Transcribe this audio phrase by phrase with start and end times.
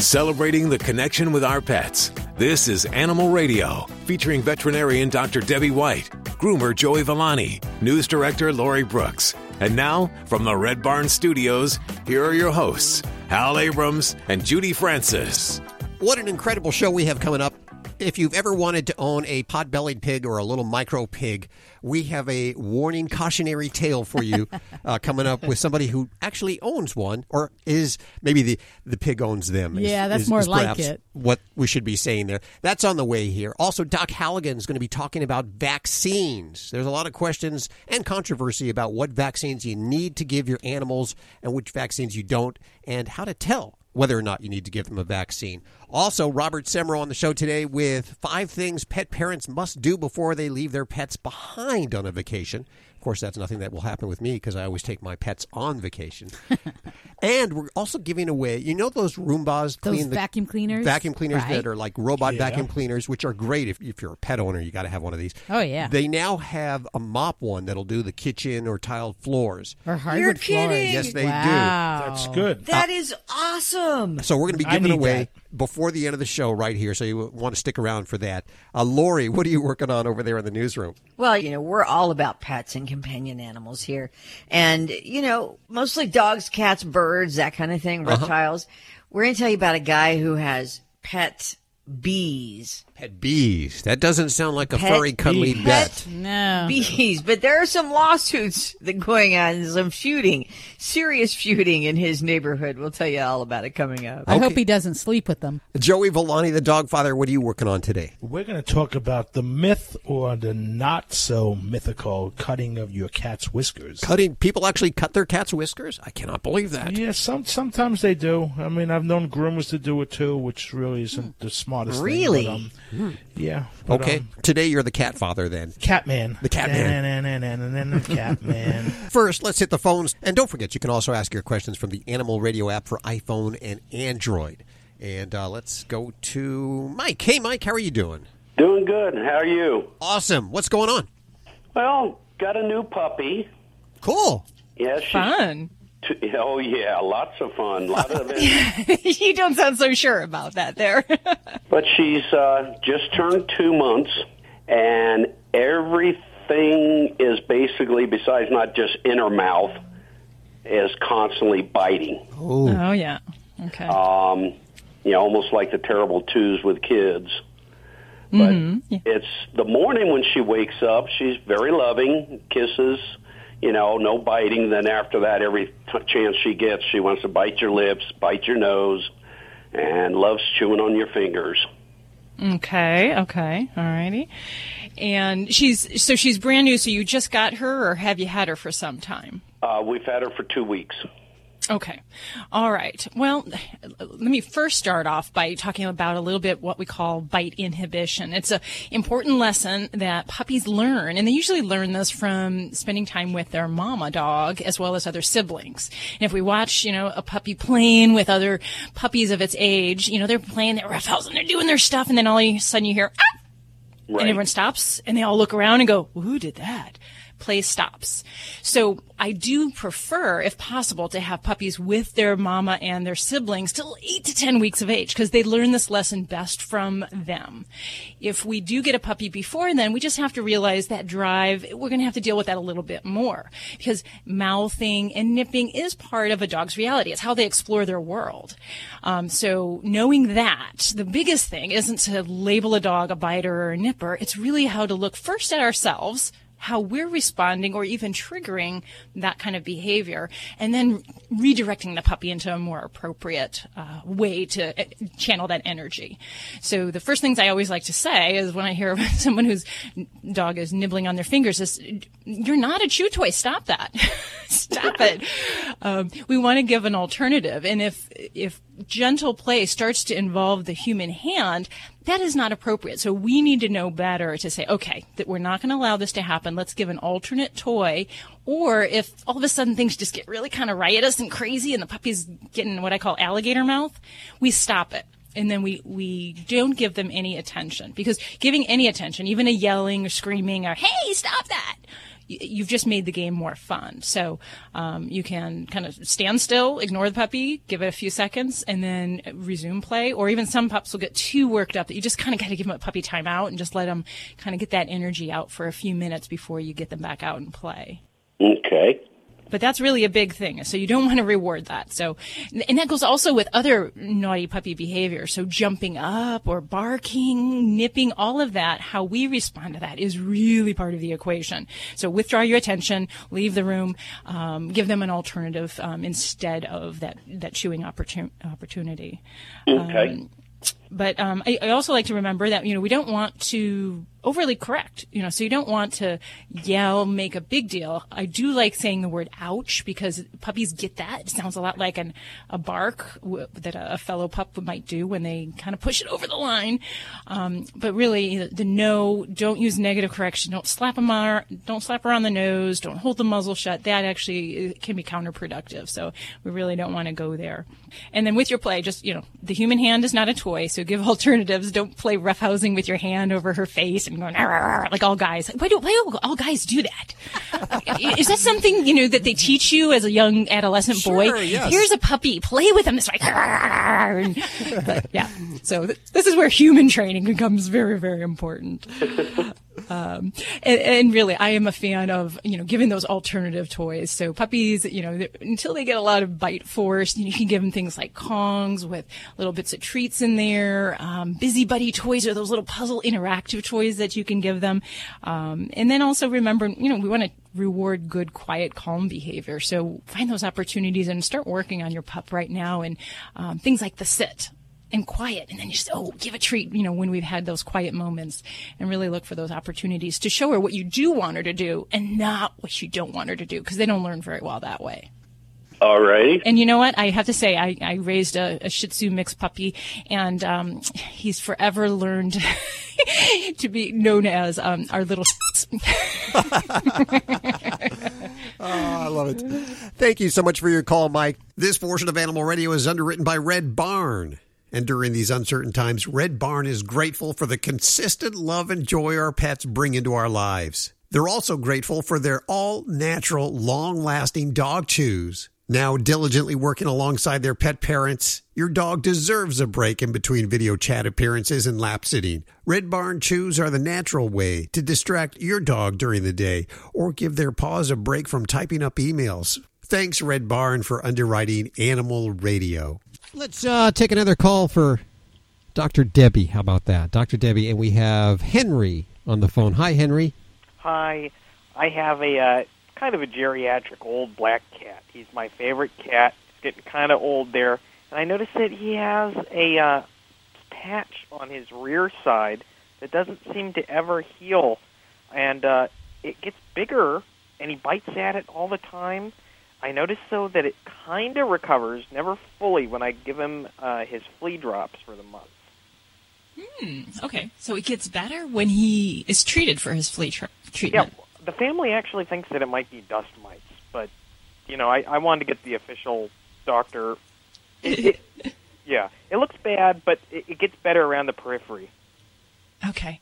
[0.00, 2.12] celebrating the connection with our pets.
[2.36, 5.40] This is Animal Radio, featuring veterinarian Dr.
[5.40, 9.34] Debbie White, groomer Joey Villani, news director Lori Brooks.
[9.60, 14.72] And now, from the Red Barn Studios, here are your hosts, Hal Abrams and Judy
[14.72, 15.60] Francis.
[15.98, 17.52] What an incredible show we have coming up.
[17.98, 21.48] If you've ever wanted to own a pot bellied pig or a little micro pig,
[21.82, 24.48] we have a warning cautionary tale for you
[24.84, 29.20] uh, coming up with somebody who actually owns one or is maybe the, the pig
[29.20, 29.78] owns them.
[29.78, 31.02] is- Yeah, that's is- more is like it.
[31.12, 32.40] What we should be saying there.
[32.62, 33.52] That's on the way here.
[33.58, 36.70] Also, Doc Halligan is going to be talking about vaccines.
[36.70, 40.58] There's a lot of questions and controversy about what vaccines you need to give your
[40.62, 44.64] animals and which vaccines you don't, and how to tell whether or not you need
[44.64, 45.60] to give them a vaccine.
[45.90, 50.36] Also, Robert Semro on the show today with five things pet parents must do before
[50.36, 52.64] they leave their pets behind on a vacation.
[53.08, 55.46] Of course, that's nothing that will happen with me because I always take my pets
[55.54, 56.28] on vacation.
[57.22, 60.84] and we're also giving away, you know, those Roombas Those clean the vacuum cleaners?
[60.84, 61.54] vacuum cleaners Right.
[61.54, 64.60] that are like robot vacuum cleaners, which are great if, if you're a pet owner.
[64.60, 65.32] You got to have one of these.
[65.48, 65.88] Oh, yeah.
[65.88, 69.74] They now have a mop one that'll do the kitchen or tiled floors.
[69.86, 70.66] Or hardwood you're kidding.
[70.68, 70.92] floors.
[70.92, 71.28] Yes, they do.
[71.28, 72.04] wow.
[72.08, 72.66] That's good.
[72.66, 74.22] That is awesome.
[74.22, 76.76] So we're going to be giving need away before the end of the show right
[76.76, 76.94] here.
[76.94, 78.44] So you want to stick around for that.
[78.74, 80.94] Uh, Lori, what are you working on over there in the newsroom?
[81.16, 84.10] Well, you know, we're all about pets and companion animals here.
[84.48, 88.66] And, you know, mostly dogs, cats, birds, that kind of thing, reptiles.
[89.10, 91.56] We're going to tell you about a guy who has pet
[92.00, 92.84] bees.
[92.98, 93.82] Pet bees.
[93.82, 95.62] That doesn't sound like a Pet furry, cuddly bee.
[95.62, 96.04] pet.
[96.10, 96.64] No.
[96.68, 102.24] Bees, but there are some lawsuits that going on, some shooting, serious shooting in his
[102.24, 102.76] neighborhood.
[102.76, 104.24] We'll tell you all about it coming up.
[104.26, 105.60] I hope he doesn't sleep with them.
[105.78, 108.14] Joey Villani, the dog father, what are you working on today?
[108.20, 113.08] We're going to talk about the myth or the not so mythical cutting of your
[113.08, 114.00] cat's whiskers.
[114.00, 116.00] Cutting people actually cut their cat's whiskers?
[116.02, 116.96] I cannot believe that.
[116.98, 118.50] Yeah, some sometimes they do.
[118.58, 122.44] I mean, I've known groomers to do it too, which really isn't the smartest Really?
[122.44, 122.48] thing.
[122.48, 122.64] Really?
[122.64, 122.70] Um,
[123.34, 123.64] yeah.
[123.86, 125.72] but, Okay, um, today you're the cat father then.
[125.80, 126.38] Catman.
[126.42, 127.04] The Catman.
[127.04, 127.90] Catman.
[127.90, 128.84] The Catman.
[129.10, 130.14] First, let's hit the phones.
[130.22, 132.98] And don't forget, you can also ask your questions from the Animal Radio app for
[133.00, 134.64] iPhone and Android.
[135.00, 137.20] And uh, let's go to Mike.
[137.22, 138.26] Hey, Mike, how are you doing?
[138.56, 139.14] Doing good.
[139.14, 139.90] How are you?
[140.00, 140.50] Awesome.
[140.50, 141.06] What's going on?
[141.74, 143.48] Well, got a new puppy.
[144.00, 144.44] Cool.
[144.76, 145.70] Yeah, she's Fun.
[146.02, 147.88] T- oh yeah, lots of fun.
[147.88, 149.20] lot of it.
[149.20, 151.04] you don't sound so sure about that there.
[151.70, 154.10] but she's uh, just turned two months,
[154.66, 159.72] and everything is basically, besides not just in her mouth,
[160.64, 162.26] is constantly biting.
[162.38, 163.18] oh, yeah.
[163.66, 163.86] Okay.
[163.86, 164.54] Um,
[165.04, 167.28] you know, almost like the terrible twos with kids.
[168.30, 168.52] But
[169.06, 172.98] it's the morning when she wakes up, she's very loving, kisses,
[173.60, 174.70] you know, no biting.
[174.70, 178.44] Then after that, every t- chance she gets, she wants to bite your lips, bite
[178.44, 179.08] your nose,
[179.72, 181.64] and loves chewing on your fingers.
[182.42, 183.16] okay.
[183.16, 183.68] Okay.
[183.76, 184.28] All righty.
[184.96, 186.78] And she's so she's brand new.
[186.78, 189.42] So you just got her, or have you had her for some time?
[189.62, 190.96] Uh, we've had her for two weeks.
[191.70, 192.00] Okay.
[192.50, 193.06] All right.
[193.14, 193.46] Well,
[193.98, 197.54] let me first start off by talking about a little bit what we call bite
[197.58, 198.32] inhibition.
[198.32, 198.60] It's an
[198.90, 203.68] important lesson that puppies learn, and they usually learn this from spending time with their
[203.68, 205.90] mama dog as well as other siblings.
[206.18, 208.60] And if we watch, you know, a puppy playing with other
[208.94, 212.08] puppies of its age, you know, they're playing their roughhouse and they're doing their stuff,
[212.08, 213.38] and then all of a sudden you hear, ah!
[214.10, 214.22] Right.
[214.22, 216.98] and everyone stops and they all look around and go, well, who did that?
[217.38, 218.24] Play stops.
[218.62, 223.72] So I do prefer, if possible, to have puppies with their mama and their siblings
[223.72, 227.66] till eight to 10 weeks of age because they learn this lesson best from them.
[228.20, 231.66] If we do get a puppy before then, we just have to realize that drive,
[231.72, 235.34] we're going to have to deal with that a little bit more because mouthing and
[235.34, 237.10] nipping is part of a dog's reality.
[237.10, 238.54] It's how they explore their world.
[239.02, 243.70] Um, so knowing that, the biggest thing isn't to label a dog a biter or
[243.72, 244.16] a nipper.
[244.20, 248.82] It's really how to look first at ourselves how we're responding or even triggering
[249.16, 251.02] that kind of behavior, and then
[251.32, 254.84] redirecting the puppy into a more appropriate uh, way to uh,
[255.16, 256.18] channel that energy.
[256.60, 259.64] So the first things I always like to say is when I hear someone whose
[260.32, 261.80] dog is nibbling on their fingers is,
[262.24, 263.30] "You're not a chew toy.
[263.30, 263.94] Stop that.
[264.48, 265.22] Stop it."
[265.80, 270.64] Um, we want to give an alternative, and if if gentle play starts to involve
[270.64, 271.68] the human hand,
[272.08, 272.98] that is not appropriate.
[272.98, 275.98] So we need to know better to say, okay, that we're not going to allow
[275.98, 276.56] this to happen.
[276.56, 278.06] Let's give an alternate toy.
[278.46, 281.74] Or if all of a sudden things just get really kind of riotous and crazy
[281.74, 282.24] and the puppy's
[282.54, 284.00] getting what I call alligator mouth,
[284.40, 285.04] we stop it.
[285.36, 289.52] And then we, we don't give them any attention because giving any attention, even a
[289.52, 291.76] yelling or screaming or, hey, stop that,
[292.28, 294.02] you've just made the game more fun.
[294.02, 294.38] So
[294.74, 298.62] um, you can kind of stand still, ignore the puppy, give it a few seconds,
[298.64, 300.12] and then resume play.
[300.12, 302.48] Or even some pups will get too worked up that you just kind of got
[302.48, 304.04] to give them a puppy timeout and just let them
[304.36, 307.22] kind of get that energy out for a few minutes before you get them back
[307.22, 308.02] out and play.
[308.40, 309.00] Okay.
[309.50, 310.64] But that's really a big thing.
[310.64, 311.92] So you don't want to reward that.
[311.92, 312.16] So,
[312.68, 315.26] and that goes also with other naughty puppy behavior.
[315.26, 320.18] So jumping up or barking, nipping, all of that, how we respond to that is
[320.18, 321.66] really part of the equation.
[321.96, 323.96] So withdraw your attention, leave the room,
[324.26, 329.22] um, give them an alternative um, instead of that, that chewing opportun- opportunity.
[329.66, 330.08] Okay.
[330.08, 330.30] Um,
[330.90, 334.06] but um, I, I, also like to remember that you know we don't want to
[334.24, 336.18] overly correct you know so you don't want to
[336.50, 338.04] yell make a big deal.
[338.10, 341.22] I do like saying the word ouch because puppies get that.
[341.22, 342.14] It sounds a lot like an,
[342.50, 346.06] a bark w- that a, fellow pup might do when they kind of push it
[346.06, 346.80] over the line.
[347.26, 350.52] Um, but really the, the no don't use negative correction.
[350.52, 352.80] Don't slap them on don't slap on the nose.
[352.80, 353.84] Don't hold the muzzle shut.
[353.84, 355.88] That actually can be counterproductive.
[355.88, 356.12] So
[356.44, 357.66] we really don't want to go there.
[358.12, 360.66] And then with your play just you know the human hand is not a toy
[360.66, 361.72] so give alternatives.
[361.72, 365.48] Don't play roughhousing with your hand over her face and going like all guys.
[365.48, 368.00] Why do why do all guys do that?
[368.18, 371.40] Is that something you know that they teach you as a young adolescent sure, boy?
[371.40, 371.72] Yes.
[371.72, 372.40] Here's a puppy.
[372.40, 373.18] Play with him this way.
[373.20, 375.28] but, yeah.
[375.62, 378.86] So th- this is where human training becomes very very important.
[379.88, 380.32] Um,
[380.62, 384.10] and, and, really, I am a fan of you know giving those alternative toys.
[384.10, 387.36] So puppies, you know, until they get a lot of bite force, you, know, you
[387.36, 390.96] can give them things like Kongs with little bits of treats in there.
[390.98, 394.82] Um, busy buddy toys are those little puzzle interactive toys that you can give them.
[395.22, 399.60] Um, and then also remember, you know, we want to reward good, quiet, calm behavior.
[399.60, 402.82] So find those opportunities and start working on your pup right now.
[402.82, 402.96] And
[403.36, 404.50] um, things like the sit
[404.92, 405.50] and quiet.
[405.50, 407.94] And then you just, oh, give a treat, you know, when we've had those quiet
[407.94, 408.42] moments
[408.78, 411.52] and really look for those opportunities to show her what you do want her to
[411.52, 414.40] do and not what you don't want her to do because they don't learn very
[414.42, 415.10] well that way.
[415.80, 416.42] All right.
[416.44, 416.98] And you know what?
[416.98, 419.74] I have to say, I, I raised a, a Shih Tzu mixed puppy,
[420.10, 422.36] and um, he's forever learned
[423.58, 425.24] to be known as um, our little.
[426.34, 426.42] oh,
[428.60, 429.40] I love it.
[429.96, 431.38] Thank you so much for your call, Mike.
[431.56, 434.40] This portion of Animal Radio is underwritten by Red Barn.
[434.72, 439.16] And during these uncertain times, Red Barn is grateful for the consistent love and joy
[439.16, 440.92] our pets bring into our lives.
[441.10, 445.48] They're also grateful for their all natural, long lasting dog chews.
[445.70, 450.76] Now diligently working alongside their pet parents, your dog deserves a break in between video
[450.76, 452.44] chat appearances and lap sitting.
[452.64, 457.12] Red Barn Chews are the natural way to distract your dog during the day or
[457.12, 459.58] give their paws a break from typing up emails.
[459.84, 463.00] Thanks, Red Barn, for underwriting Animal Radio.
[463.34, 465.00] Let's uh, take another call for
[465.74, 466.02] Dr.
[466.02, 466.46] Debbie.
[466.46, 467.10] How about that?
[467.10, 467.36] Dr.
[467.36, 469.74] Debbie, and we have Henry on the phone.
[469.74, 470.32] Hi, Henry.
[470.78, 471.30] Hi.
[471.76, 472.64] I have a uh,
[472.96, 475.02] kind of a geriatric old black cat.
[475.12, 476.34] He's my favorite cat.
[476.54, 477.78] He's getting kind of old there.
[478.10, 480.02] And I noticed that he has a uh,
[480.70, 482.64] patch on his rear side
[483.00, 484.78] that doesn't seem to ever heal.
[485.34, 485.88] And uh,
[486.22, 487.22] it gets bigger,
[487.60, 489.34] and he bites at it all the time.
[489.82, 490.74] I notice though that it
[491.06, 495.22] kind of recovers, never fully, when I give him uh, his flea drops for the
[495.22, 495.48] month.
[496.58, 497.02] Hmm.
[497.22, 501.12] Okay, so it gets better when he is treated for his flea tra- treatment.
[501.16, 504.10] Yeah, the family actually thinks that it might be dust mites, but
[504.66, 506.30] you know, I, I wanted to get the official
[506.66, 507.16] doctor.
[507.82, 508.54] It, it,
[508.86, 511.90] yeah, it looks bad, but it, it gets better around the periphery.
[512.86, 513.18] Okay.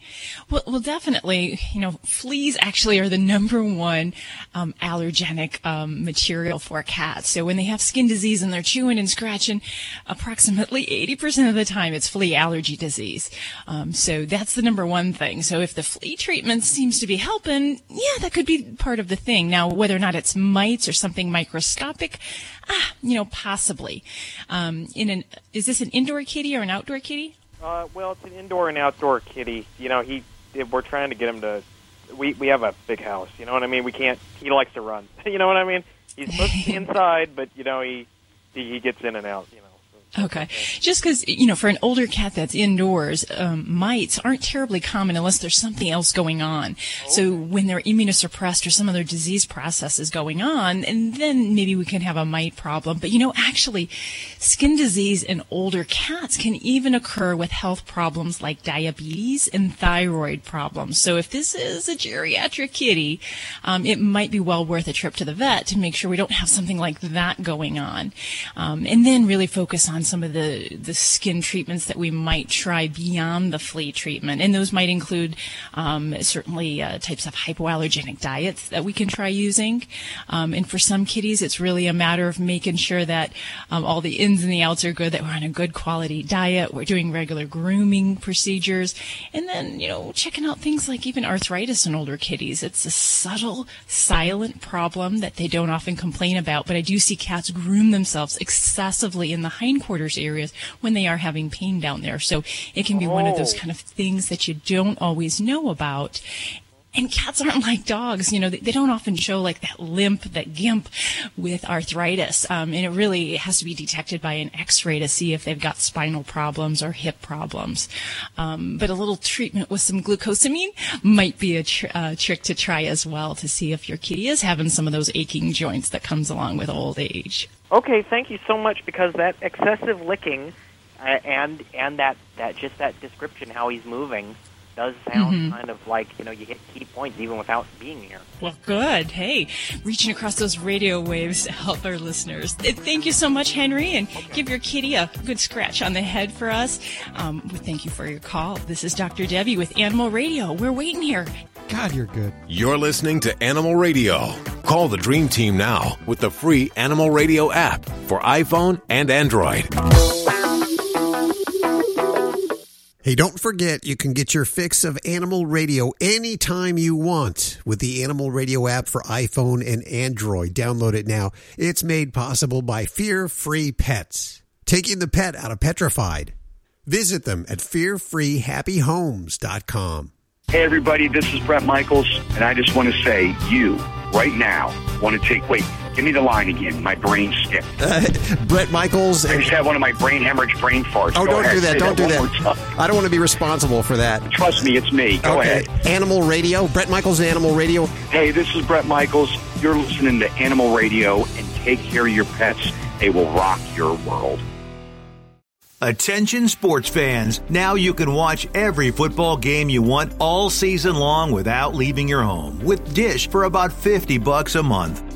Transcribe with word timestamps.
Well, 0.51 0.63
well, 0.67 0.81
definitely, 0.81 1.59
you 1.73 1.81
know, 1.81 1.93
fleas 2.05 2.59
actually 2.61 2.99
are 2.99 3.09
the 3.09 3.17
number 3.37 3.65
one 3.65 4.13
um, 4.55 4.75
allergenic 4.83 5.65
um, 5.65 6.05
material 6.05 6.59
for 6.59 6.83
cats. 6.83 7.31
So 7.31 7.45
when 7.47 7.57
they 7.57 7.65
have 7.65 7.81
skin 7.81 8.07
disease 8.07 8.43
and 8.43 8.53
they're 8.53 8.63
chewing 8.63 8.99
and 8.99 9.09
scratching, 9.09 9.63
approximately 10.07 10.85
80% 10.85 11.49
of 11.49 11.55
the 11.55 11.65
time 11.65 11.95
it's 11.95 12.07
flea 12.09 12.35
allergy 12.35 12.77
disease. 12.77 13.31
Um, 13.67 13.95
so 13.95 14.27
that's 14.27 14.55
the 14.55 14.63
number 14.63 14.87
one 14.87 15.15
thing. 15.15 15.43
So 15.43 15.61
if 15.61 15.73
the 15.73 15.83
flea 15.83 16.17
treatment 16.17 16.63
seems 16.63 17.01
to 17.01 17.07
be 17.07 17.17
helping, 17.17 17.81
yeah, 17.89 18.19
that 18.21 18.35
could 18.35 18.47
be 18.47 18.63
part 18.63 18.99
of 18.99 19.09
the 19.09 19.17
thing. 19.17 19.49
Now, 19.49 19.69
whether 19.69 19.97
or 19.97 20.01
not 20.01 20.15
it's 20.15 20.37
mites 20.37 20.87
or 20.87 20.93
something 20.93 21.33
microscopic, 21.33 22.19
ah, 22.69 22.93
you 23.03 23.15
know, 23.15 23.25
possibly. 23.25 24.05
Um, 24.51 24.89
in 24.95 25.09
an, 25.09 25.25
is 25.55 25.65
this 25.65 25.81
an 25.81 25.89
indoor 25.91 26.23
kitty 26.25 26.55
or 26.55 26.61
an 26.61 26.71
outdoor 26.71 27.01
kitty? 27.01 27.37
Uh, 27.63 27.89
well, 27.95 28.13
it's 28.13 28.25
an 28.25 28.33
indoor 28.33 28.69
and 28.69 28.79
outdoor 28.79 29.21
kitty. 29.21 29.67
You 29.79 29.89
know, 29.89 30.03
he 30.03 30.23
we're 30.71 30.83
trying 30.83 31.11
to 31.11 31.15
get 31.17 31.29
him 31.29 31.41
to. 31.43 31.63
We 32.17 32.35
we 32.35 32.49
have 32.49 32.63
a 32.63 32.75
big 32.87 33.01
house. 33.01 33.29
You 33.39 33.47
know 33.47 33.53
what 33.53 33.63
I 33.63 33.67
mean? 33.67 33.85
We 33.85 33.93
can't. 33.93 34.19
He 34.41 34.51
likes 34.51 34.73
to 34.75 34.81
run. 34.81 35.09
you 35.27 35.39
know 35.39 35.47
what 35.47 35.57
I 35.57 35.65
mean? 35.65 35.85
He's 36.17 36.31
supposed 36.33 36.53
to 36.53 36.65
be 36.65 36.75
inside, 36.77 37.31
but 37.35 37.49
you 37.57 37.65
know 37.65 37.81
he 37.81 38.07
he, 38.55 38.71
he 38.71 38.81
gets 38.81 39.03
in 39.03 39.17
and 39.17 39.27
out. 39.27 39.47
You 39.51 39.59
know. 39.59 39.66
Okay. 40.19 40.49
Just 40.81 41.03
because, 41.03 41.29
you 41.29 41.47
know, 41.47 41.55
for 41.55 41.69
an 41.69 41.79
older 41.83 42.07
cat 42.07 42.35
that's 42.35 42.55
indoors, 42.55 43.27
um, 43.37 43.67
mites 43.69 44.19
aren't 44.21 44.43
terribly 44.43 44.81
common 44.81 45.15
unless 45.15 45.39
there's 45.39 45.57
something 45.57 45.91
else 45.91 46.11
going 46.11 46.41
on. 46.41 46.77
So 47.07 47.35
when 47.35 47.67
they're 47.67 47.83
immunosuppressed 47.83 48.67
or 48.67 48.71
some 48.71 48.89
other 48.89 49.05
disease 49.05 49.45
process 49.45 49.99
is 49.99 50.09
going 50.09 50.41
on, 50.41 50.85
and 50.85 51.17
then 51.17 51.55
maybe 51.55 51.77
we 51.77 51.85
can 51.85 52.01
have 52.01 52.17
a 52.17 52.25
mite 52.25 52.57
problem. 52.57 52.99
But, 52.99 53.11
you 53.11 53.19
know, 53.19 53.35
actually, 53.37 53.91
skin 54.39 54.77
disease 54.77 55.23
in 55.23 55.43
older 55.51 55.85
cats 55.85 56.39
can 56.39 56.55
even 56.55 56.95
occur 56.95 57.37
with 57.37 57.51
health 57.51 57.87
problems 57.87 58.41
like 58.41 58.63
diabetes 58.63 59.49
and 59.49 59.75
thyroid 59.75 60.45
problems. 60.45 60.99
So 60.99 61.19
if 61.19 61.29
this 61.29 61.55
is 61.55 61.91
a 61.91 61.97
geriatric 61.97 62.73
kitty, 62.73 63.21
um, 63.65 63.85
it 63.85 64.01
might 64.01 64.31
be 64.31 64.41
well 64.41 64.65
worth 64.65 64.89
a 64.89 64.95
trip 64.95 65.15
to 65.17 65.27
the 65.27 65.35
vet 65.35 65.67
to 65.67 65.79
make 65.79 65.95
sure 65.95 66.09
we 66.09 66.17
don't 66.17 66.33
have 66.33 66.49
something 66.49 66.79
like 66.79 67.01
that 67.01 67.43
going 67.43 67.79
on. 67.79 68.15
Um, 68.57 68.87
and 68.87 69.05
then 69.05 69.27
really 69.27 69.47
focus 69.47 69.91
on 69.91 69.96
on 69.97 70.05
some 70.05 70.23
of 70.23 70.35
the, 70.35 70.77
the 70.77 70.93
skin 70.93 71.41
treatments 71.41 71.87
that 71.87 71.97
we 71.97 72.11
might 72.11 72.49
try 72.49 72.87
beyond 72.87 73.51
the 73.53 73.59
flea 73.59 73.91
treatment. 73.93 74.43
And 74.43 74.55
those 74.55 74.73
might 74.73 74.91
include 74.91 75.37
um, 75.73 76.15
certainly 76.23 76.83
uh, 76.83 76.99
types 76.99 77.27
of 77.27 77.35
hypoallergenic 77.35 78.21
diets 78.21 78.69
that 78.69 78.85
we 78.85 78.93
can 78.93 79.09
try 79.09 79.29
using. 79.29 79.85
Um, 80.29 80.53
and 80.53 80.69
for 80.69 80.79
some 80.79 81.07
kitties, 81.07 81.41
it's 81.41 81.59
really 81.59 81.87
a 81.87 81.95
matter 81.95 82.29
of 82.29 82.39
making 82.39 82.77
sure 82.77 83.07
that 83.07 83.33
um, 83.71 83.85
all 83.87 84.03
the 84.03 84.17
ins 84.17 84.43
and 84.43 84.53
the 84.53 84.63
outs 84.63 84.85
are 84.85 84.93
good, 84.93 85.13
that 85.13 85.23
we're 85.23 85.31
on 85.31 85.43
a 85.43 85.49
good 85.49 85.73
quality 85.73 86.23
diet, 86.23 86.75
we're 86.75 86.85
doing 86.85 87.11
regular 87.11 87.47
grooming 87.47 88.17
procedures, 88.17 88.95
and 89.33 89.49
then, 89.49 89.81
you 89.81 89.89
know, 89.89 90.13
checking 90.13 90.45
out 90.45 90.59
things 90.59 90.89
like 90.89 91.07
even 91.07 91.25
arthritis 91.25 91.87
in 91.87 91.95
older 91.95 92.19
kitties. 92.19 92.63
It's 92.63 92.85
a 92.85 92.91
subtle, 92.91 93.67
silent 93.87 94.61
problem 94.61 95.19
that 95.19 95.37
they 95.37 95.49
don't 95.49 95.71
often 95.71 95.97
complain 95.97 96.37
about, 96.37 96.67
but 96.67 96.77
I 96.77 96.83
do 96.83 96.99
see 96.99 97.17
cats 97.17 97.51
groom 97.51 97.93
themselves 97.93 98.37
excessively 98.37 99.33
in 99.33 99.41
the 99.41 99.49
hindquarters 99.87 100.19
areas 100.19 100.53
when 100.81 100.95
they 100.95 101.07
are 101.07 101.17
having 101.19 101.49
pain 101.51 101.81
down 101.81 102.03
there. 102.03 102.19
So 102.19 102.43
it 102.75 102.87
can 102.87 102.99
be 102.99 103.07
one 103.07 103.27
of 103.27 103.37
those 103.37 103.55
Oh. 103.55 103.59
kind 103.59 103.71
of 103.71 103.79
things 103.79 104.29
that 104.29 104.49
you 104.49 104.55
don't 104.55 105.01
always 105.01 105.41
know 105.41 105.71
about. 105.71 106.21
And 106.95 107.13
cats 107.13 107.43
aren't 107.43 107.63
like 107.63 107.85
dogs, 107.85 108.33
you 108.33 108.41
know, 108.41 108.49
they, 108.49 108.57
they 108.57 108.73
don't 108.73 108.89
often 108.89 109.17
show 109.17 109.43
like 109.43 109.61
that 109.61 109.79
limp, 109.79 110.23
that 110.33 110.55
gimp 110.55 110.89
with 111.37 111.63
arthritis. 111.67 112.51
Um, 112.51 112.73
and 112.73 112.87
it 112.87 112.89
really 112.89 113.37
has 113.37 113.59
to 113.59 113.67
be 113.67 113.75
detected 113.75 114.23
by 114.23 114.33
an 114.35 114.51
x-ray 114.55 114.99
to 115.01 115.07
see 115.07 115.35
if 115.35 115.45
they've 115.45 115.61
got 115.61 115.77
spinal 115.77 116.25
problems 116.25 116.83
or 116.83 116.93
hip 116.93 117.21
problems. 117.21 117.89
Um, 118.39 118.79
but 118.79 118.89
a 118.89 118.95
little 118.95 119.17
treatment 119.19 119.69
with 119.69 119.83
some 119.83 120.03
glucosamine 120.03 120.71
might 121.03 121.39
be 121.39 121.57
a 121.59 121.63
tr- 121.65 121.87
uh, 121.95 122.15
trick 122.17 122.43
to 122.45 122.55
try 122.55 122.85
as 122.85 123.05
well 123.07 123.35
to 123.37 123.47
see 123.47 123.73
if 123.73 123.91
your 123.91 123.99
kitty 123.99 124.29
is 124.29 124.41
having 124.41 124.71
some 124.71 124.87
of 124.87 124.95
those 124.95 125.11
aching 125.15 125.53
joints 125.53 125.91
that 125.91 126.03
comes 126.03 126.31
along 126.31 126.57
with 126.57 126.71
old 126.71 126.99
age. 126.99 127.49
Okay, 127.71 128.03
thank 128.03 128.31
you 128.31 128.39
so 128.47 128.57
much 128.57 128.85
because 128.87 129.13
that 129.15 129.37
excessive 129.43 130.01
licking 130.01 130.53
uh, 131.01 131.19
and 131.25 131.65
and 131.75 131.99
that 131.99 132.17
that 132.37 132.57
just 132.57 132.79
that 132.79 132.99
description 133.01 133.51
how 133.51 133.69
he's 133.69 133.85
moving 133.85 134.37
does 134.77 134.95
sound 135.11 135.53
kind 135.53 135.71
of 135.71 135.85
like 135.87 136.07
you 136.19 136.25
know 136.25 136.31
you 136.31 136.45
hit 136.47 136.59
key 136.75 136.85
points 136.85 137.19
even 137.19 137.39
without 137.39 137.67
being 137.81 138.03
here. 138.03 138.21
Well, 138.41 138.55
good. 138.67 139.11
Hey, 139.11 139.49
reaching 139.85 140.11
across 140.11 140.35
those 140.37 140.59
radio 140.59 141.01
waves 141.01 141.45
to 141.45 141.53
help 141.53 141.85
our 141.85 141.99
listeners. 141.99 142.55
Uh, 142.61 142.73
Thank 142.73 143.07
you 143.07 143.13
so 143.13 143.29
much, 143.31 143.53
Henry, 143.53 143.93
and 143.93 144.07
give 144.33 144.49
your 144.49 144.59
kitty 144.59 144.95
a 144.95 145.11
good 145.25 145.41
scratch 145.41 145.81
on 145.83 145.95
the 145.95 146.03
head 146.03 146.31
for 146.33 146.51
us. 146.51 146.79
Um, 147.15 147.41
we 147.51 147.59
thank 147.59 147.85
you 147.85 147.91
for 147.91 148.07
your 148.07 148.21
call. 148.21 148.57
This 148.57 148.85
is 148.85 148.95
Dr. 148.95 149.27
Debbie 149.27 149.57
with 149.57 149.77
Animal 149.79 150.11
Radio. 150.11 150.53
We're 150.53 150.73
waiting 150.73 151.03
here. 151.03 151.27
God, 151.69 151.93
you're 151.93 152.07
good. 152.07 152.33
You're 152.47 152.79
listening 152.79 153.21
to 153.21 153.43
Animal 153.43 153.75
Radio. 153.75 154.33
Call 154.63 154.89
the 154.89 154.97
Dream 154.97 155.29
Team 155.29 155.57
now 155.57 155.97
with 156.07 156.21
the 156.21 156.31
free 156.31 156.71
Animal 156.77 157.11
Radio 157.11 157.51
app 157.51 157.85
for 158.07 158.21
iPhone 158.21 158.81
and 158.89 159.11
Android. 159.11 159.67
Hey, 163.07 163.15
don't 163.15 163.39
forget 163.39 163.87
you 163.87 163.97
can 163.97 164.13
get 164.15 164.35
your 164.35 164.45
fix 164.45 164.83
of 164.83 164.99
Animal 165.05 165.47
Radio 165.47 165.93
anytime 166.01 166.77
you 166.77 166.97
want 166.97 167.61
with 167.65 167.79
the 167.79 168.03
Animal 168.03 168.33
Radio 168.33 168.67
app 168.67 168.89
for 168.89 169.01
iPhone 169.03 169.65
and 169.65 169.87
Android. 169.87 170.55
Download 170.55 170.93
it 170.93 171.07
now. 171.07 171.31
It's 171.57 171.85
made 171.85 172.13
possible 172.13 172.63
by 172.63 172.85
Fear 172.85 173.29
Free 173.29 173.71
Pets, 173.71 174.43
taking 174.65 174.99
the 174.99 175.07
pet 175.07 175.37
out 175.37 175.53
of 175.53 175.61
petrified. 175.61 176.33
Visit 176.85 177.25
them 177.25 177.47
at 177.49 177.59
fearfreehappyhomes.com. 177.59 180.13
Hey, 180.49 180.65
everybody, 180.65 181.07
this 181.07 181.33
is 181.33 181.39
Bret 181.47 181.63
Michaels, 181.63 182.13
and 182.31 182.43
I 182.43 182.55
just 182.55 182.75
want 182.75 182.93
to 182.93 183.03
say, 183.05 183.37
you, 183.49 183.79
right 184.13 184.33
now, 184.35 184.69
want 185.01 185.21
to 185.21 185.29
take. 185.29 185.49
Wait, 185.49 185.65
give 185.95 186.05
me 186.05 186.13
the 186.13 186.21
line 186.21 186.49
again. 186.49 186.83
My 186.83 186.95
brain 186.95 187.33
skipped. 187.45 187.67
Uh, 187.81 188.01
Bret 188.47 188.71
Michaels. 188.71 189.25
I 189.25 189.37
just 189.39 189.51
had 189.51 189.65
one 189.65 189.77
of 189.77 189.81
my 189.81 189.93
brain 189.93 190.23
hemorrhage 190.23 190.59
brain 190.61 190.85
farts. 190.85 191.13
oh, 191.17 191.25
Go 191.25 191.33
don't 191.33 191.45
ahead, 191.45 191.55
do 191.55 191.61
that. 191.61 191.79
Don't 191.79 191.97
do 191.97 192.07
that. 192.09 192.57
I 192.79 192.87
don't 192.87 192.97
want 192.97 193.07
to 193.07 193.11
be 193.11 193.19
responsible 193.19 193.83
for 193.83 193.97
that. 193.97 194.31
Trust 194.31 194.65
me, 194.65 194.77
it's 194.77 194.93
me. 194.93 195.19
Go 195.19 195.39
okay. 195.41 195.63
ahead. 195.65 195.87
Animal 195.87 196.23
Radio. 196.23 196.67
Bret 196.69 196.89
Michaels, 196.89 197.21
Animal 197.21 197.55
Radio. 197.55 197.87
Hey, 197.87 198.31
this 198.31 198.55
is 198.55 198.65
Bret 198.67 198.87
Michaels. 198.87 199.31
You're 199.63 199.77
listening 199.77 200.21
to 200.21 200.31
Animal 200.33 200.75
Radio, 200.75 201.25
and 201.25 201.55
take 201.57 201.81
care 201.81 202.07
of 202.07 202.13
your 202.13 202.25
pets. 202.25 202.71
They 203.01 203.11
will 203.11 203.31
rock 203.33 203.61
your 203.77 203.95
world. 203.99 204.41
Attention 205.83 206.49
sports 206.49 206.89
fans. 206.89 207.43
Now 207.51 207.75
you 207.75 207.93
can 207.93 208.15
watch 208.15 208.49
every 208.55 208.91
football 208.91 209.37
game 209.37 209.69
you 209.69 209.83
want 209.83 210.15
all 210.19 210.49
season 210.49 210.97
long 210.97 211.33
without 211.33 211.75
leaving 211.75 212.09
your 212.09 212.23
home 212.23 212.59
with 212.61 212.95
Dish 212.95 213.29
for 213.29 213.45
about 213.45 213.75
50 213.75 214.17
bucks 214.17 214.55
a 214.55 214.63
month. 214.63 215.16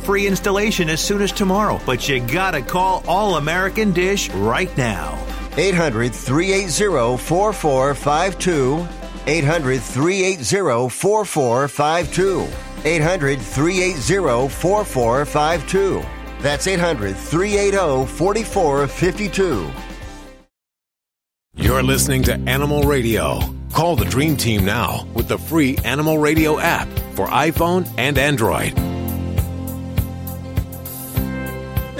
free 0.00 0.26
installation 0.26 0.88
as 0.88 1.00
soon 1.00 1.22
as 1.22 1.32
tomorrow. 1.32 1.80
But 1.86 2.08
you 2.08 2.20
gotta 2.20 2.62
call 2.62 3.02
All 3.06 3.36
American 3.36 3.92
Dish 3.92 4.30
right 4.30 4.74
now. 4.76 5.18
800 5.56 6.14
380 6.14 7.18
4452. 7.18 8.86
800 9.26 9.80
380 9.80 10.88
4452. 10.88 12.48
800 12.84 13.40
380 13.40 14.48
4452. 14.48 16.02
That's 16.40 16.66
800 16.66 17.16
380 17.16 18.06
4452. 18.06 19.70
You're 21.56 21.82
listening 21.82 22.22
to 22.24 22.34
Animal 22.46 22.84
Radio. 22.84 23.40
Call 23.72 23.96
the 23.96 24.04
Dream 24.04 24.36
Team 24.36 24.64
now 24.64 25.06
with 25.14 25.28
the 25.28 25.38
free 25.38 25.76
Animal 25.84 26.18
Radio 26.18 26.58
app 26.58 26.88
for 27.14 27.26
iPhone 27.26 27.88
and 27.98 28.18
Android. 28.18 28.89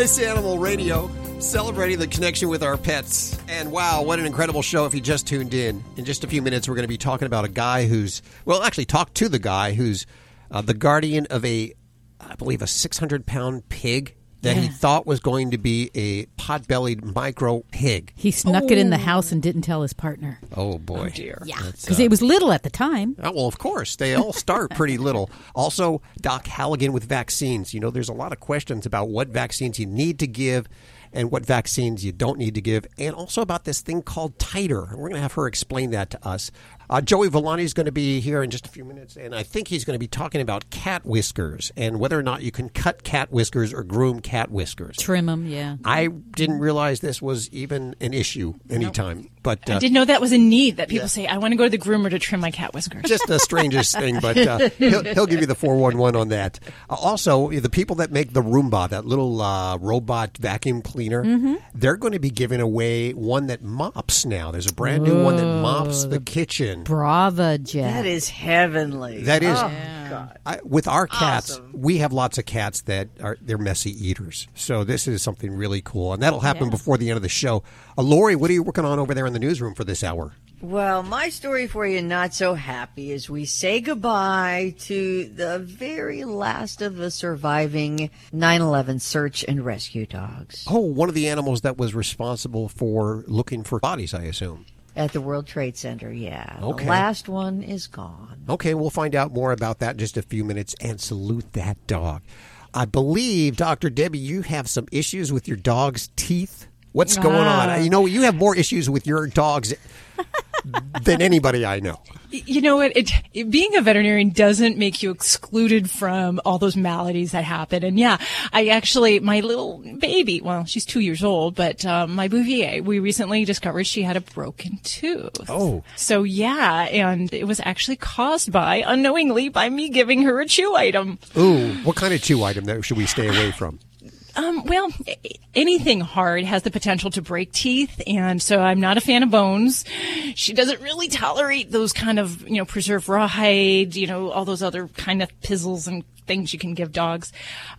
It's 0.00 0.18
Animal 0.18 0.58
Radio, 0.58 1.10
celebrating 1.40 1.98
the 1.98 2.06
connection 2.06 2.48
with 2.48 2.62
our 2.62 2.78
pets. 2.78 3.38
And 3.48 3.70
wow, 3.70 4.02
what 4.02 4.18
an 4.18 4.24
incredible 4.24 4.62
show 4.62 4.86
if 4.86 4.94
you 4.94 5.00
just 5.02 5.26
tuned 5.26 5.52
in. 5.52 5.84
In 5.98 6.06
just 6.06 6.24
a 6.24 6.26
few 6.26 6.40
minutes, 6.40 6.66
we're 6.66 6.74
going 6.74 6.84
to 6.84 6.88
be 6.88 6.96
talking 6.96 7.26
about 7.26 7.44
a 7.44 7.50
guy 7.50 7.84
who's, 7.86 8.22
well, 8.46 8.62
actually, 8.62 8.86
talk 8.86 9.12
to 9.12 9.28
the 9.28 9.38
guy 9.38 9.74
who's 9.74 10.06
uh, 10.50 10.62
the 10.62 10.72
guardian 10.72 11.26
of 11.26 11.44
a, 11.44 11.74
I 12.18 12.34
believe, 12.36 12.62
a 12.62 12.66
600 12.66 13.26
pound 13.26 13.68
pig 13.68 14.16
that 14.42 14.56
he 14.56 14.68
thought 14.68 15.06
was 15.06 15.20
going 15.20 15.50
to 15.50 15.58
be 15.58 15.90
a 15.94 16.26
pot 16.36 16.66
bellied 16.66 17.04
micro 17.04 17.60
pig. 17.70 18.12
He 18.16 18.30
snuck 18.30 18.70
it 18.70 18.78
in 18.78 18.90
the 18.90 18.98
house 18.98 19.32
and 19.32 19.42
didn't 19.42 19.62
tell 19.62 19.82
his 19.82 19.92
partner. 19.92 20.38
Oh, 20.56 20.78
boy. 20.78 21.10
dear. 21.14 21.42
Yeah, 21.44 21.56
because 21.58 22.00
uh, 22.00 22.02
it 22.02 22.10
was 22.10 22.22
little 22.22 22.52
at 22.52 22.62
the 22.62 22.70
time. 22.70 23.16
Oh, 23.22 23.32
well, 23.32 23.46
of 23.46 23.58
course. 23.58 23.96
They 23.96 24.14
all 24.14 24.32
start 24.32 24.70
pretty 24.70 24.98
little. 24.98 25.30
Also, 25.54 26.00
Doc 26.20 26.46
Halligan 26.46 26.92
with 26.92 27.04
vaccines. 27.04 27.74
You 27.74 27.80
know, 27.80 27.90
there's 27.90 28.08
a 28.08 28.14
lot 28.14 28.32
of 28.32 28.40
questions 28.40 28.86
about 28.86 29.08
what 29.08 29.28
vaccines 29.28 29.78
you 29.78 29.86
need 29.86 30.18
to 30.20 30.26
give 30.26 30.68
and 31.12 31.30
what 31.30 31.44
vaccines 31.44 32.04
you 32.04 32.12
don't 32.12 32.38
need 32.38 32.54
to 32.54 32.60
give, 32.60 32.86
and 32.96 33.14
also 33.14 33.42
about 33.42 33.64
this 33.64 33.80
thing 33.80 34.00
called 34.00 34.38
titer. 34.38 34.90
We're 34.90 35.08
going 35.08 35.14
to 35.14 35.20
have 35.20 35.32
her 35.32 35.46
explain 35.46 35.90
that 35.90 36.10
to 36.10 36.26
us. 36.26 36.50
Uh, 36.90 37.00
Joey 37.00 37.28
Villani 37.28 37.62
is 37.62 37.72
going 37.72 37.86
to 37.86 37.92
be 37.92 38.18
here 38.18 38.42
in 38.42 38.50
just 38.50 38.66
a 38.66 38.68
few 38.68 38.84
minutes, 38.84 39.16
and 39.16 39.32
I 39.32 39.44
think 39.44 39.68
he's 39.68 39.84
going 39.84 39.94
to 39.94 39.98
be 40.00 40.08
talking 40.08 40.40
about 40.40 40.68
cat 40.70 41.06
whiskers 41.06 41.70
and 41.76 42.00
whether 42.00 42.18
or 42.18 42.22
not 42.24 42.42
you 42.42 42.50
can 42.50 42.68
cut 42.68 43.04
cat 43.04 43.30
whiskers 43.30 43.72
or 43.72 43.84
groom 43.84 44.18
cat 44.18 44.50
whiskers. 44.50 44.96
Trim 44.96 45.26
them, 45.26 45.46
yeah. 45.46 45.76
I 45.84 46.08
didn't 46.08 46.58
realize 46.58 46.98
this 46.98 47.22
was 47.22 47.48
even 47.50 47.94
an 48.00 48.12
issue 48.12 48.54
anytime, 48.68 49.30
but 49.44 49.70
uh, 49.70 49.74
I 49.74 49.78
didn't 49.78 49.92
know 49.94 50.04
that 50.04 50.20
was 50.20 50.32
a 50.32 50.38
need 50.38 50.78
that 50.78 50.88
people 50.88 51.06
say, 51.06 51.28
I 51.28 51.38
want 51.38 51.52
to 51.52 51.56
go 51.56 51.62
to 51.62 51.70
the 51.70 51.78
groomer 51.78 52.10
to 52.10 52.18
trim 52.18 52.40
my 52.40 52.50
cat 52.50 52.74
whiskers. 52.74 53.04
just 53.04 53.24
the 53.28 53.38
strangest 53.38 53.94
thing, 53.96 54.18
but 54.20 54.36
uh, 54.36 54.68
he'll, 54.78 55.04
he'll 55.04 55.26
give 55.26 55.38
you 55.40 55.46
the 55.46 55.54
411 55.54 56.20
on 56.20 56.28
that. 56.30 56.58
Uh, 56.90 56.96
also, 56.96 57.50
the 57.50 57.70
people 57.70 57.94
that 57.96 58.10
make 58.10 58.32
the 58.32 58.42
Roomba, 58.42 58.88
that 58.88 59.06
little 59.06 59.40
uh, 59.40 59.76
robot 59.78 60.36
vacuum 60.38 60.82
cleaner, 60.82 61.22
Mm-hmm. 61.24 61.54
they're 61.72 61.96
going 61.96 62.14
to 62.14 62.18
be 62.18 62.30
giving 62.30 62.60
away 62.60 63.12
one 63.12 63.46
that 63.46 63.62
mops 63.62 64.26
now. 64.26 64.50
There's 64.50 64.68
a 64.68 64.74
brand 64.74 65.04
new 65.04 65.22
one 65.22 65.36
that 65.36 65.44
mops 65.62 66.04
the 66.06 66.18
kitchen. 66.18 66.79
Braava 66.84 67.62
Jet. 67.62 67.90
That 67.92 68.06
is 68.06 68.28
heavenly. 68.28 69.22
That 69.24 69.42
is, 69.42 69.58
Oh, 69.58 69.70
God. 70.10 70.38
I, 70.44 70.58
with 70.64 70.88
our 70.88 71.06
cats, 71.06 71.52
Awesome. 71.52 71.70
we 71.74 71.98
have 71.98 72.12
lots 72.12 72.38
of 72.38 72.44
cats 72.46 72.80
that 72.82 73.08
are 73.22 73.36
they're 73.40 73.58
messy 73.58 73.90
eaters. 74.08 74.48
So 74.54 74.82
this 74.84 75.06
is 75.06 75.22
something 75.22 75.52
really 75.54 75.80
cool, 75.82 76.12
and 76.12 76.22
that'll 76.22 76.40
happen 76.40 76.64
Yeah. 76.64 76.70
before 76.70 76.98
the 76.98 77.10
end 77.10 77.16
of 77.16 77.22
the 77.22 77.28
show. 77.28 77.62
Uh, 77.96 78.02
Lori, 78.02 78.34
what 78.36 78.50
are 78.50 78.54
you 78.54 78.62
working 78.62 78.84
on 78.84 78.98
over 78.98 79.14
there 79.14 79.26
in 79.26 79.32
the 79.32 79.38
newsroom 79.38 79.74
for 79.74 79.84
this 79.84 80.02
hour? 80.02 80.32
Well, 80.62 81.02
my 81.02 81.30
story 81.30 81.66
for 81.66 81.86
you, 81.86 82.02
not 82.02 82.34
so 82.34 82.52
happy, 82.52 83.12
as 83.12 83.30
we 83.30 83.46
say 83.46 83.80
goodbye 83.80 84.74
to 84.80 85.24
the 85.24 85.58
very 85.58 86.24
last 86.24 86.82
of 86.82 86.96
the 86.96 87.10
surviving 87.10 88.10
9 88.30 88.60
11 88.60 88.98
search 89.00 89.42
and 89.48 89.64
rescue 89.64 90.04
dogs 90.04 90.64
Oh, 90.68 90.80
one 90.80 91.08
of 91.08 91.14
the 91.14 91.28
animals 91.28 91.62
that 91.62 91.78
was 91.78 91.94
responsible 91.94 92.68
for 92.68 93.24
looking 93.26 93.62
for 93.64 93.78
bodies, 93.78 94.12
I 94.12 94.24
assume. 94.24 94.66
At 95.00 95.12
the 95.12 95.20
World 95.20 95.46
Trade 95.46 95.76
Center. 95.76 96.12
Yeah. 96.12 96.58
Okay. 96.62 96.84
The 96.84 96.90
last 96.90 97.28
one 97.28 97.62
is 97.62 97.86
gone. 97.86 98.42
Okay, 98.48 98.74
we'll 98.74 98.90
find 98.90 99.14
out 99.16 99.32
more 99.32 99.50
about 99.52 99.78
that 99.78 99.92
in 99.92 99.98
just 99.98 100.16
a 100.18 100.22
few 100.22 100.44
minutes 100.44 100.74
and 100.80 101.00
salute 101.00 101.54
that 101.54 101.78
dog. 101.86 102.22
I 102.74 102.84
believe, 102.84 103.56
Dr. 103.56 103.88
Debbie, 103.90 104.18
you 104.18 104.42
have 104.42 104.68
some 104.68 104.86
issues 104.92 105.32
with 105.32 105.48
your 105.48 105.56
dog's 105.56 106.10
teeth. 106.16 106.66
What's 106.92 107.16
going 107.16 107.36
Ah. 107.46 107.70
on? 107.76 107.82
You 107.84 107.90
know, 107.90 108.04
you 108.06 108.22
have 108.22 108.34
more 108.34 108.54
issues 108.54 108.90
with 108.90 109.06
your 109.06 109.26
dogs 109.26 109.72
than 111.02 111.22
anybody 111.22 111.64
I 111.64 111.80
know. 111.80 112.00
You 112.30 112.60
know 112.60 112.76
what? 112.76 112.96
It, 112.96 113.10
it, 113.34 113.50
being 113.50 113.76
a 113.76 113.80
veterinarian 113.80 114.30
doesn't 114.30 114.78
make 114.78 115.02
you 115.02 115.10
excluded 115.10 115.90
from 115.90 116.40
all 116.44 116.58
those 116.58 116.76
maladies 116.76 117.32
that 117.32 117.42
happen. 117.42 117.82
And 117.82 117.98
yeah, 117.98 118.18
I 118.52 118.68
actually, 118.68 119.18
my 119.18 119.40
little 119.40 119.78
baby, 119.98 120.40
well, 120.40 120.64
she's 120.64 120.84
two 120.84 121.00
years 121.00 121.24
old, 121.24 121.56
but 121.56 121.84
um, 121.84 122.14
my 122.14 122.28
Bouvier, 122.28 122.82
we 122.82 123.00
recently 123.00 123.44
discovered 123.44 123.84
she 123.84 124.02
had 124.02 124.16
a 124.16 124.20
broken 124.20 124.78
tooth. 124.84 125.48
Oh. 125.48 125.82
So 125.96 126.22
yeah, 126.22 126.82
and 126.84 127.32
it 127.34 127.44
was 127.44 127.60
actually 127.64 127.96
caused 127.96 128.52
by, 128.52 128.84
unknowingly, 128.86 129.48
by 129.48 129.68
me 129.68 129.88
giving 129.88 130.22
her 130.22 130.40
a 130.40 130.46
chew 130.46 130.76
item. 130.76 131.18
Ooh, 131.36 131.74
what 131.82 131.96
kind 131.96 132.14
of 132.14 132.22
chew 132.22 132.44
item 132.44 132.64
that 132.66 132.84
should 132.84 132.96
we 132.96 133.06
stay 133.06 133.26
away 133.26 133.50
from? 133.50 133.80
Um, 134.36 134.64
well, 134.64 134.90
anything 135.54 136.00
hard 136.00 136.44
has 136.44 136.62
the 136.62 136.70
potential 136.70 137.10
to 137.12 137.22
break 137.22 137.52
teeth, 137.52 138.00
and 138.06 138.40
so 138.40 138.60
I'm 138.60 138.80
not 138.80 138.96
a 138.96 139.00
fan 139.00 139.22
of 139.22 139.30
bones. 139.30 139.84
She 140.34 140.52
doesn't 140.52 140.80
really 140.80 141.08
tolerate 141.08 141.70
those 141.70 141.92
kind 141.92 142.18
of, 142.18 142.48
you 142.48 142.56
know, 142.56 142.64
preserved 142.64 143.08
rawhide, 143.08 143.96
you 143.96 144.06
know, 144.06 144.30
all 144.30 144.44
those 144.44 144.62
other 144.62 144.88
kind 144.88 145.22
of 145.22 145.40
pizzles 145.40 145.86
and 145.88 146.04
things 146.26 146.52
you 146.52 146.58
can 146.60 146.74
give 146.74 146.92
dogs. 146.92 147.32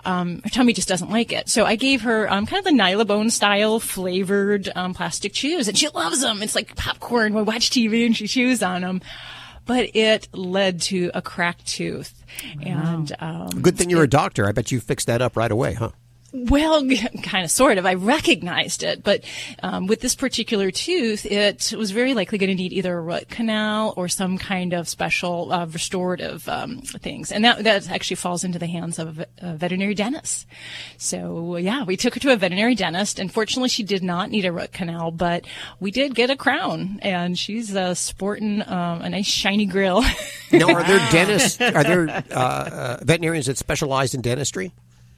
Um, 0.04 0.42
her 0.44 0.50
tummy 0.50 0.74
just 0.74 0.88
doesn't 0.90 1.10
like 1.10 1.32
it. 1.32 1.48
So 1.48 1.66
I 1.66 1.76
gave 1.78 2.02
her 2.02 2.32
um, 2.32 2.46
kind 2.46 2.60
of 2.60 2.66
the 2.66 2.78
Nylabone 2.78 3.32
style 3.32 3.80
flavored 3.80 4.70
um, 4.76 4.94
plastic 4.94 5.32
chews, 5.34 5.68
and 5.70 5.78
she 5.78 5.88
loves 5.90 6.22
them. 6.22 6.42
It's 6.44 6.56
like 6.56 6.76
popcorn. 6.76 7.34
We 7.34 7.44
watch 7.44 7.70
TV 7.70 8.06
and 8.06 8.16
she 8.16 8.28
chews 8.28 8.62
on 8.62 8.82
them. 8.82 9.02
But 9.66 9.96
it 9.96 10.28
led 10.34 10.82
to 10.82 11.12
a 11.14 11.22
cracked 11.22 11.68
tooth, 11.68 12.26
and 12.62 13.16
um, 13.20 13.50
Good 13.62 13.78
thing 13.78 13.92
you're 13.92 14.04
a 14.04 14.10
doctor. 14.10 14.48
I 14.48 14.52
bet 14.54 14.72
you 14.72 14.80
fixed 14.80 15.06
that 15.06 15.22
up 15.22 15.38
right 15.38 15.52
away, 15.52 15.74
huh? 15.76 15.92
Well, 16.34 16.88
kind 17.24 17.44
of, 17.44 17.52
sort 17.52 17.78
of. 17.78 17.86
I 17.86 17.96
recognized 17.96 18.84
it, 18.84 19.04
but 19.04 19.24
um, 19.64 19.88
with 19.88 20.00
this 20.00 20.16
particular 20.16 20.72
tooth, 20.72 21.26
it 21.26 21.74
was 21.78 21.92
very 21.92 22.14
likely 22.14 22.38
going 22.38 22.50
to 22.50 22.56
need 22.56 22.72
either 22.74 22.98
a 22.98 23.02
root 23.02 23.30
canal 23.30 23.94
or 23.98 24.08
some 24.08 24.38
kind 24.38 24.74
of 24.74 24.88
special 24.88 25.52
uh, 25.52 25.66
restorative 25.66 26.48
um, 26.48 26.82
things, 26.82 27.32
and 27.32 27.44
that 27.44 27.64
that 27.64 27.90
actually 27.90 28.16
falls 28.16 28.44
into 28.44 28.60
the 28.60 28.68
hands 28.68 28.98
of 29.00 29.20
a, 29.20 29.28
a 29.40 29.54
veterinary 29.56 29.94
dentist. 29.94 30.48
So 30.98 31.58
yeah, 31.58 31.84
we 31.84 31.98
took 31.98 32.14
her 32.14 32.20
to 32.22 32.34
a 32.34 32.38
veterinary 32.38 32.76
dentist. 32.76 33.20
Unfortunately, 33.20 33.70
she 33.70 33.84
did 33.84 34.04
not 34.04 34.30
need 34.30 34.46
a 34.46 34.52
root 34.52 34.72
canal, 34.72 35.12
but 35.12 35.46
we 35.80 35.92
did 35.92 36.16
get 36.16 36.30
a 36.30 36.38
crown, 36.38 37.00
and 37.02 37.38
she's 37.38 37.76
uh, 37.76 37.94
sporting 37.94 38.62
um, 38.68 39.02
a 39.02 39.10
nice 39.10 39.28
shiny 39.28 39.66
grill. 39.66 40.02
Now, 40.52 40.74
are 40.74 40.84
there 40.84 41.00
dentists? 41.12 41.60
Are 41.60 41.84
there 41.84 42.10
uh, 42.10 42.34
uh, 42.34 42.98
veterinarians 43.02 43.48
that 43.48 43.58
specialize 43.58 44.14
in 44.14 44.22
dentistry? 44.22 44.72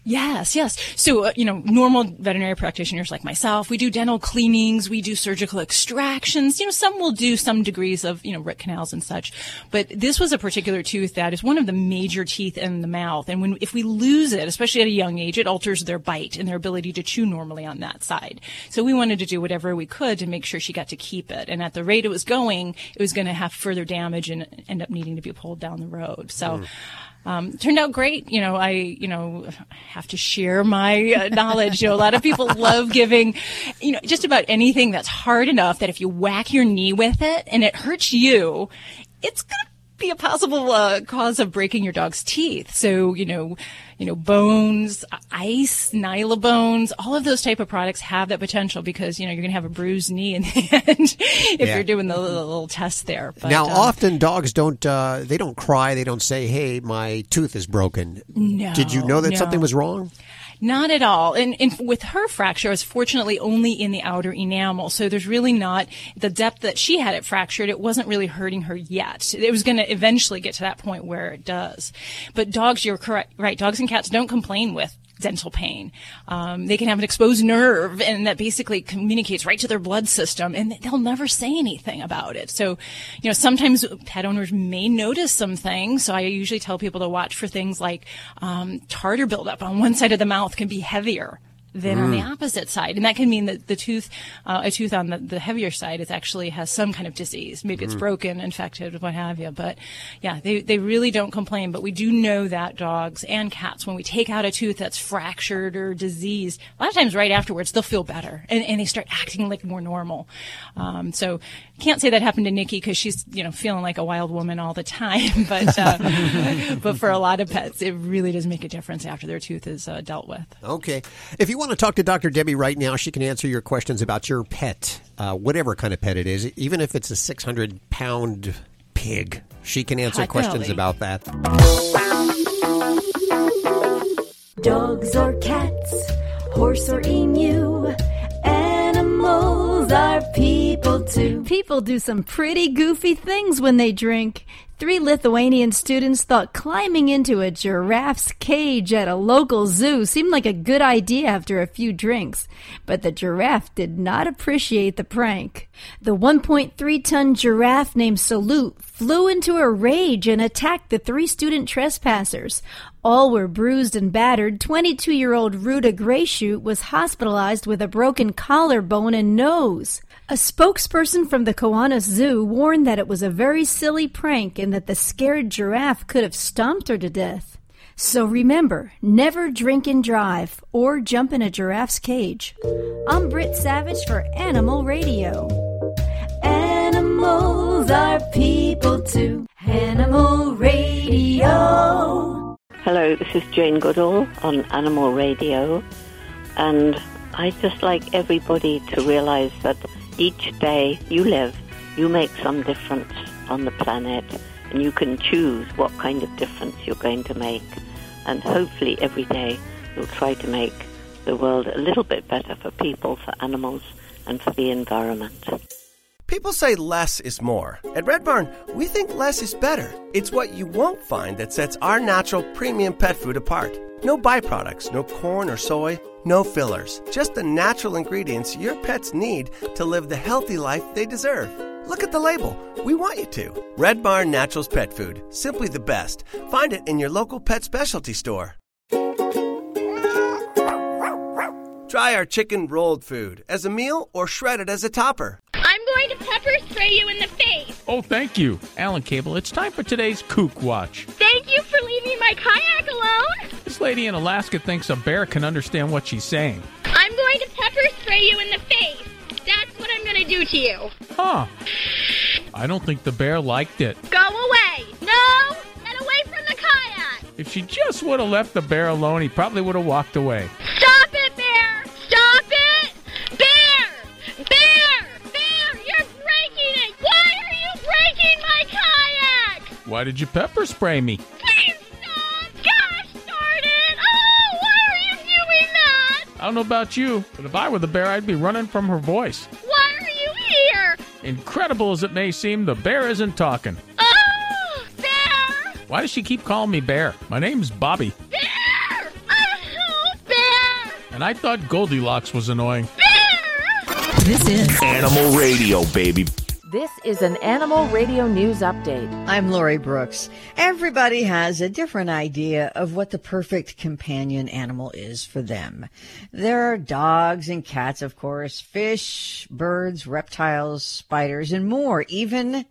Yes, 0.05 0.53
yes. 0.53 0.77
So, 0.97 1.25
uh, 1.25 1.31
you 1.37 1.45
know, 1.45 1.61
normal 1.63 2.03
veterinary 2.03 2.55
practitioners 2.55 3.09
like 3.09 3.23
myself, 3.23 3.69
we 3.69 3.77
do 3.77 3.89
dental 3.89 4.19
cleanings, 4.19 4.89
we 4.89 5.01
do 5.01 5.15
surgical 5.15 5.61
extractions. 5.61 6.59
You 6.59 6.65
know, 6.65 6.71
some 6.71 6.99
will 6.99 7.13
do 7.13 7.37
some 7.37 7.63
degrees 7.63 8.03
of, 8.03 8.23
you 8.25 8.33
know, 8.33 8.41
root 8.41 8.59
canals 8.59 8.91
and 8.91 9.01
such. 9.01 9.31
But 9.71 9.87
this 9.89 10.19
was 10.19 10.33
a 10.33 10.37
particular 10.37 10.83
tooth 10.83 11.13
that 11.13 11.31
is 11.31 11.41
one 11.41 11.57
of 11.57 11.67
the 11.67 11.71
major 11.71 12.25
teeth 12.25 12.57
in 12.57 12.81
the 12.81 12.87
mouth. 12.87 13.29
And 13.29 13.39
when, 13.39 13.57
if 13.61 13.73
we 13.73 13.83
lose 13.83 14.33
it, 14.33 14.45
especially 14.45 14.81
at 14.81 14.87
a 14.87 14.91
young 14.91 15.19
age, 15.19 15.37
it 15.37 15.47
alters 15.47 15.85
their 15.85 15.99
bite 15.99 16.37
and 16.37 16.49
their 16.49 16.57
ability 16.57 16.91
to 16.93 17.03
chew 17.03 17.25
normally 17.25 17.65
on 17.65 17.79
that 17.79 18.03
side. 18.03 18.41
So 18.69 18.83
we 18.83 18.93
wanted 18.93 19.19
to 19.19 19.25
do 19.25 19.39
whatever 19.39 19.73
we 19.73 19.85
could 19.85 20.19
to 20.19 20.27
make 20.27 20.43
sure 20.43 20.59
she 20.59 20.73
got 20.73 20.89
to 20.89 20.97
keep 20.97 21.31
it. 21.31 21.47
And 21.47 21.63
at 21.63 21.73
the 21.73 21.83
rate 21.83 22.03
it 22.03 22.09
was 22.09 22.25
going, 22.25 22.75
it 22.93 23.01
was 23.01 23.13
going 23.13 23.27
to 23.27 23.33
have 23.33 23.53
further 23.53 23.85
damage 23.85 24.29
and 24.29 24.47
end 24.67 24.81
up 24.81 24.89
needing 24.89 25.15
to 25.15 25.21
be 25.21 25.31
pulled 25.31 25.61
down 25.61 25.79
the 25.79 25.87
road. 25.87 26.29
So, 26.29 26.63
um, 27.25 27.53
turned 27.57 27.79
out 27.79 27.91
great. 27.91 28.31
You 28.31 28.41
know, 28.41 28.55
I, 28.55 28.69
you 28.69 29.07
know, 29.07 29.47
have 29.69 30.07
to 30.07 30.17
share 30.17 30.63
my 30.63 31.13
uh, 31.13 31.29
knowledge. 31.29 31.81
You 31.81 31.89
know, 31.89 31.95
a 31.95 31.97
lot 31.97 32.13
of 32.13 32.21
people 32.21 32.47
love 32.57 32.91
giving, 32.91 33.35
you 33.81 33.93
know, 33.93 33.99
just 34.03 34.25
about 34.25 34.45
anything 34.47 34.91
that's 34.91 35.07
hard 35.07 35.47
enough 35.47 35.79
that 35.79 35.89
if 35.89 36.01
you 36.01 36.09
whack 36.09 36.53
your 36.53 36.65
knee 36.65 36.93
with 36.93 37.21
it 37.21 37.47
and 37.47 37.63
it 37.63 37.75
hurts 37.75 38.11
you, 38.11 38.69
it's 39.21 39.41
going 39.41 39.65
to 39.65 39.72
be 40.03 40.09
a 40.09 40.15
possible 40.17 40.69
uh, 40.71 40.99
cause 41.01 41.39
of 41.39 41.51
breaking 41.51 41.83
your 41.83 41.93
dog's 41.93 42.23
teeth. 42.23 42.75
So, 42.75 43.13
you 43.13 43.25
know, 43.25 43.55
you 43.97 44.05
know, 44.05 44.15
bones, 44.15 45.05
ice, 45.31 45.91
Nylabones, 45.91 46.91
all 46.99 47.15
of 47.15 47.23
those 47.23 47.41
type 47.41 47.61
of 47.61 47.69
products 47.69 48.01
have 48.01 48.27
that 48.29 48.39
potential 48.39 48.81
because, 48.81 49.17
you 49.17 49.25
know, 49.25 49.31
you're 49.31 49.41
going 49.41 49.51
to 49.51 49.55
have 49.55 49.63
a 49.63 49.69
bruised 49.69 50.11
knee 50.11 50.35
in 50.35 50.41
the 50.41 50.69
end 50.87 51.15
if 51.19 51.59
Yeah. 51.59 51.75
you're 51.75 51.83
doing 51.85 52.07
the 52.07 52.17
little, 52.19 52.45
little 52.45 52.67
test 52.67 53.05
there. 53.05 53.33
But, 53.41 53.49
now, 53.49 53.65
um, 53.65 53.71
often 53.71 54.17
dogs 54.17 54.51
don't. 54.51 54.85
Uh, 54.85 55.21
they 55.23 55.37
don't 55.37 55.55
cry. 55.55 55.95
They 55.95 56.03
don't 56.03 56.21
say, 56.21 56.47
"Hey, 56.47 56.81
my 56.81 57.23
tooth 57.29 57.55
is 57.55 57.65
broken." 57.65 58.21
No, 58.35 58.73
Did 58.73 58.91
you 58.91 59.05
know 59.05 59.21
that 59.21 59.29
no. 59.31 59.37
something 59.37 59.61
was 59.61 59.73
wrong? 59.73 60.11
Not 60.63 60.91
at 60.91 61.01
all. 61.01 61.33
And, 61.33 61.57
and 61.59 61.77
with 61.81 62.03
her 62.03 62.25
fracture, 62.29 62.69
was 62.69 62.81
fortunately 62.81 63.37
only 63.37 63.73
in 63.73 63.91
the 63.91 64.01
outer 64.01 64.31
enamel. 64.31 64.89
So 64.89 65.09
there's 65.09 65.27
really 65.27 65.51
not 65.51 65.87
the 66.15 66.29
depth 66.29 66.61
that 66.61 66.77
she 66.77 66.99
had 66.99 67.15
it 67.15 67.25
fractured. 67.25 67.67
It 67.67 67.81
wasn't 67.81 68.07
really 68.07 68.27
hurting 68.27 68.61
her 68.61 68.75
yet. 68.77 69.35
It 69.35 69.51
was 69.51 69.61
going 69.61 69.75
to 69.75 69.91
eventually 69.91 70.39
get 70.39 70.53
to 70.53 70.61
that 70.61 70.77
point 70.77 71.03
where 71.03 71.33
it 71.33 71.43
does. 71.43 71.91
But 72.33 72.49
dogs, 72.49 72.85
you're 72.85 72.97
correct, 72.97 73.33
right? 73.37 73.57
Dogs 73.57 73.81
and 73.81 73.89
cats 73.89 74.07
don't 74.07 74.29
complain 74.29 74.73
with 74.73 74.97
dental 75.23 75.49
pain. 75.49 75.91
Um, 76.27 76.67
they 76.67 76.77
can 76.77 76.87
have 76.87 76.99
an 76.99 77.03
exposed 77.03 77.43
nerve 77.43 78.01
and 78.01 78.27
that 78.27 78.37
basically 78.37 78.81
communicates 78.81 79.45
right 79.45 79.57
to 79.59 79.67
their 79.67 79.79
blood 79.79 80.07
system 80.07 80.53
and 80.53 80.73
they'll 80.81 80.97
never 80.99 81.27
say 81.27 81.57
anything 81.57 82.01
about 82.01 82.35
it. 82.35 82.49
So, 82.49 82.77
you 83.21 83.29
know, 83.29 83.33
sometimes 83.33 83.85
pet 84.05 84.25
owners 84.25 84.51
may 84.53 84.87
notice 84.89 85.31
some 85.31 85.55
things. 85.55 86.03
So 86.03 86.13
I 86.13 86.21
usually 86.21 86.59
tell 86.59 86.77
people 86.77 87.01
to 87.01 87.09
watch 87.09 87.35
for 87.35 87.47
things 87.47 87.81
like, 87.81 88.05
um, 88.41 88.81
tartar 88.89 89.25
buildup 89.25 89.63
on 89.63 89.79
one 89.79 89.95
side 89.95 90.11
of 90.11 90.19
the 90.19 90.25
mouth 90.25 90.55
can 90.55 90.67
be 90.67 90.79
heavier 90.79 91.39
than 91.73 91.99
on 91.99 92.11
the 92.11 92.21
opposite 92.21 92.69
side. 92.69 92.95
And 92.95 93.05
that 93.05 93.15
can 93.15 93.29
mean 93.29 93.45
that 93.45 93.67
the 93.67 93.75
tooth, 93.75 94.09
uh, 94.45 94.61
a 94.63 94.71
tooth 94.71 94.93
on 94.93 95.07
the, 95.07 95.17
the 95.17 95.39
heavier 95.39 95.71
side 95.71 96.01
is 96.01 96.11
actually 96.11 96.49
has 96.49 96.69
some 96.69 96.93
kind 96.93 97.07
of 97.07 97.15
disease. 97.15 97.65
Maybe 97.65 97.83
it's 97.83 97.95
broken, 97.95 98.39
infected, 98.39 99.01
what 99.01 99.13
have 99.13 99.39
you. 99.39 99.51
But 99.51 99.77
yeah, 100.21 100.39
they, 100.39 100.61
they 100.61 100.77
really 100.77 101.11
don't 101.11 101.31
complain. 101.31 101.71
But 101.71 101.81
we 101.81 101.91
do 101.91 102.11
know 102.11 102.47
that 102.47 102.75
dogs 102.75 103.23
and 103.23 103.51
cats, 103.51 103.87
when 103.87 103.95
we 103.95 104.03
take 104.03 104.29
out 104.29 104.45
a 104.45 104.51
tooth 104.51 104.77
that's 104.77 104.97
fractured 104.97 105.75
or 105.75 105.93
diseased, 105.93 106.61
a 106.79 106.83
lot 106.83 106.89
of 106.89 106.95
times 106.95 107.15
right 107.15 107.31
afterwards, 107.31 107.71
they'll 107.71 107.83
feel 107.83 108.03
better 108.03 108.45
and, 108.49 108.63
and 108.63 108.79
they 108.79 108.85
start 108.85 109.07
acting 109.09 109.49
like 109.49 109.63
more 109.63 109.81
normal. 109.81 110.27
Um, 110.75 111.11
so 111.11 111.39
can't 111.79 111.99
say 111.99 112.11
that 112.11 112.21
happened 112.21 112.45
to 112.45 112.51
Nikki 112.51 112.77
because 112.77 112.97
she's, 112.97 113.25
you 113.31 113.43
know, 113.43 113.51
feeling 113.51 113.81
like 113.81 113.97
a 113.97 114.03
wild 114.03 114.31
woman 114.31 114.59
all 114.59 114.73
the 114.73 114.83
time. 114.83 115.45
But, 115.49 115.77
uh, 115.77 116.75
but 116.81 116.97
for 116.97 117.09
a 117.09 117.17
lot 117.17 117.39
of 117.39 117.49
pets, 117.49 117.81
it 117.81 117.91
really 117.91 118.31
does 118.31 118.45
make 118.45 118.63
a 118.63 118.69
difference 118.69 119.05
after 119.05 119.27
their 119.27 119.39
tooth 119.39 119.65
is 119.67 119.87
uh, 119.87 120.01
dealt 120.01 120.27
with. 120.27 120.45
Okay. 120.63 121.01
If 121.39 121.49
you 121.49 121.57
want 121.67 121.79
to 121.79 121.85
talk 121.85 121.95
to 121.95 122.03
Dr. 122.03 122.29
Debbie 122.29 122.55
right 122.55 122.77
now, 122.77 122.97
she 122.97 123.09
can 123.09 123.21
answer 123.21 123.47
your 123.47 123.61
questions 123.61 124.01
about 124.01 124.27
your 124.27 124.43
pet, 124.43 124.99
uh, 125.17 125.33
whatever 125.33 125.75
kind 125.75 125.93
of 125.93 126.01
pet 126.01 126.17
it 126.17 126.27
is, 126.27 126.51
even 126.57 126.81
if 126.81 126.93
it's 126.93 127.09
a 127.09 127.15
600 127.15 127.79
pound 127.89 128.53
pig. 128.93 129.41
She 129.63 129.85
can 129.85 129.97
answer 129.97 130.23
Hot 130.23 130.29
questions 130.29 130.67
belly. 130.67 130.73
about 130.73 130.99
that. 130.99 131.23
Dogs 134.61 135.15
or 135.15 135.33
cats, 135.39 136.11
horse 136.51 136.89
or 136.89 136.99
emu, 137.07 137.87
animals 138.43 139.89
are 139.89 140.21
people 140.33 140.62
too. 141.13 141.43
People 141.43 141.81
do 141.81 141.99
some 141.99 142.23
pretty 142.23 142.69
goofy 142.69 143.13
things 143.13 143.61
when 143.61 143.77
they 143.77 143.91
drink. 143.91 144.45
Three 144.79 144.99
Lithuanian 144.99 145.71
students 145.71 146.23
thought 146.23 146.53
climbing 146.53 147.07
into 147.07 147.39
a 147.39 147.51
giraffe's 147.51 148.31
cage 148.33 148.91
at 148.91 149.07
a 149.07 149.15
local 149.15 149.67
zoo 149.67 150.05
seemed 150.05 150.31
like 150.31 150.45
a 150.45 150.51
good 150.51 150.81
idea 150.81 151.27
after 151.27 151.61
a 151.61 151.67
few 151.67 151.93
drinks, 151.93 152.47
but 152.85 153.01
the 153.01 153.11
giraffe 153.11 153.73
did 153.75 153.97
not 153.97 154.27
appreciate 154.27 154.97
the 154.97 155.03
prank. 155.03 155.69
The 156.01 156.15
1.3 156.15 157.03
ton 157.03 157.35
giraffe 157.35 157.95
named 157.95 158.19
Salute 158.19 158.81
flew 158.81 159.27
into 159.27 159.57
a 159.57 159.69
rage 159.69 160.27
and 160.27 160.41
attacked 160.41 160.89
the 160.89 160.99
three 160.99 161.27
student 161.27 161.69
trespassers. 161.69 162.61
All 163.03 163.31
were 163.31 163.47
bruised 163.47 163.95
and 163.95 164.11
battered. 164.11 164.59
22 164.59 165.13
year 165.13 165.33
old 165.33 165.55
Ruta 165.55 165.93
Grayshoot 165.93 166.61
was 166.61 166.81
hospitalized 166.81 167.67
with 167.67 167.81
a 167.81 167.87
broken 167.87 168.33
collarbone 168.33 169.13
and 169.13 169.35
nose. 169.35 170.01
A 170.29 170.35
spokesperson 170.35 171.29
from 171.29 171.43
the 171.43 171.53
Kiwanis 171.53 172.03
Zoo 172.03 172.45
warned 172.45 172.87
that 172.87 172.97
it 172.97 173.09
was 173.09 173.21
a 173.21 173.29
very 173.29 173.65
silly 173.65 174.07
prank 174.07 174.57
and 174.57 174.73
that 174.73 174.87
the 174.87 174.95
scared 174.95 175.49
giraffe 175.49 176.07
could 176.07 176.23
have 176.23 176.33
stomped 176.33 176.87
her 176.87 176.97
to 176.97 177.09
death. 177.09 177.57
So 177.97 178.23
remember, 178.23 178.93
never 179.01 179.51
drink 179.51 179.85
and 179.85 180.01
drive 180.01 180.63
or 180.71 181.01
jump 181.01 181.33
in 181.33 181.41
a 181.41 181.49
giraffe's 181.49 181.99
cage. 181.99 182.55
I'm 183.05 183.27
Britt 183.27 183.53
Savage 183.53 184.01
for 184.07 184.23
Animal 184.37 184.85
Radio. 184.85 185.49
Animals 186.41 187.91
are 187.91 188.21
people 188.31 189.01
too. 189.01 189.45
Animal 189.67 190.55
Radio. 190.55 192.55
Hello, 192.85 193.13
this 193.17 193.35
is 193.35 193.43
Jane 193.51 193.79
Goodall 193.79 194.25
on 194.41 194.61
Animal 194.71 195.11
Radio, 195.11 195.83
and 196.55 196.95
I'd 197.33 197.59
just 197.59 197.83
like 197.83 198.13
everybody 198.13 198.79
to 198.91 199.01
realize 199.01 199.51
that 199.63 199.75
each 200.17 200.57
day 200.59 200.99
you 201.09 201.23
live, 201.23 201.55
you 201.97 202.09
make 202.09 202.31
some 202.41 202.63
difference 202.63 203.13
on 203.49 203.65
the 203.65 203.71
planet, 203.71 204.25
and 204.71 204.81
you 204.81 204.91
can 204.91 205.17
choose 205.17 205.67
what 205.77 205.95
kind 205.97 206.23
of 206.23 206.35
difference 206.37 206.75
you're 206.85 206.95
going 206.95 207.23
to 207.25 207.33
make. 207.33 207.63
And 208.25 208.41
hopefully, 208.41 208.97
every 209.01 209.25
day 209.25 209.59
you'll 209.95 210.07
try 210.07 210.33
to 210.35 210.47
make 210.47 210.73
the 211.25 211.35
world 211.35 211.67
a 211.67 211.77
little 211.77 212.03
bit 212.03 212.27
better 212.27 212.55
for 212.55 212.71
people, 212.71 213.15
for 213.17 213.33
animals, 213.39 213.81
and 214.25 214.41
for 214.41 214.51
the 214.51 214.71
environment. 214.71 215.45
People 216.27 216.53
say 216.53 216.75
less 216.75 217.19
is 217.19 217.41
more. 217.41 217.79
At 217.95 218.05
Red 218.05 218.23
Barn, 218.23 218.49
we 218.73 218.85
think 218.85 219.13
less 219.13 219.41
is 219.41 219.53
better. 219.53 219.93
It's 220.13 220.31
what 220.31 220.53
you 220.53 220.65
won't 220.65 221.01
find 221.03 221.37
that 221.37 221.53
sets 221.53 221.77
our 221.81 221.99
natural 221.99 222.43
premium 222.53 222.93
pet 222.93 223.15
food 223.15 223.37
apart. 223.37 223.77
No 224.03 224.17
byproducts, 224.17 224.91
no 224.91 225.03
corn 225.03 225.49
or 225.49 225.57
soy, 225.57 225.99
no 226.25 226.43
fillers. 226.43 227.01
Just 227.11 227.35
the 227.35 227.43
natural 227.43 227.95
ingredients 227.95 228.55
your 228.57 228.75
pets 228.83 229.13
need 229.13 229.51
to 229.75 229.85
live 229.85 230.09
the 230.09 230.15
healthy 230.15 230.57
life 230.57 230.83
they 230.93 231.05
deserve. 231.05 231.49
Look 231.87 232.03
at 232.03 232.11
the 232.11 232.19
label. 232.19 232.57
We 232.85 232.95
want 232.95 233.19
you 233.19 233.25
to. 233.25 233.63
Red 233.77 234.01
Barn 234.01 234.31
Naturals 234.31 234.67
Pet 234.67 234.93
Food. 234.93 235.23
Simply 235.29 235.67
the 235.67 235.79
best. 235.79 236.23
Find 236.49 236.73
it 236.73 236.87
in 236.87 236.99
your 236.99 237.09
local 237.09 237.39
pet 237.39 237.63
specialty 237.63 238.13
store. 238.13 238.55
Try 241.89 242.15
our 242.15 242.25
chicken 242.25 242.65
rolled 242.67 243.03
food 243.03 243.43
as 243.47 243.65
a 243.65 243.69
meal 243.69 244.09
or 244.13 244.25
shredded 244.25 244.69
as 244.69 244.83
a 244.83 244.89
topper. 244.89 245.39
I'm 245.95 246.07
going 246.09 246.17
to 246.17 246.25
pepper 246.25 246.51
spray 246.69 246.89
you 246.89 247.07
in 247.09 247.19
the 247.19 247.27
face. 247.27 247.83
Oh, 247.87 248.01
thank 248.01 248.37
you. 248.37 248.59
Alan 248.77 249.01
Cable, 249.01 249.35
it's 249.35 249.51
time 249.51 249.71
for 249.71 249.83
today's 249.83 250.23
Kook 250.27 250.61
Watch. 250.61 251.05
Thank 251.05 251.53
you 251.53 251.61
for 251.63 251.79
leaving 251.85 252.17
my 252.19 252.33
kayak 252.35 252.89
alone. 252.89 253.59
This 253.63 253.79
lady 253.81 254.07
in 254.07 254.15
Alaska 254.15 254.59
thinks 254.59 254.89
a 254.89 254.95
bear 254.95 255.25
can 255.25 255.43
understand 255.43 255.91
what 255.91 256.07
she's 256.07 256.23
saying. 256.23 256.61
I'm 256.85 257.15
going 257.15 257.39
to 257.39 257.49
pepper 257.55 257.81
spray 258.01 258.21
you 258.21 258.39
in 258.39 258.49
the 258.49 258.59
face. 258.59 259.07
That's 259.45 259.79
what 259.79 259.89
I'm 259.93 260.03
going 260.03 260.17
to 260.17 260.25
do 260.25 260.45
to 260.45 260.57
you. 260.57 260.89
Huh. 261.11 261.45
I 262.53 262.67
don't 262.67 262.83
think 262.83 263.03
the 263.03 263.11
bear 263.11 263.39
liked 263.39 263.81
it. 263.81 263.97
Go 264.09 264.19
away. 264.19 264.85
No, 265.01 265.55
get 265.83 265.99
away 266.01 266.23
from 266.23 266.45
the 266.47 266.55
kayak. 266.55 267.23
If 267.37 267.51
she 267.51 267.61
just 267.63 268.03
would 268.03 268.19
have 268.19 268.29
left 268.29 268.53
the 268.53 268.61
bear 268.61 268.87
alone, 268.89 269.21
he 269.21 269.29
probably 269.29 269.61
would 269.61 269.75
have 269.75 269.85
walked 269.85 270.15
away. 270.15 270.49
Stop 270.77 270.92
Why 279.93 280.03
did 280.03 280.19
you 280.19 280.25
pepper 280.25 280.65
spray 280.65 281.01
me? 281.01 281.17
Please 281.17 281.75
stop. 282.01 282.49
Gosh 282.63 283.13
darn 283.13 283.63
it. 283.63 283.97
Oh, 283.99 284.57
why 284.59 284.79
are 284.89 284.97
you 284.97 285.15
doing 285.17 285.67
that? 285.71 286.25
I 286.39 286.45
don't 286.45 286.55
know 286.55 286.61
about 286.61 286.97
you, 286.97 287.23
but 287.35 287.45
if 287.45 287.53
I 287.53 287.69
were 287.69 287.77
the 287.77 287.85
bear, 287.85 288.07
I'd 288.07 288.25
be 288.25 288.33
running 288.33 288.65
from 288.65 288.87
her 288.87 288.97
voice. 288.97 289.45
Why 289.63 289.91
are 289.99 290.09
you 290.09 290.33
here? 290.47 290.97
Incredible 291.21 291.91
as 291.91 292.01
it 292.01 292.11
may 292.11 292.31
seem, 292.31 292.65
the 292.65 292.73
bear 292.73 293.07
isn't 293.07 293.37
talking. 293.37 293.77
Oh, 293.99 294.85
bear. 294.97 295.73
Why 295.85 296.01
does 296.01 296.09
she 296.09 296.23
keep 296.23 296.43
calling 296.43 296.71
me 296.71 296.79
bear? 296.79 297.13
My 297.29 297.37
name's 297.37 297.69
Bobby, 297.69 298.13
Bear. 298.31 299.11
Oh, 299.29 300.13
bear. 300.27 300.93
and 301.11 301.23
I 301.23 301.35
thought 301.35 301.69
Goldilocks 301.69 302.33
was 302.33 302.49
annoying. 302.49 302.87
Bear! 302.97 303.93
This 304.23 304.49
is 304.49 304.81
Animal 304.81 305.37
Radio, 305.37 305.85
baby. 305.93 306.25
This 306.73 306.89
is 307.03 307.21
an 307.21 307.35
Animal 307.35 307.85
Radio 307.89 308.27
News 308.27 308.61
Update. 308.61 309.07
I'm 309.27 309.51
Lori 309.51 309.77
Brooks. 309.77 310.27
Everybody 310.57 311.21
has 311.21 311.61
a 311.61 311.69
different 311.69 312.09
idea 312.09 312.71
of 312.73 312.95
what 312.95 313.11
the 313.11 313.19
perfect 313.19 313.77
companion 313.77 314.49
animal 314.49 314.89
is 314.95 315.23
for 315.23 315.43
them. 315.43 315.87
There 316.31 316.73
are 316.73 316.79
dogs 316.79 317.47
and 317.47 317.63
cats, 317.63 318.01
of 318.01 318.15
course, 318.15 318.59
fish, 318.59 319.47
birds, 319.51 320.07
reptiles, 320.07 320.83
spiders, 320.83 321.51
and 321.51 321.69
more, 321.69 322.05
even 322.07 322.65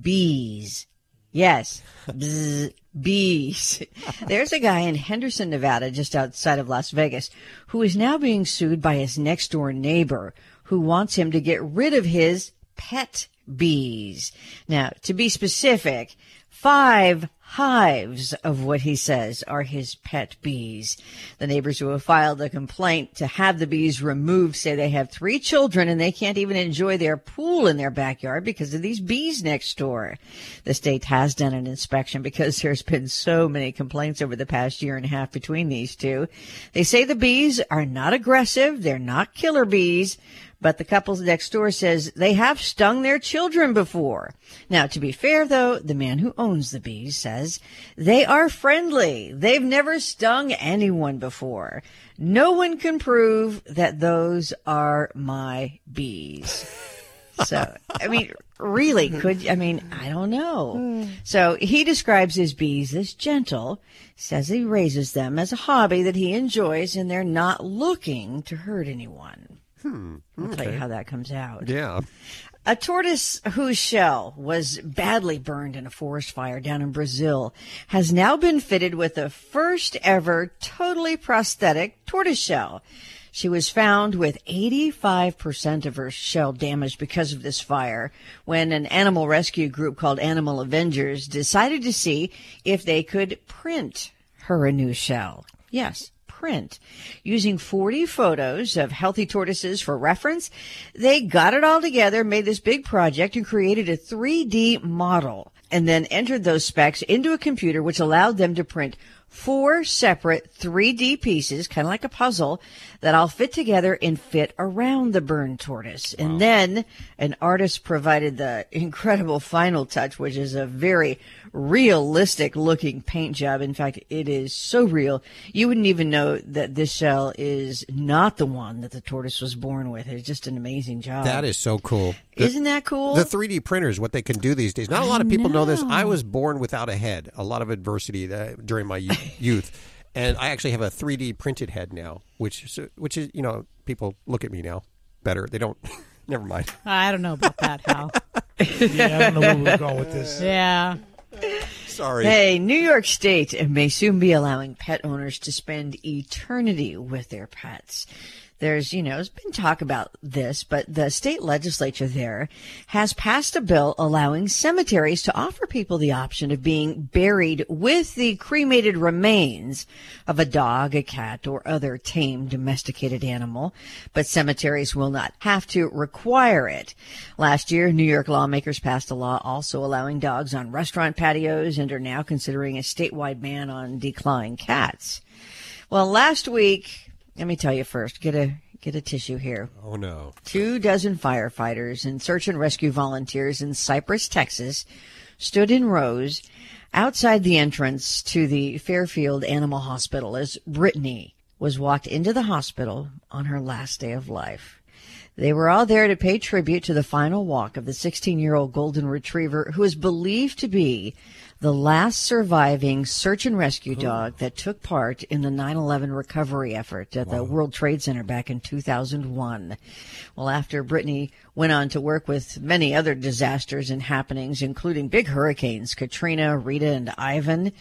bees. 0.00 0.88
Yes, 1.30 1.82
bzz, 2.08 2.74
bees. 3.00 3.80
There's 4.26 4.52
a 4.52 4.58
guy 4.58 4.80
in 4.80 4.96
Henderson, 4.96 5.50
Nevada, 5.50 5.92
just 5.92 6.16
outside 6.16 6.58
of 6.58 6.68
Las 6.68 6.90
Vegas, 6.90 7.30
who 7.68 7.82
is 7.82 7.96
now 7.96 8.18
being 8.18 8.44
sued 8.44 8.82
by 8.82 8.96
his 8.96 9.16
next 9.16 9.52
door 9.52 9.72
neighbor 9.72 10.34
who 10.64 10.80
wants 10.80 11.14
him 11.14 11.30
to 11.30 11.40
get 11.40 11.62
rid 11.62 11.94
of 11.94 12.06
his 12.06 12.50
pet 12.76 13.28
bees. 13.54 14.32
Now, 14.68 14.90
to 15.02 15.14
be 15.14 15.28
specific, 15.28 16.16
five 16.48 17.28
hives 17.48 18.32
of 18.32 18.64
what 18.64 18.80
he 18.80 18.96
says 18.96 19.44
are 19.44 19.62
his 19.62 19.94
pet 19.94 20.36
bees. 20.42 20.96
The 21.38 21.46
neighbors 21.46 21.78
who 21.78 21.88
have 21.88 22.02
filed 22.02 22.40
a 22.42 22.50
complaint 22.50 23.14
to 23.16 23.26
have 23.26 23.58
the 23.58 23.68
bees 23.68 24.02
removed 24.02 24.56
say 24.56 24.74
they 24.74 24.90
have 24.90 25.10
three 25.10 25.38
children 25.38 25.88
and 25.88 26.00
they 26.00 26.10
can't 26.10 26.38
even 26.38 26.56
enjoy 26.56 26.98
their 26.98 27.16
pool 27.16 27.68
in 27.68 27.76
their 27.76 27.90
backyard 27.90 28.44
because 28.44 28.74
of 28.74 28.82
these 28.82 28.98
bees 28.98 29.44
next 29.44 29.78
door. 29.78 30.18
The 30.64 30.74
state 30.74 31.04
has 31.04 31.36
done 31.36 31.54
an 31.54 31.68
inspection 31.68 32.20
because 32.20 32.56
there's 32.62 32.82
been 32.82 33.06
so 33.06 33.48
many 33.48 33.70
complaints 33.70 34.20
over 34.20 34.34
the 34.34 34.44
past 34.44 34.82
year 34.82 34.96
and 34.96 35.04
a 35.06 35.08
half 35.08 35.30
between 35.30 35.68
these 35.68 35.94
two. 35.94 36.26
They 36.72 36.82
say 36.82 37.04
the 37.04 37.14
bees 37.14 37.60
are 37.70 37.86
not 37.86 38.12
aggressive. 38.12 38.82
They're 38.82 38.98
not 38.98 39.34
killer 39.34 39.64
bees. 39.64 40.18
But 40.60 40.78
the 40.78 40.84
couple 40.84 41.14
next 41.16 41.50
door 41.52 41.70
says 41.70 42.12
they 42.16 42.32
have 42.32 42.60
stung 42.60 43.02
their 43.02 43.18
children 43.18 43.74
before. 43.74 44.32
Now, 44.70 44.86
to 44.86 44.98
be 44.98 45.12
fair 45.12 45.46
though, 45.46 45.78
the 45.78 45.94
man 45.94 46.18
who 46.18 46.34
owns 46.38 46.70
the 46.70 46.80
bees 46.80 47.16
says 47.16 47.60
they 47.96 48.24
are 48.24 48.48
friendly. 48.48 49.32
They've 49.34 49.62
never 49.62 50.00
stung 50.00 50.52
anyone 50.52 51.18
before. 51.18 51.82
No 52.16 52.52
one 52.52 52.78
can 52.78 52.98
prove 52.98 53.62
that 53.64 54.00
those 54.00 54.54
are 54.66 55.10
my 55.14 55.78
bees. 55.92 56.70
So, 57.44 57.76
I 58.00 58.08
mean, 58.08 58.32
really, 58.58 59.10
could, 59.10 59.46
I 59.46 59.56
mean, 59.56 59.84
I 59.92 60.08
don't 60.08 60.30
know. 60.30 61.06
So 61.22 61.58
he 61.60 61.84
describes 61.84 62.34
his 62.34 62.54
bees 62.54 62.94
as 62.94 63.12
gentle, 63.12 63.82
says 64.16 64.48
he 64.48 64.64
raises 64.64 65.12
them 65.12 65.38
as 65.38 65.52
a 65.52 65.56
hobby 65.56 66.02
that 66.04 66.16
he 66.16 66.32
enjoys, 66.32 66.96
and 66.96 67.10
they're 67.10 67.22
not 67.24 67.62
looking 67.62 68.42
to 68.44 68.56
hurt 68.56 68.88
anyone. 68.88 69.58
Hmm. 69.86 70.16
I'll 70.38 70.48
tell 70.48 70.72
you 70.72 70.78
how 70.78 70.88
that 70.88 71.06
comes 71.06 71.30
out. 71.30 71.68
Yeah. 71.68 72.00
A 72.68 72.74
tortoise 72.74 73.40
whose 73.52 73.78
shell 73.78 74.34
was 74.36 74.78
badly 74.78 75.38
burned 75.38 75.76
in 75.76 75.86
a 75.86 75.90
forest 75.90 76.32
fire 76.32 76.58
down 76.58 76.82
in 76.82 76.90
Brazil 76.90 77.54
has 77.88 78.12
now 78.12 78.36
been 78.36 78.58
fitted 78.58 78.96
with 78.96 79.14
the 79.14 79.30
first 79.30 79.96
ever 80.02 80.52
totally 80.60 81.16
prosthetic 81.16 82.04
tortoise 82.06 82.40
shell. 82.40 82.82
She 83.30 83.48
was 83.48 83.68
found 83.68 84.16
with 84.16 84.44
85% 84.46 85.86
of 85.86 85.94
her 85.94 86.10
shell 86.10 86.52
damaged 86.52 86.98
because 86.98 87.32
of 87.32 87.42
this 87.42 87.60
fire 87.60 88.10
when 88.46 88.72
an 88.72 88.86
animal 88.86 89.28
rescue 89.28 89.68
group 89.68 89.96
called 89.96 90.18
Animal 90.18 90.60
Avengers 90.60 91.28
decided 91.28 91.82
to 91.82 91.92
see 91.92 92.32
if 92.64 92.84
they 92.84 93.04
could 93.04 93.38
print 93.46 94.10
her 94.44 94.66
a 94.66 94.72
new 94.72 94.92
shell. 94.92 95.46
Yes, 95.70 96.10
print. 96.38 96.78
Using 97.22 97.56
40 97.56 98.04
photos 98.04 98.76
of 98.76 98.92
healthy 98.92 99.24
tortoises 99.24 99.80
for 99.80 99.96
reference, 99.96 100.50
they 100.94 101.22
got 101.22 101.54
it 101.54 101.64
all 101.64 101.80
together, 101.80 102.24
made 102.24 102.44
this 102.44 102.60
big 102.60 102.84
project, 102.84 103.36
and 103.36 103.46
created 103.46 103.88
a 103.88 103.96
3D 103.96 104.82
model, 104.82 105.52
and 105.70 105.88
then 105.88 106.04
entered 106.06 106.44
those 106.44 106.64
specs 106.64 107.00
into 107.02 107.32
a 107.32 107.38
computer, 107.38 107.82
which 107.82 108.00
allowed 108.00 108.36
them 108.36 108.54
to 108.54 108.64
print 108.64 108.96
four 109.28 109.82
separate 109.82 110.52
3D 110.58 111.20
pieces, 111.20 111.68
kind 111.68 111.86
of 111.86 111.90
like 111.90 112.04
a 112.04 112.08
puzzle, 112.08 112.60
that 113.00 113.14
all 113.14 113.28
fit 113.28 113.52
together 113.52 113.98
and 114.00 114.20
fit 114.20 114.54
around 114.58 115.12
the 115.12 115.20
burned 115.20 115.60
tortoise. 115.60 116.14
And 116.14 116.40
then 116.40 116.84
an 117.18 117.36
artist 117.40 117.82
provided 117.82 118.36
the 118.36 118.66
incredible 118.72 119.40
final 119.40 119.86
touch, 119.86 120.18
which 120.18 120.36
is 120.36 120.54
a 120.54 120.66
very 120.66 121.18
realistic 121.56 122.54
looking 122.54 123.00
paint 123.02 123.34
job. 123.34 123.60
In 123.62 123.74
fact, 123.74 123.98
it 124.10 124.28
is 124.28 124.54
so 124.54 124.84
real, 124.84 125.22
you 125.52 125.68
wouldn't 125.68 125.86
even 125.86 126.10
know 126.10 126.38
that 126.38 126.74
this 126.74 126.92
shell 126.92 127.32
is 127.38 127.84
not 127.88 128.36
the 128.36 128.46
one 128.46 128.82
that 128.82 128.90
the 128.92 129.00
tortoise 129.00 129.40
was 129.40 129.54
born 129.54 129.90
with. 129.90 130.06
It's 130.06 130.26
just 130.26 130.46
an 130.46 130.56
amazing 130.56 131.00
job. 131.00 131.24
That 131.24 131.44
is 131.44 131.56
so 131.58 131.78
cool. 131.78 132.14
The- 132.36 132.44
Isn't 132.44 132.64
that 132.64 132.84
cool? 132.84 133.14
The 133.14 133.24
3D 133.24 133.64
printers, 133.64 133.98
what 133.98 134.12
they 134.12 134.22
can 134.22 134.38
do 134.38 134.54
these 134.54 134.74
days. 134.74 134.90
Not 134.90 135.02
a 135.02 135.06
lot 135.06 135.20
of 135.20 135.28
people 135.28 135.48
know. 135.48 135.64
this. 135.64 135.82
I 135.82 136.04
was 136.04 136.22
born 136.22 136.58
without 136.58 136.88
a 136.88 136.96
head. 136.96 137.30
A 137.36 137.42
lot 137.44 137.62
of 137.62 137.70
adversity 137.70 138.32
uh, 138.32 138.54
during 138.64 138.86
my 138.86 138.98
youth, 139.38 139.92
and 140.14 140.36
I 140.36 140.50
actually 140.50 140.72
have 140.72 140.82
a 140.82 140.90
3D 140.90 141.38
printed 141.38 141.70
head 141.70 141.92
now, 141.92 142.20
which 142.38 142.70
so- 142.70 142.88
which 142.96 143.16
is 143.16 143.30
you 143.32 143.42
know 143.42 143.64
people 143.86 144.14
look 144.26 144.44
at 144.44 144.52
me 144.52 144.60
now 144.62 144.82
better. 145.22 145.48
They 145.50 145.58
don't. 145.58 145.78
Never 146.28 146.44
mind. 146.44 146.66
I 146.84 147.12
don't 147.12 147.22
know 147.22 147.34
about 147.34 147.56
that, 147.58 147.80
Hal. 147.86 148.10
yeah, 148.58 149.16
I 149.16 149.30
don't 149.30 149.34
know 149.34 149.40
where 149.40 149.56
we're 149.56 149.76
going 149.78 149.96
with 149.98 150.12
this. 150.12 150.40
Yeah. 150.40 150.96
Sorry. 151.86 152.24
Hey, 152.24 152.58
New 152.58 152.78
York 152.78 153.06
State 153.06 153.68
may 153.68 153.88
soon 153.88 154.18
be 154.18 154.32
allowing 154.32 154.74
pet 154.74 155.00
owners 155.04 155.38
to 155.40 155.52
spend 155.52 156.04
eternity 156.04 156.96
with 156.96 157.30
their 157.30 157.46
pets. 157.46 158.06
There's, 158.58 158.92
you 158.92 159.02
know, 159.02 159.16
there's 159.16 159.28
been 159.28 159.52
talk 159.52 159.82
about 159.82 160.16
this, 160.22 160.64
but 160.64 160.86
the 160.88 161.10
state 161.10 161.42
legislature 161.42 162.06
there 162.06 162.48
has 162.88 163.12
passed 163.12 163.54
a 163.54 163.60
bill 163.60 163.94
allowing 163.98 164.48
cemeteries 164.48 165.22
to 165.24 165.36
offer 165.36 165.66
people 165.66 165.98
the 165.98 166.12
option 166.12 166.50
of 166.50 166.62
being 166.62 167.02
buried 167.02 167.66
with 167.68 168.14
the 168.14 168.36
cremated 168.36 168.96
remains 168.96 169.86
of 170.26 170.38
a 170.38 170.46
dog, 170.46 170.94
a 170.94 171.02
cat, 171.02 171.46
or 171.46 171.66
other 171.68 171.98
tame 171.98 172.46
domesticated 172.46 173.22
animal. 173.22 173.74
But 174.14 174.26
cemeteries 174.26 174.96
will 174.96 175.10
not 175.10 175.34
have 175.40 175.66
to 175.68 175.88
require 175.88 176.66
it. 176.66 176.94
Last 177.36 177.70
year, 177.70 177.92
New 177.92 178.04
York 178.04 178.28
lawmakers 178.28 178.78
passed 178.78 179.10
a 179.10 179.14
law 179.14 179.40
also 179.44 179.84
allowing 179.84 180.18
dogs 180.18 180.54
on 180.54 180.72
restaurant 180.72 181.16
patios 181.16 181.76
and 181.76 181.92
are 181.92 182.00
now 182.00 182.22
considering 182.22 182.78
a 182.78 182.82
statewide 182.82 183.40
ban 183.40 183.68
on 183.68 184.00
declawing 184.00 184.58
cats. 184.58 185.20
Well, 185.90 186.10
last 186.10 186.48
week, 186.48 187.05
let 187.38 187.46
me 187.46 187.56
tell 187.56 187.72
you 187.72 187.84
first, 187.84 188.20
get 188.20 188.34
a 188.34 188.54
get 188.80 188.94
a 188.94 189.00
tissue 189.00 189.36
here. 189.36 189.68
Oh 189.82 189.96
no. 189.96 190.32
Two 190.44 190.78
dozen 190.78 191.16
firefighters 191.16 192.04
and 192.04 192.20
search 192.20 192.48
and 192.48 192.58
rescue 192.58 192.90
volunteers 192.90 193.62
in 193.62 193.74
Cypress, 193.74 194.28
Texas, 194.28 194.84
stood 195.38 195.70
in 195.70 195.84
rows 195.86 196.42
outside 196.94 197.42
the 197.42 197.58
entrance 197.58 198.22
to 198.22 198.46
the 198.46 198.78
Fairfield 198.78 199.44
Animal 199.44 199.80
Hospital 199.80 200.36
as 200.36 200.58
Brittany 200.66 201.34
was 201.58 201.78
walked 201.78 202.06
into 202.06 202.32
the 202.32 202.42
hospital 202.42 203.08
on 203.30 203.46
her 203.46 203.60
last 203.60 204.00
day 204.00 204.12
of 204.12 204.28
life. 204.28 204.80
They 205.36 205.52
were 205.52 205.68
all 205.68 205.84
there 205.84 206.08
to 206.08 206.16
pay 206.16 206.38
tribute 206.38 206.84
to 206.84 206.94
the 206.94 207.02
final 207.02 207.44
walk 207.44 207.76
of 207.76 207.84
the 207.84 207.92
16 207.92 208.38
year 208.38 208.54
old 208.54 208.72
golden 208.72 209.06
retriever 209.06 209.72
who 209.74 209.82
is 209.82 209.94
believed 209.94 210.58
to 210.60 210.68
be 210.68 211.14
the 211.58 211.72
last 211.72 212.20
surviving 212.20 213.06
search 213.06 213.46
and 213.46 213.56
rescue 213.56 213.94
dog 213.94 214.36
that 214.38 214.56
took 214.56 214.82
part 214.82 215.22
in 215.24 215.40
the 215.40 215.48
9-11 215.48 216.14
recovery 216.14 216.74
effort 216.74 217.16
at 217.16 217.30
the 217.30 217.42
World 217.42 217.72
Trade 217.72 218.02
Center 218.02 218.22
back 218.22 218.50
in 218.50 218.60
2001. 218.60 219.78
Well, 220.36 220.50
after 220.50 220.82
Brittany 220.82 221.32
went 221.54 221.72
on 221.72 221.88
to 221.90 222.00
work 222.00 222.28
with 222.28 222.60
many 222.60 222.94
other 222.94 223.14
disasters 223.14 223.90
and 223.90 224.02
happenings, 224.02 224.60
including 224.60 225.08
big 225.08 225.28
hurricanes, 225.28 225.94
Katrina, 225.94 226.58
Rita, 226.58 226.88
and 226.92 227.14
Ivan, 227.16 227.72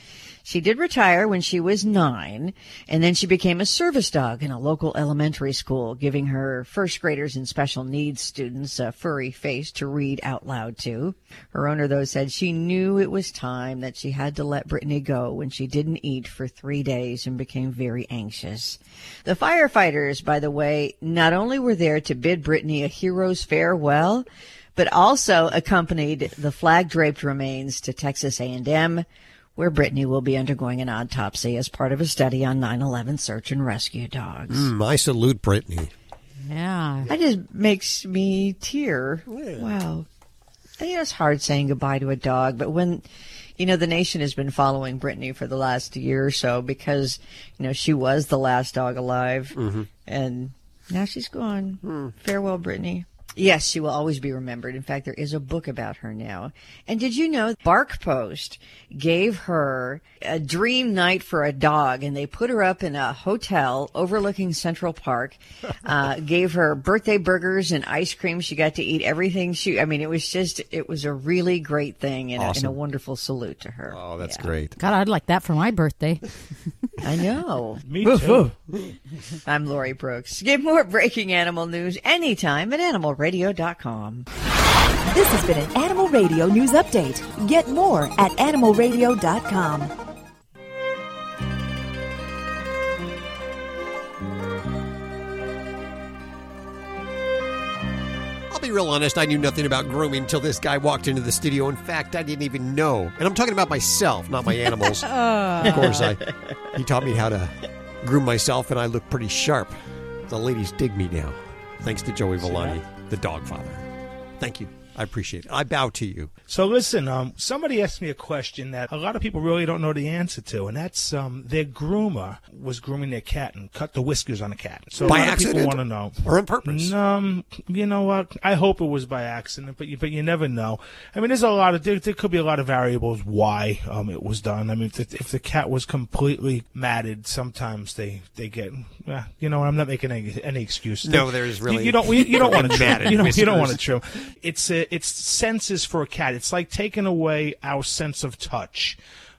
she 0.46 0.62
did 0.62 0.78
retire 0.78 1.28
when 1.28 1.42
she 1.42 1.60
was 1.60 1.84
nine, 1.84 2.54
and 2.88 3.04
then 3.04 3.16
she 3.16 3.26
became 3.26 3.60
a 3.60 3.66
service 3.66 4.12
dog 4.12 4.44
in 4.44 4.52
a 4.52 4.60
local 4.60 4.96
elementary 4.96 5.54
school, 5.54 5.96
giving 5.96 6.28
her 6.28 6.64
first 6.66 7.02
graders 7.02 7.36
and 7.36 7.48
special 7.48 7.84
needs 7.84 8.22
students 8.22 8.80
a 8.80 8.92
furry 8.92 9.32
face 9.32 9.72
to 9.72 9.88
read 9.88 10.20
out 10.22 10.46
loud 10.46 10.78
to. 10.78 11.16
Her 11.50 11.68
owner, 11.68 11.88
though, 11.88 12.04
said 12.04 12.32
she 12.32 12.54
knew 12.54 13.00
it 13.00 13.10
was 13.10 13.32
time 13.32 13.80
that 13.80 13.98
she 13.98 14.12
had 14.12 14.36
to 14.36 14.44
let 14.44 14.68
Brittany 14.68 15.00
go 15.00 15.34
when 15.34 15.50
she 15.50 15.66
didn't 15.66 16.06
eat 16.06 16.28
for 16.28 16.48
three 16.48 16.84
days 16.84 17.26
and 17.26 17.40
became 17.40 17.72
very 17.72 18.06
anxious. 18.12 18.78
The 19.24 19.36
firefighters, 19.36 20.24
by 20.24 20.40
the 20.40 20.52
way, 20.52 20.96
not 21.02 21.34
only 21.34 21.58
were 21.58 21.74
there 21.74 22.02
to 22.02 22.14
bid 22.14 22.44
Brittany 22.44 22.84
a 22.84 22.88
hero's 22.88 23.44
farewell, 23.44 24.26
but 24.76 24.94
also 24.94 25.50
accompanied 25.52 26.32
the 26.38 26.52
flag 26.52 26.88
draped 26.88 27.24
remains 27.24 27.82
to 27.82 27.94
Texas 27.94 28.40
A&M 28.40 29.06
where 29.56 29.70
Brittany 29.70 30.06
will 30.06 30.22
be 30.22 30.38
undergoing 30.38 30.82
an 30.82 30.90
autopsy 30.90 31.58
as 31.58 31.70
part 31.70 31.92
of 31.92 32.02
a 32.02 32.06
study 32.06 32.44
on 32.46 32.60
9/11 32.60 33.18
search 33.20 33.52
and 33.52 33.66
rescue 33.66 34.08
dogs. 34.08 34.58
Mm, 34.58 34.86
I 34.86 34.96
salute 34.98 35.42
Brittany. 35.42 35.90
Yeah. 36.48 37.06
That 37.08 37.20
just 37.20 37.40
makes 37.54 38.06
me 38.06 38.54
tear. 38.54 39.24
Wow. 39.26 40.06
I 40.80 40.86
know 40.94 41.02
it's 41.02 41.12
hard 41.14 41.42
saying 41.42 41.68
goodbye 41.68 42.00
to 42.00 42.10
a 42.10 42.16
dog, 42.18 42.58
but 42.58 42.70
when, 42.70 43.02
you 43.58 43.66
know, 43.66 43.78
the 43.78 43.88
nation 43.88 44.20
has 44.22 44.34
been 44.34 44.52
following 44.52 44.98
Brittany 44.98 45.32
for 45.32 45.48
the 45.48 45.56
last 45.56 45.96
year 45.96 46.26
or 46.26 46.32
so 46.32 46.62
because, 46.62 47.18
you 47.58 47.64
know, 47.66 47.72
she 47.74 47.94
was 47.94 48.28
the 48.28 48.38
last 48.38 48.76
dog 48.76 48.98
alive 48.98 49.54
Mhm. 49.56 49.88
and 50.06 50.52
now 50.92 51.06
she's 51.06 51.30
gone. 51.30 52.14
Farewell, 52.26 52.58
Brittany. 52.58 53.06
Yes, 53.36 53.68
she 53.68 53.80
will 53.80 53.90
always 53.90 54.20
be 54.20 54.32
remembered. 54.32 54.76
In 54.76 54.82
fact, 54.82 55.06
there 55.06 55.14
is 55.14 55.34
a 55.34 55.40
book 55.40 55.68
about 55.68 55.98
her 55.98 56.14
now. 56.14 56.52
And 56.88 57.00
did 57.00 57.16
you 57.16 57.28
know 57.28 57.54
BarkPost 57.66 58.58
gave 58.98 59.40
her 59.40 60.02
a 60.22 60.40
dream 60.40 60.94
night 60.94 61.22
for 61.22 61.44
a 61.44 61.52
dog 61.52 62.04
and 62.04 62.16
they 62.16 62.26
put 62.26 62.50
her 62.50 62.64
up 62.64 62.82
in 62.82 62.96
a 62.96 63.14
hotel 63.14 63.92
overlooking 63.94 64.54
Central 64.54 64.94
Park, 64.94 65.38
uh, 65.86 66.20
gave 66.20 66.54
her 66.54 66.76
birthday 66.76 67.18
burgers 67.18 67.72
and 67.72 67.84
ice 67.86 68.14
cream. 68.14 68.40
She 68.40 68.56
got 68.56 68.76
to 68.76 68.84
eat 68.84 69.02
everything 69.02 69.54
she, 69.54 69.80
I 69.80 69.86
mean, 69.86 70.02
it 70.02 70.10
was 70.10 70.28
just, 70.28 70.62
it 70.72 70.88
was 70.88 71.06
a 71.06 71.14
really 71.14 71.60
great 71.60 71.98
thing 71.98 72.34
and, 72.34 72.42
a, 72.42 72.48
and 72.48 72.64
a 72.64 72.72
wonderful 72.72 73.16
salute 73.16 73.60
to 73.62 73.72
her. 73.72 73.94
Oh, 73.96 74.18
that's 74.18 74.38
great. 74.38 74.78
God, 74.78 74.94
I'd 74.94 75.10
like 75.10 75.26
that 75.28 75.44
for 75.44 75.54
my 75.54 75.72
birthday. 75.72 76.20
I 77.00 77.16
know. 77.18 77.78
Me 77.88 78.06
too. 78.06 78.52
I'm 79.46 79.66
Lori 79.66 79.94
Brooks. 79.94 80.42
Get 80.42 80.62
more 80.62 80.84
breaking 80.84 81.34
animal 81.34 81.66
news 81.66 81.98
anytime 82.04 82.72
at 82.74 82.80
animalradio.com. 83.26 84.26
This 85.14 85.28
has 85.28 85.46
been 85.46 85.58
an 85.58 85.78
Animal 85.78 86.08
Radio 86.10 86.48
News 86.48 86.72
Update. 86.72 87.22
Get 87.48 87.68
more 87.70 88.06
at 88.20 88.32
animalradio.com. 88.34 89.82
I'll 98.52 98.60
be 98.60 98.72
real 98.72 98.88
honest, 98.88 99.18
I 99.18 99.26
knew 99.26 99.38
nothing 99.38 99.66
about 99.66 99.88
grooming 99.88 100.24
until 100.24 100.40
this 100.40 100.60
guy 100.60 100.78
walked 100.78 101.08
into 101.08 101.22
the 101.22 101.32
studio. 101.32 101.70
In 101.70 101.76
fact, 101.76 102.16
I 102.16 102.24
didn't 102.24 102.44
even 102.44 102.74
know. 102.76 103.12
And 103.18 103.28
I'm 103.28 103.34
talking 103.34 103.54
about 103.54 103.70
myself, 103.70 104.30
not 104.30 104.46
my 104.46 104.54
animals. 104.54 105.04
of 105.06 105.74
course, 105.74 106.02
I 106.02 106.18
he 106.76 106.84
taught 106.84 107.04
me 107.04 107.14
how 107.14 107.30
to 107.30 107.50
groom 108.06 108.26
myself, 108.26 108.72
and 108.72 108.80
I 108.80 108.86
look 108.88 109.08
pretty 109.10 109.28
sharp. 109.28 109.72
The 110.30 110.38
ladies 110.40 110.72
dig 110.72 110.96
me 110.98 111.08
now. 111.10 111.32
Thanks 111.82 112.02
to 112.04 112.12
Joey 112.12 112.38
Villani, 112.38 112.82
the 113.10 113.18
Dogfather. 113.18 113.76
Thank 114.40 114.60
you. 114.60 114.68
I 114.98 115.04
appreciate 115.04 115.46
it. 115.46 115.52
I 115.52 115.64
bow 115.64 115.90
to 115.90 116.06
you. 116.06 116.30
So 116.48 116.66
listen, 116.66 117.08
um, 117.08 117.34
somebody 117.38 117.82
asked 117.82 118.02
me 118.02 118.10
a 118.10 118.14
question 118.14 118.72
that 118.72 118.92
a 118.92 118.98
lot 118.98 119.16
of 119.16 119.22
people 119.22 119.42
really 119.42 119.66
don't 119.66 119.82
know 119.82 119.94
the 119.94 120.08
answer 120.08 120.42
to, 120.42 120.68
and 120.68 120.78
that's 120.78 121.14
um, 121.14 121.44
their 121.48 121.66
groomer 121.66 122.38
was 122.58 122.80
grooming 122.80 123.10
their 123.10 123.22
cat 123.22 123.56
and 123.56 123.72
cut 123.74 123.94
the 123.94 124.02
whiskers 124.02 124.42
on 124.42 124.52
the 124.52 124.56
cat. 124.56 124.84
So 124.90 125.08
By 125.08 125.18
a 125.18 125.20
lot 125.20 125.28
of 125.28 125.34
accident? 125.34 125.56
people 125.56 125.68
want 125.68 125.80
to 125.80 125.86
know, 125.86 126.12
Or 126.26 126.38
on 126.38 126.46
purpose? 126.46 126.92
Um, 126.94 127.44
you 127.68 127.86
know 127.86 128.04
what? 128.04 128.38
I 128.44 128.54
hope 128.54 128.80
it 128.80 128.86
was 128.86 129.06
by 129.06 129.24
accident, 129.24 129.78
but 129.78 129.88
you, 129.88 129.98
but 129.98 130.12
you 130.12 130.24
never 130.24 130.48
know. 130.48 130.80
I 131.16 131.20
mean, 131.20 131.30
there's 131.30 131.44
a 131.44 131.50
lot 131.50 131.76
of 131.76 131.84
there, 131.84 132.00
there 132.00 132.14
could 132.14 132.32
be 132.32 132.38
a 132.38 132.44
lot 132.44 132.60
of 132.60 132.68
variables 132.68 133.26
why 133.26 133.82
um, 133.90 134.10
it 134.10 134.24
was 134.24 134.42
done. 134.42 134.70
I 134.70 134.76
mean, 134.76 134.88
if 134.88 134.94
the, 134.94 135.18
if 135.20 135.32
the 135.32 135.40
cat 135.40 135.70
was 135.70 135.86
completely 135.86 136.64
matted, 136.74 137.28
sometimes 137.28 137.96
they 137.96 138.22
they 138.36 138.48
get. 138.48 138.72
Uh, 139.08 139.24
you 139.40 139.50
know, 139.50 139.64
I'm 139.64 139.76
not 139.76 139.88
making 139.88 140.12
any, 140.12 140.42
any 140.44 140.62
excuse. 140.62 141.08
No, 141.08 141.30
there's 141.32 141.62
really 141.62 141.86
you, 141.86 141.92
don't 141.92 142.08
you, 142.08 142.24
you 142.24 142.40
don't 142.40 142.52
want 142.52 142.72
to 142.72 142.78
trim. 142.78 142.90
matted 142.90 143.12
You 143.12 143.18
don't, 143.18 143.38
you 143.38 143.46
don't 143.46 143.60
want 143.60 143.72
to 143.72 143.78
trim. 143.78 144.02
It's 144.42 144.72
uh, 144.72 144.85
it's 144.92 145.08
senses 145.08 145.86
for 145.86 146.02
a 146.02 146.08
cat. 146.08 146.34
It's 146.34 146.54
like 146.54 146.70
taking 146.70 147.06
away 147.06 147.56
our 147.64 147.84
sense 147.84 148.24
of 148.24 148.38
touch. 148.38 148.98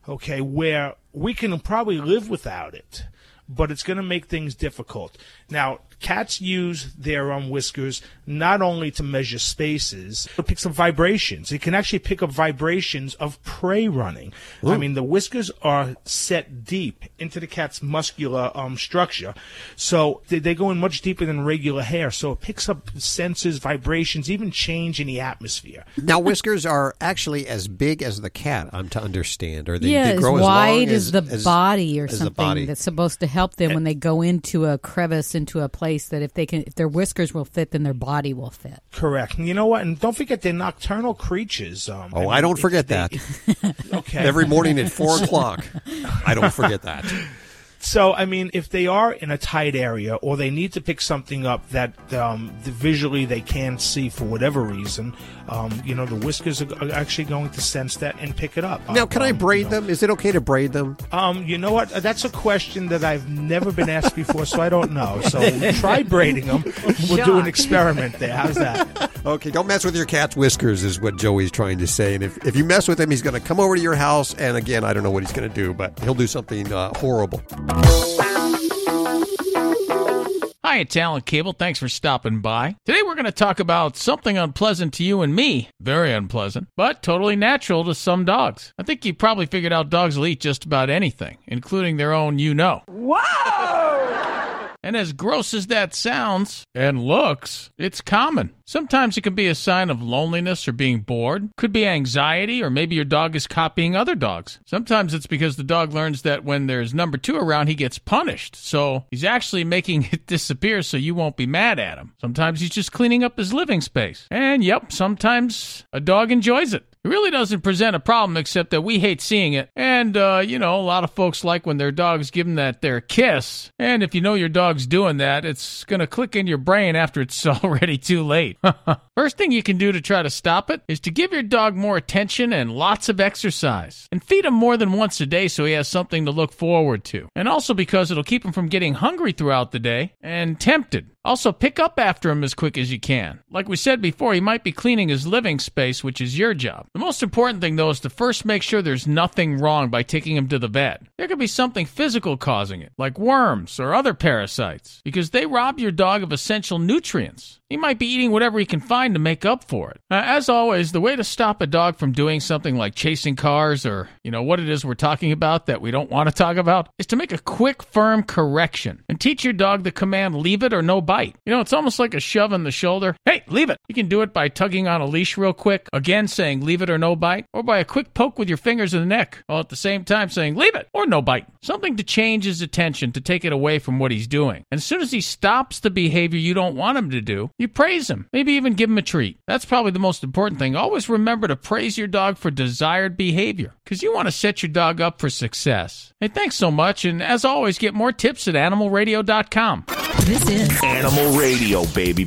Okay, 0.08 0.40
where 0.40 0.94
we 1.12 1.34
can 1.34 1.58
probably 1.58 1.98
live 1.98 2.30
without 2.30 2.74
it, 2.74 3.04
but 3.48 3.70
it's 3.70 3.82
going 3.82 3.96
to 3.96 4.02
make 4.02 4.26
things 4.26 4.54
difficult. 4.54 5.18
Now, 5.50 5.80
cats 6.00 6.40
use 6.40 6.92
their 6.94 7.32
um, 7.32 7.48
whiskers 7.48 8.02
not 8.26 8.60
only 8.60 8.90
to 8.90 9.02
measure 9.02 9.38
spaces, 9.38 10.28
but 10.36 10.46
pick 10.46 10.64
up 10.66 10.72
vibrations. 10.72 11.52
It 11.52 11.62
can 11.62 11.74
actually 11.74 12.00
pick 12.00 12.22
up 12.22 12.30
vibrations 12.30 13.14
of 13.14 13.42
prey 13.44 13.88
running. 13.88 14.32
I 14.64 14.76
mean, 14.76 14.94
the 14.94 15.02
whiskers 15.02 15.50
are 15.62 15.94
set 16.04 16.64
deep 16.64 17.04
into 17.18 17.38
the 17.38 17.46
cat's 17.46 17.82
muscular 17.82 18.50
um, 18.54 18.76
structure, 18.76 19.34
so 19.76 20.22
they, 20.28 20.38
they 20.40 20.54
go 20.54 20.70
in 20.70 20.78
much 20.78 21.02
deeper 21.02 21.24
than 21.24 21.44
regular 21.44 21.82
hair. 21.82 22.10
So 22.10 22.32
it 22.32 22.40
picks 22.40 22.68
up 22.68 22.90
senses, 22.98 23.58
vibrations, 23.58 24.30
even 24.30 24.50
change 24.50 25.00
in 25.00 25.06
the 25.06 25.20
atmosphere. 25.20 25.84
Now, 25.96 26.18
whiskers 26.18 26.66
are 26.66 26.94
actually 27.00 27.46
as 27.46 27.68
big 27.68 28.02
as 28.02 28.20
the 28.20 28.30
cat, 28.30 28.70
I'm 28.72 28.88
to 28.90 29.02
understand. 29.02 29.68
Or 29.68 29.78
they, 29.78 29.88
yeah, 29.88 30.04
they 30.04 30.14
as 30.14 30.20
grow 30.20 30.40
wide 30.40 30.88
as 30.88 31.08
as, 31.08 31.14
long 31.14 31.24
the 31.26 31.38
body 31.44 32.00
or 32.00 32.04
as 32.04 32.18
something 32.18 32.34
body. 32.34 32.64
that's 32.66 32.82
supposed 32.82 33.20
to 33.20 33.26
help 33.26 33.54
them 33.56 33.72
when 33.74 33.84
they 33.84 33.94
go 33.94 34.20
into 34.22 34.66
a 34.66 34.78
crevice, 34.78 35.34
into 35.34 35.60
a 35.60 35.68
place 35.68 35.85
that 36.10 36.22
if 36.22 36.34
they 36.34 36.46
can, 36.46 36.64
if 36.66 36.74
their 36.74 36.88
whiskers 36.88 37.32
will 37.32 37.44
fit, 37.44 37.70
then 37.70 37.82
their 37.82 37.94
body 37.94 38.34
will 38.34 38.50
fit. 38.50 38.80
Correct. 38.92 39.38
And 39.38 39.46
you 39.48 39.54
know 39.54 39.66
what? 39.66 39.82
And 39.82 39.98
don't 39.98 40.16
forget 40.16 40.42
they're 40.42 40.52
nocturnal 40.52 41.14
creatures. 41.14 41.88
Um, 41.88 42.12
Oh, 42.14 42.20
mean, 42.20 42.30
I 42.30 42.40
don't 42.40 42.58
forget 42.58 42.88
they- 42.88 42.94
that. 42.96 43.76
okay. 43.94 44.18
Every 44.18 44.46
morning 44.46 44.78
at 44.78 44.90
four 44.90 45.22
o'clock, 45.22 45.64
I 46.26 46.34
don't 46.34 46.52
forget 46.52 46.82
that. 46.82 47.04
So, 47.78 48.14
I 48.14 48.24
mean, 48.24 48.50
if 48.52 48.68
they 48.70 48.88
are 48.88 49.12
in 49.12 49.30
a 49.30 49.38
tight 49.38 49.76
area 49.76 50.16
or 50.16 50.36
they 50.36 50.50
need 50.50 50.72
to 50.72 50.80
pick 50.80 51.00
something 51.00 51.46
up 51.46 51.68
that 51.70 51.92
um, 52.12 52.50
visually 52.62 53.26
they 53.26 53.40
can't 53.42 53.80
see 53.80 54.08
for 54.08 54.24
whatever 54.24 54.62
reason, 54.62 55.14
um, 55.48 55.82
you 55.84 55.94
know, 55.94 56.06
the 56.06 56.14
whiskers 56.16 56.60
are, 56.62 56.72
are 56.84 56.90
actually 56.92 57.24
going 57.24 57.50
to 57.50 57.60
sense 57.60 57.96
that 57.98 58.16
and 58.20 58.36
pick 58.36 58.56
it 58.56 58.64
up. 58.64 58.80
Now, 58.90 59.06
can 59.06 59.22
I 59.22 59.30
Um, 59.30 59.38
braid 59.38 59.58
you 59.58 59.64
know. 59.64 59.80
them? 59.80 59.90
Is 59.90 60.02
it 60.02 60.10
okay 60.10 60.32
to 60.32 60.40
braid 60.40 60.72
them? 60.72 60.96
Um, 61.12 61.44
you 61.44 61.58
know 61.58 61.72
what? 61.72 61.88
That's 61.90 62.24
a 62.24 62.30
question 62.30 62.88
that 62.88 63.04
I've 63.04 63.28
never 63.28 63.72
been 63.72 63.88
asked 63.88 64.14
before, 64.16 64.46
so 64.46 64.60
I 64.60 64.68
don't 64.68 64.92
know. 64.92 65.20
So 65.28 65.40
try 65.72 66.02
braiding 66.02 66.46
them. 66.46 66.64
We'll 67.08 67.24
do 67.24 67.38
an 67.38 67.46
experiment 67.46 68.18
there. 68.18 68.34
How's 68.36 68.54
that? 68.56 69.10
Okay, 69.24 69.50
don't 69.50 69.66
mess 69.66 69.84
with 69.84 69.96
your 69.96 70.04
cat's 70.06 70.36
whiskers, 70.36 70.84
is 70.84 71.00
what 71.00 71.16
Joey's 71.16 71.50
trying 71.50 71.78
to 71.78 71.86
say. 71.86 72.14
And 72.14 72.22
if, 72.22 72.38
if 72.46 72.54
you 72.56 72.64
mess 72.64 72.86
with 72.86 73.00
him, 73.00 73.10
he's 73.10 73.22
going 73.22 73.34
to 73.34 73.40
come 73.40 73.58
over 73.58 73.74
to 73.74 73.82
your 73.82 73.96
house. 73.96 74.34
And 74.34 74.56
again, 74.56 74.84
I 74.84 74.92
don't 74.92 75.02
know 75.02 75.10
what 75.10 75.22
he's 75.24 75.32
going 75.32 75.48
to 75.48 75.54
do, 75.54 75.74
but 75.74 75.98
he'll 76.00 76.14
do 76.14 76.26
something 76.28 76.72
uh, 76.72 76.92
horrible. 76.98 77.42
Hi, 80.66 80.78
it's 80.78 80.96
Alan 80.96 81.22
Cable. 81.22 81.52
Thanks 81.52 81.78
for 81.78 81.88
stopping 81.88 82.40
by. 82.40 82.74
Today 82.86 83.00
we're 83.04 83.14
going 83.14 83.26
to 83.26 83.30
talk 83.30 83.60
about 83.60 83.96
something 83.96 84.36
unpleasant 84.36 84.94
to 84.94 85.04
you 85.04 85.22
and 85.22 85.32
me. 85.32 85.70
Very 85.80 86.12
unpleasant, 86.12 86.66
but 86.76 87.04
totally 87.04 87.36
natural 87.36 87.84
to 87.84 87.94
some 87.94 88.24
dogs. 88.24 88.72
I 88.76 88.82
think 88.82 89.04
you 89.04 89.14
probably 89.14 89.46
figured 89.46 89.72
out 89.72 89.90
dogs 89.90 90.18
will 90.18 90.26
eat 90.26 90.40
just 90.40 90.64
about 90.64 90.90
anything, 90.90 91.38
including 91.46 91.98
their 91.98 92.12
own 92.12 92.40
you 92.40 92.52
know. 92.52 92.82
And 94.86 94.96
as 94.96 95.12
gross 95.12 95.52
as 95.52 95.66
that 95.66 95.96
sounds 95.96 96.64
and 96.72 97.02
looks, 97.02 97.70
it's 97.76 98.00
common. 98.00 98.52
Sometimes 98.68 99.18
it 99.18 99.22
can 99.22 99.34
be 99.34 99.48
a 99.48 99.54
sign 99.56 99.90
of 99.90 100.00
loneliness 100.00 100.68
or 100.68 100.72
being 100.72 101.00
bored. 101.00 101.50
Could 101.56 101.72
be 101.72 101.84
anxiety, 101.84 102.62
or 102.62 102.70
maybe 102.70 102.94
your 102.94 103.04
dog 103.04 103.34
is 103.34 103.48
copying 103.48 103.96
other 103.96 104.14
dogs. 104.14 104.60
Sometimes 104.64 105.12
it's 105.12 105.26
because 105.26 105.56
the 105.56 105.64
dog 105.64 105.92
learns 105.92 106.22
that 106.22 106.44
when 106.44 106.68
there's 106.68 106.94
number 106.94 107.18
two 107.18 107.36
around, 107.36 107.66
he 107.66 107.74
gets 107.74 107.98
punished. 107.98 108.54
So 108.54 109.04
he's 109.10 109.24
actually 109.24 109.64
making 109.64 110.04
it 110.12 110.28
disappear 110.28 110.82
so 110.82 110.96
you 110.96 111.16
won't 111.16 111.36
be 111.36 111.46
mad 111.46 111.80
at 111.80 111.98
him. 111.98 112.14
Sometimes 112.20 112.60
he's 112.60 112.70
just 112.70 112.92
cleaning 112.92 113.24
up 113.24 113.38
his 113.38 113.52
living 113.52 113.80
space. 113.80 114.28
And 114.30 114.62
yep, 114.62 114.92
sometimes 114.92 115.84
a 115.92 115.98
dog 115.98 116.30
enjoys 116.30 116.74
it. 116.74 116.86
It 117.06 117.10
really 117.10 117.30
doesn't 117.30 117.60
present 117.60 117.94
a 117.94 118.00
problem 118.00 118.36
except 118.36 118.70
that 118.70 118.82
we 118.82 118.98
hate 118.98 119.20
seeing 119.20 119.52
it. 119.52 119.70
And, 119.76 120.16
uh, 120.16 120.42
you 120.44 120.58
know, 120.58 120.74
a 120.74 120.82
lot 120.82 121.04
of 121.04 121.12
folks 121.12 121.44
like 121.44 121.64
when 121.64 121.76
their 121.76 121.92
dogs 121.92 122.32
give 122.32 122.48
them 122.48 122.56
that 122.56 122.80
their 122.80 123.00
kiss. 123.00 123.70
And 123.78 124.02
if 124.02 124.12
you 124.12 124.20
know 124.20 124.34
your 124.34 124.48
dog's 124.48 124.88
doing 124.88 125.18
that, 125.18 125.44
it's 125.44 125.84
going 125.84 126.00
to 126.00 126.08
click 126.08 126.34
in 126.34 126.48
your 126.48 126.58
brain 126.58 126.96
after 126.96 127.20
it's 127.20 127.46
already 127.46 127.96
too 127.96 128.24
late. 128.24 128.58
First 129.16 129.38
thing 129.38 129.50
you 129.50 129.62
can 129.62 129.78
do 129.78 129.92
to 129.92 130.02
try 130.02 130.22
to 130.22 130.28
stop 130.28 130.68
it 130.68 130.82
is 130.88 131.00
to 131.00 131.10
give 131.10 131.32
your 131.32 131.42
dog 131.42 131.74
more 131.74 131.96
attention 131.96 132.52
and 132.52 132.70
lots 132.70 133.08
of 133.08 133.18
exercise. 133.18 134.06
And 134.12 134.22
feed 134.22 134.44
him 134.44 134.52
more 134.52 134.76
than 134.76 134.92
once 134.92 135.18
a 135.22 135.24
day 135.24 135.48
so 135.48 135.64
he 135.64 135.72
has 135.72 135.88
something 135.88 136.26
to 136.26 136.30
look 136.30 136.52
forward 136.52 137.02
to. 137.04 137.30
And 137.34 137.48
also 137.48 137.72
because 137.72 138.10
it'll 138.10 138.22
keep 138.22 138.44
him 138.44 138.52
from 138.52 138.68
getting 138.68 138.92
hungry 138.92 139.32
throughout 139.32 139.72
the 139.72 139.78
day 139.78 140.12
and 140.20 140.60
tempted. 140.60 141.12
Also, 141.26 141.50
pick 141.50 141.80
up 141.80 141.98
after 141.98 142.30
him 142.30 142.44
as 142.44 142.54
quick 142.54 142.78
as 142.78 142.92
you 142.92 143.00
can. 143.00 143.40
Like 143.50 143.68
we 143.68 143.74
said 143.74 144.00
before, 144.00 144.32
he 144.32 144.40
might 144.40 144.62
be 144.62 144.70
cleaning 144.70 145.08
his 145.08 145.26
living 145.26 145.58
space, 145.58 146.04
which 146.04 146.20
is 146.20 146.38
your 146.38 146.54
job. 146.54 146.86
The 146.92 147.00
most 147.00 147.20
important 147.20 147.60
thing, 147.60 147.74
though, 147.74 147.90
is 147.90 147.98
to 148.00 148.10
first 148.10 148.44
make 148.44 148.62
sure 148.62 148.80
there's 148.80 149.08
nothing 149.08 149.58
wrong 149.58 149.90
by 149.90 150.04
taking 150.04 150.36
him 150.36 150.46
to 150.48 150.58
the 150.60 150.68
vet. 150.68 151.02
There 151.18 151.26
could 151.26 151.40
be 151.40 151.48
something 151.48 151.84
physical 151.84 152.36
causing 152.36 152.80
it, 152.80 152.92
like 152.96 153.18
worms 153.18 153.80
or 153.80 153.92
other 153.92 154.14
parasites, 154.14 155.00
because 155.04 155.30
they 155.30 155.46
rob 155.46 155.80
your 155.80 155.90
dog 155.90 156.22
of 156.22 156.32
essential 156.32 156.78
nutrients. 156.78 157.58
He 157.68 157.76
might 157.76 157.98
be 157.98 158.06
eating 158.06 158.30
whatever 158.30 158.60
he 158.60 158.64
can 158.64 158.78
find 158.78 159.05
to 159.14 159.18
make 159.18 159.44
up 159.44 159.64
for 159.64 159.90
it. 159.90 160.00
Uh, 160.10 160.22
as 160.24 160.48
always, 160.48 160.92
the 160.92 161.00
way 161.00 161.16
to 161.16 161.24
stop 161.24 161.60
a 161.60 161.66
dog 161.66 161.96
from 161.96 162.12
doing 162.12 162.40
something 162.40 162.76
like 162.76 162.94
chasing 162.94 163.36
cars 163.36 163.84
or, 163.86 164.08
you 164.24 164.30
know, 164.30 164.42
what 164.42 164.60
it 164.60 164.68
is 164.68 164.84
we're 164.84 164.94
talking 164.94 165.32
about 165.32 165.66
that 165.66 165.80
we 165.80 165.90
don't 165.90 166.10
want 166.10 166.28
to 166.28 166.34
talk 166.34 166.56
about 166.56 166.88
is 166.98 167.06
to 167.06 167.16
make 167.16 167.32
a 167.32 167.38
quick, 167.38 167.82
firm 167.82 168.22
correction 168.22 169.02
and 169.08 169.20
teach 169.20 169.44
your 169.44 169.52
dog 169.52 169.82
the 169.82 169.92
command 169.92 170.36
leave 170.36 170.62
it 170.62 170.72
or 170.72 170.82
no 170.82 171.00
bite. 171.00 171.36
You 171.44 171.52
know, 171.52 171.60
it's 171.60 171.72
almost 171.72 171.98
like 171.98 172.14
a 172.14 172.20
shove 172.20 172.52
in 172.52 172.64
the 172.64 172.70
shoulder. 172.70 173.16
Hey, 173.24 173.42
leave 173.48 173.70
it. 173.70 173.78
You 173.88 173.94
can 173.94 174.08
do 174.08 174.22
it 174.22 174.32
by 174.32 174.48
tugging 174.48 174.88
on 174.88 175.00
a 175.00 175.06
leash 175.06 175.36
real 175.36 175.52
quick, 175.52 175.88
again 175.92 176.28
saying 176.28 176.64
leave 176.64 176.82
it 176.82 176.90
or 176.90 176.98
no 176.98 177.16
bite, 177.16 177.46
or 177.52 177.62
by 177.62 177.78
a 177.78 177.84
quick 177.84 178.14
poke 178.14 178.38
with 178.38 178.48
your 178.48 178.58
fingers 178.58 178.94
in 178.94 179.00
the 179.00 179.06
neck, 179.06 179.42
while 179.46 179.60
at 179.60 179.68
the 179.68 179.76
same 179.76 180.04
time 180.04 180.28
saying 180.28 180.56
leave 180.56 180.74
it 180.74 180.88
or 180.92 181.06
no 181.06 181.22
bite. 181.22 181.46
Something 181.62 181.96
to 181.96 182.04
change 182.04 182.44
his 182.44 182.62
attention 182.62 183.12
to 183.12 183.20
take 183.20 183.44
it 183.44 183.52
away 183.52 183.78
from 183.78 183.98
what 183.98 184.10
he's 184.10 184.26
doing. 184.26 184.64
And 184.70 184.78
as 184.78 184.84
soon 184.84 185.00
as 185.00 185.10
he 185.10 185.20
stops 185.20 185.80
the 185.80 185.90
behavior 185.90 186.38
you 186.38 186.54
don't 186.54 186.76
want 186.76 186.98
him 186.98 187.10
to 187.10 187.20
do, 187.20 187.50
you 187.58 187.68
praise 187.68 188.08
him. 188.08 188.28
Maybe 188.32 188.52
even 188.52 188.74
give 188.74 188.90
him 188.90 188.95
a 188.98 189.02
treat. 189.02 189.38
That's 189.46 189.64
probably 189.64 189.90
the 189.90 189.98
most 189.98 190.24
important 190.24 190.58
thing. 190.58 190.76
Always 190.76 191.08
remember 191.08 191.48
to 191.48 191.56
praise 191.56 191.98
your 191.98 192.08
dog 192.08 192.38
for 192.38 192.50
desired 192.50 193.16
behavior 193.16 193.74
because 193.84 194.02
you 194.02 194.14
want 194.14 194.26
to 194.28 194.32
set 194.32 194.62
your 194.62 194.70
dog 194.70 195.00
up 195.00 195.20
for 195.20 195.30
success. 195.30 196.12
Hey, 196.20 196.28
thanks 196.28 196.56
so 196.56 196.70
much. 196.70 197.04
And 197.04 197.22
as 197.22 197.44
always, 197.44 197.78
get 197.78 197.94
more 197.94 198.12
tips 198.12 198.48
at 198.48 198.54
animalradio.com. 198.54 199.84
This 200.20 200.48
is 200.48 200.82
Animal 200.82 201.38
Radio, 201.38 201.84
baby. 201.86 202.26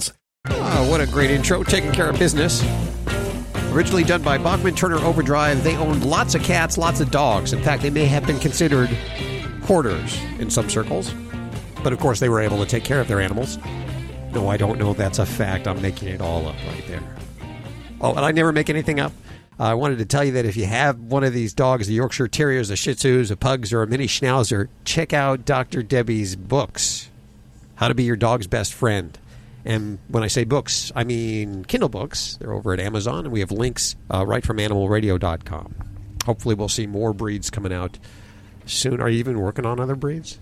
Oh, 0.83 0.89
what 0.89 0.99
a 0.99 1.05
great 1.05 1.29
intro. 1.29 1.63
Taking 1.63 1.91
care 1.91 2.09
of 2.09 2.17
business. 2.17 2.65
Originally 3.71 4.03
done 4.03 4.23
by 4.23 4.39
Bachman 4.39 4.73
Turner 4.73 4.97
Overdrive, 4.97 5.63
they 5.63 5.77
owned 5.77 6.03
lots 6.03 6.33
of 6.33 6.41
cats, 6.41 6.77
lots 6.77 6.99
of 6.99 7.11
dogs. 7.11 7.53
In 7.53 7.61
fact, 7.61 7.83
they 7.83 7.91
may 7.91 8.05
have 8.05 8.25
been 8.25 8.39
considered 8.39 8.89
hoarders 9.65 10.19
in 10.39 10.49
some 10.49 10.69
circles. 10.69 11.13
But 11.83 11.93
of 11.93 11.99
course, 11.99 12.19
they 12.19 12.29
were 12.29 12.41
able 12.41 12.57
to 12.57 12.65
take 12.65 12.83
care 12.83 12.99
of 12.99 13.07
their 13.07 13.21
animals. 13.21 13.59
No, 14.33 14.49
I 14.49 14.57
don't 14.57 14.79
know. 14.79 14.93
That's 14.93 15.19
a 15.19 15.25
fact. 15.25 15.67
I'm 15.67 15.81
making 15.81 16.07
it 16.07 16.19
all 16.19 16.47
up 16.47 16.55
right 16.67 16.87
there. 16.87 17.03
Oh, 18.01 18.15
and 18.15 18.25
I 18.25 18.31
never 18.31 18.51
make 18.51 18.69
anything 18.69 18.99
up. 18.99 19.13
Uh, 19.59 19.65
I 19.65 19.73
wanted 19.75 19.99
to 19.99 20.05
tell 20.05 20.23
you 20.23 20.31
that 20.31 20.45
if 20.45 20.57
you 20.57 20.65
have 20.65 20.99
one 20.99 21.23
of 21.23 21.33
these 21.33 21.53
dogs, 21.53 21.85
the 21.85 21.93
Yorkshire 21.93 22.27
Terriers, 22.27 22.69
the 22.69 22.75
Shih 22.75 22.93
Tzus, 22.93 23.27
the 23.27 23.37
Pugs, 23.37 23.71
or 23.71 23.83
a 23.83 23.87
Mini 23.87 24.07
Schnauzer, 24.07 24.69
check 24.85 25.13
out 25.13 25.45
Dr. 25.45 25.83
Debbie's 25.83 26.35
books, 26.35 27.09
How 27.75 27.87
to 27.87 27.93
Be 27.93 28.03
Your 28.03 28.15
Dog's 28.15 28.47
Best 28.47 28.73
Friend. 28.73 29.15
And 29.65 29.99
when 30.07 30.23
I 30.23 30.27
say 30.27 30.43
books, 30.43 30.91
I 30.95 31.03
mean 31.03 31.65
Kindle 31.65 31.89
books. 31.89 32.37
They're 32.39 32.53
over 32.53 32.73
at 32.73 32.79
Amazon, 32.79 33.25
and 33.25 33.31
we 33.31 33.41
have 33.41 33.51
links 33.51 33.95
uh, 34.13 34.25
right 34.25 34.45
from 34.45 34.57
animalradio.com. 34.57 35.75
Hopefully, 36.25 36.55
we'll 36.55 36.69
see 36.69 36.87
more 36.87 37.13
breeds 37.13 37.49
coming 37.49 37.73
out 37.73 37.97
soon. 38.65 39.01
Are 39.01 39.09
you 39.09 39.19
even 39.19 39.39
working 39.39 39.65
on 39.65 39.79
other 39.79 39.95
breeds? 39.95 40.39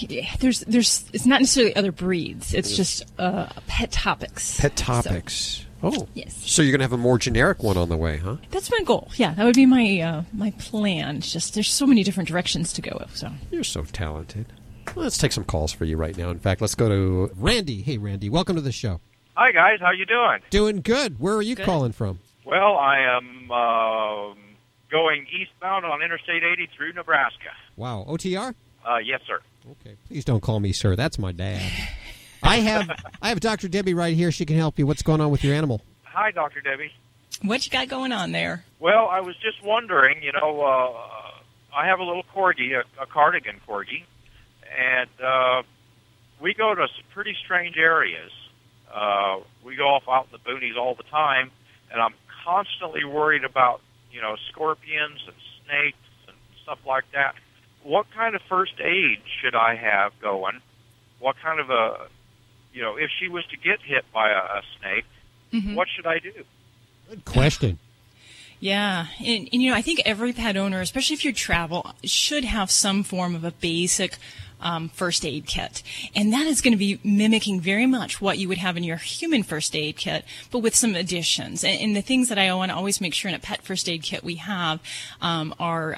Yeah, 0.00 0.34
there's 0.40 0.60
there's 0.60 1.04
it's 1.12 1.26
not 1.26 1.40
necessarily 1.40 1.74
other 1.76 1.92
breeds. 1.92 2.54
It's 2.54 2.76
just 2.76 3.04
uh, 3.18 3.48
pet 3.66 3.90
topics. 3.90 4.60
Pet 4.60 4.76
topics. 4.76 5.66
oh, 5.82 6.08
Yes. 6.14 6.36
So 6.50 6.62
you're 6.62 6.72
going 6.72 6.80
to 6.80 6.84
have 6.84 6.92
a 6.92 6.98
more 6.98 7.18
generic 7.18 7.62
one 7.62 7.76
on 7.76 7.88
the 7.88 7.96
way, 7.96 8.18
huh? 8.18 8.36
That's 8.50 8.70
my 8.70 8.80
goal. 8.84 9.10
Yeah, 9.16 9.34
that 9.34 9.44
would 9.44 9.56
be 9.56 9.66
my 9.66 10.00
uh, 10.00 10.22
my 10.32 10.52
plan. 10.52 11.18
It's 11.18 11.32
just 11.32 11.54
there's 11.54 11.70
so 11.70 11.86
many 11.86 12.02
different 12.02 12.28
directions 12.28 12.72
to 12.74 12.82
go. 12.82 12.96
With, 13.00 13.16
So 13.16 13.30
You're 13.50 13.64
so 13.64 13.84
talented. 13.84 14.46
Well, 14.94 15.04
let's 15.04 15.18
take 15.18 15.32
some 15.32 15.44
calls 15.44 15.72
for 15.72 15.84
you 15.84 15.96
right 15.96 16.16
now. 16.16 16.30
In 16.30 16.38
fact, 16.38 16.60
let's 16.60 16.74
go 16.74 16.88
to 16.88 17.30
Randy. 17.36 17.82
Hey, 17.82 17.96
Randy, 17.98 18.28
welcome 18.28 18.56
to 18.56 18.62
the 18.62 18.72
show. 18.72 19.00
Hi 19.36 19.52
guys, 19.52 19.78
how 19.80 19.92
you 19.92 20.04
doing? 20.04 20.40
Doing 20.50 20.80
good. 20.82 21.18
Where 21.20 21.34
are 21.34 21.42
you 21.42 21.56
calling 21.56 21.92
from? 21.92 22.18
Well, 22.44 22.76
I 22.76 22.98
am 23.16 23.50
uh, 23.50 24.34
going 24.90 25.26
eastbound 25.32 25.86
on 25.86 26.02
Interstate 26.02 26.42
80 26.42 26.68
through 26.76 26.92
Nebraska. 26.94 27.50
Wow, 27.76 28.04
OTR. 28.08 28.54
Uh, 28.84 28.96
yes, 28.98 29.20
sir. 29.26 29.40
Okay. 29.70 29.96
Please 30.08 30.24
don't 30.24 30.40
call 30.40 30.58
me 30.60 30.72
sir. 30.72 30.96
That's 30.96 31.18
my 31.18 31.32
dad. 31.32 31.62
I 32.42 32.56
have 32.56 32.90
I 33.22 33.28
have 33.28 33.40
Dr. 33.40 33.68
Debbie 33.68 33.94
right 33.94 34.14
here. 34.14 34.32
She 34.32 34.44
can 34.44 34.56
help 34.56 34.78
you. 34.78 34.86
What's 34.86 35.02
going 35.02 35.20
on 35.20 35.30
with 35.30 35.44
your 35.44 35.54
animal? 35.54 35.80
Hi, 36.04 36.32
Dr. 36.32 36.60
Debbie. 36.60 36.92
what 37.42 37.64
you 37.64 37.70
got 37.70 37.88
going 37.88 38.12
on 38.12 38.32
there? 38.32 38.64
Well, 38.80 39.06
I 39.08 39.20
was 39.20 39.36
just 39.36 39.62
wondering, 39.64 40.22
you 40.22 40.32
know, 40.32 40.60
uh, 40.60 41.76
I 41.76 41.86
have 41.86 42.00
a 42.00 42.04
little 42.04 42.24
corgi, 42.34 42.72
a, 42.74 43.02
a 43.02 43.06
cardigan 43.06 43.60
corgi, 43.68 44.02
and 44.78 45.10
uh, 45.24 45.62
we 46.40 46.54
go 46.54 46.74
to 46.74 46.86
some 46.88 47.04
pretty 47.12 47.34
strange 47.44 47.76
areas. 47.76 48.30
Uh, 48.92 49.38
we 49.64 49.76
go 49.76 49.88
off 49.88 50.04
out 50.08 50.26
in 50.32 50.38
the 50.42 50.50
boonies 50.50 50.76
all 50.76 50.94
the 50.94 51.04
time, 51.04 51.50
and 51.92 52.00
I'm 52.00 52.14
constantly 52.44 53.04
worried 53.04 53.44
about, 53.44 53.80
you 54.12 54.20
know, 54.20 54.36
scorpions 54.50 55.20
and 55.26 55.36
snakes 55.64 55.96
and 56.26 56.36
stuff 56.62 56.78
like 56.86 57.04
that. 57.12 57.34
What 57.82 58.06
kind 58.14 58.34
of 58.34 58.42
first 58.48 58.72
aid 58.80 59.18
should 59.40 59.54
I 59.54 59.74
have 59.76 60.12
going? 60.20 60.60
What 61.20 61.36
kind 61.42 61.60
of 61.60 61.70
a, 61.70 62.08
you 62.72 62.82
know, 62.82 62.96
if 62.96 63.10
she 63.18 63.28
was 63.28 63.44
to 63.46 63.56
get 63.56 63.80
hit 63.82 64.04
by 64.12 64.30
a, 64.30 64.34
a 64.58 64.62
snake, 64.78 65.04
Mhm. 65.52 65.74
what 65.74 65.88
should 65.94 66.06
I 66.06 66.18
do? 66.20 66.32
Good 67.08 67.24
question. 67.24 67.78
Yeah, 68.60 69.06
and, 69.18 69.48
and 69.52 69.62
you 69.62 69.70
know, 69.70 69.76
I 69.76 69.82
think 69.82 70.00
every 70.04 70.32
pet 70.32 70.56
owner, 70.56 70.80
especially 70.80 71.14
if 71.14 71.24
you 71.24 71.32
travel, 71.32 71.92
should 72.04 72.44
have 72.44 72.70
some 72.70 73.02
form 73.02 73.34
of 73.34 73.42
a 73.42 73.50
basic 73.52 74.16
um, 74.60 74.88
first 74.88 75.24
aid 75.24 75.46
kit, 75.46 75.82
and 76.14 76.32
that 76.32 76.46
is 76.46 76.60
going 76.60 76.72
to 76.72 76.78
be 76.78 77.00
mimicking 77.04 77.60
very 77.60 77.86
much 77.86 78.20
what 78.20 78.38
you 78.38 78.48
would 78.48 78.58
have 78.58 78.76
in 78.76 78.84
your 78.84 78.96
human 78.96 79.42
first 79.42 79.74
aid 79.74 79.96
kit, 79.96 80.24
but 80.50 80.60
with 80.60 80.74
some 80.74 80.94
additions. 80.94 81.64
And, 81.64 81.80
and 81.80 81.96
the 81.96 82.02
things 82.02 82.28
that 82.28 82.38
I 82.38 82.52
want 82.54 82.70
to 82.70 82.76
always 82.76 83.00
make 83.00 83.14
sure 83.14 83.28
in 83.28 83.34
a 83.34 83.38
pet 83.38 83.62
first 83.62 83.88
aid 83.88 84.02
kit 84.02 84.24
we 84.24 84.36
have 84.36 84.80
um, 85.20 85.54
are. 85.58 85.96